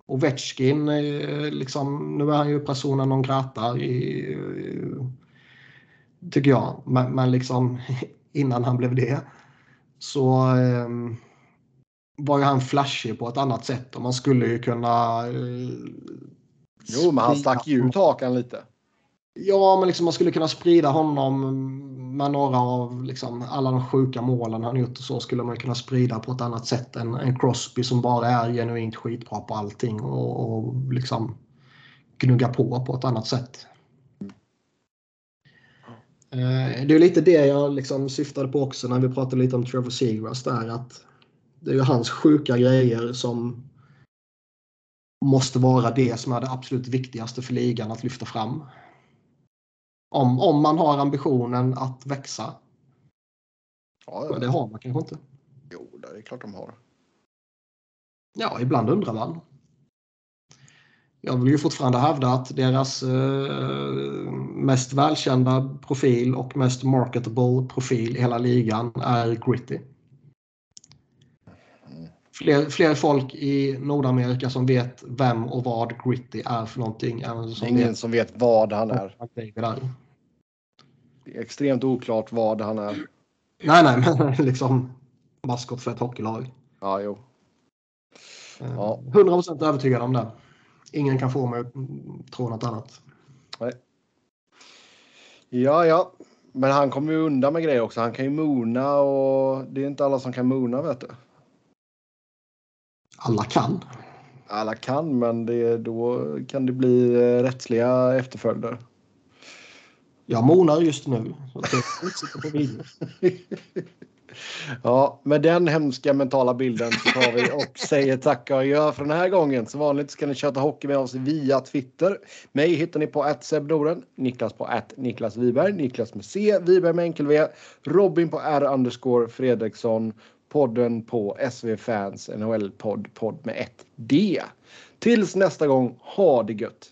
[0.05, 0.85] Och Vetchkin,
[1.51, 4.37] liksom, nu är han ju persona non grata i,
[6.31, 6.83] tycker jag.
[6.85, 7.81] Men, men liksom
[8.33, 9.21] innan han blev det
[9.99, 10.89] så eh,
[12.17, 15.27] var ju han flashig på ett annat sätt och man skulle ju kunna...
[15.27, 15.69] Eh,
[16.87, 18.63] jo, men han stack ju ut hakan lite.
[19.33, 24.21] Ja, men liksom man skulle kunna sprida honom med några av liksom, alla de sjuka
[24.21, 27.39] målen han gjort och så skulle man kunna sprida på ett annat sätt än en
[27.39, 31.37] Crosby som bara är genuint skitbra på allting och, och liksom
[32.17, 33.67] gnugga på på ett annat sätt.
[36.31, 39.65] Eh, det är lite det jag liksom syftade på också när vi pratade lite om
[39.65, 41.05] Trevor Seagrass där att
[41.59, 43.63] det är ju hans sjuka grejer som
[45.25, 48.63] måste vara det som är det absolut viktigaste för ligan att lyfta fram.
[50.11, 52.53] Om, om man har ambitionen att växa.
[54.05, 55.17] Ja, Men det har man kanske inte.
[55.71, 56.73] Jo, det är klart de har.
[58.37, 59.39] Ja, ibland undrar man.
[61.21, 68.17] Jag vill ju fortfarande hävda att deras eh, mest välkända profil och mest marketable profil
[68.17, 69.79] i hela ligan är Gritty.
[72.33, 77.23] Fler, fler folk i Nordamerika som vet vem och vad Gritty är för någonting.
[77.55, 79.15] Som Ingen vet som vet vad han är.
[79.33, 79.91] Det är
[81.25, 83.07] extremt oklart vad han är.
[83.63, 84.93] Nej, nej, men liksom
[85.47, 86.51] maskot för ett hockeylag.
[86.79, 87.17] Ja, jo.
[88.59, 88.99] Eh, ja.
[89.05, 90.27] 100% övertygad om det.
[90.91, 91.73] Ingen kan få mig att
[92.31, 93.01] tro något annat.
[93.59, 93.71] Nej.
[95.49, 96.11] Ja, ja.
[96.51, 98.01] Men han kommer ju undan med grejer också.
[98.01, 101.07] Han kan ju mona och det är inte alla som kan mona vet du.
[103.17, 103.83] Alla kan.
[104.47, 108.77] Alla kan, men det, då kan det bli eh, rättsliga efterföljder.
[110.31, 111.33] Jag monar just nu.
[114.83, 119.03] ja, med den hemska mentala bilden så tar vi och säger tack och gör för
[119.03, 119.65] den här gången.
[119.65, 122.17] Som vanligt ska ni köta hockey med oss via Twitter.
[122.51, 126.93] Mig hittar ni på att Noren, Niklas på att Niklas Wiberg, Niklas med C, Wiberg
[126.93, 127.47] med enkel V,
[127.83, 130.13] Robin på R underscore Fredriksson,
[130.49, 134.41] podden på SV Fans NHL-podd, podd med ett D.
[134.99, 136.89] Tills nästa gång, ha det gött!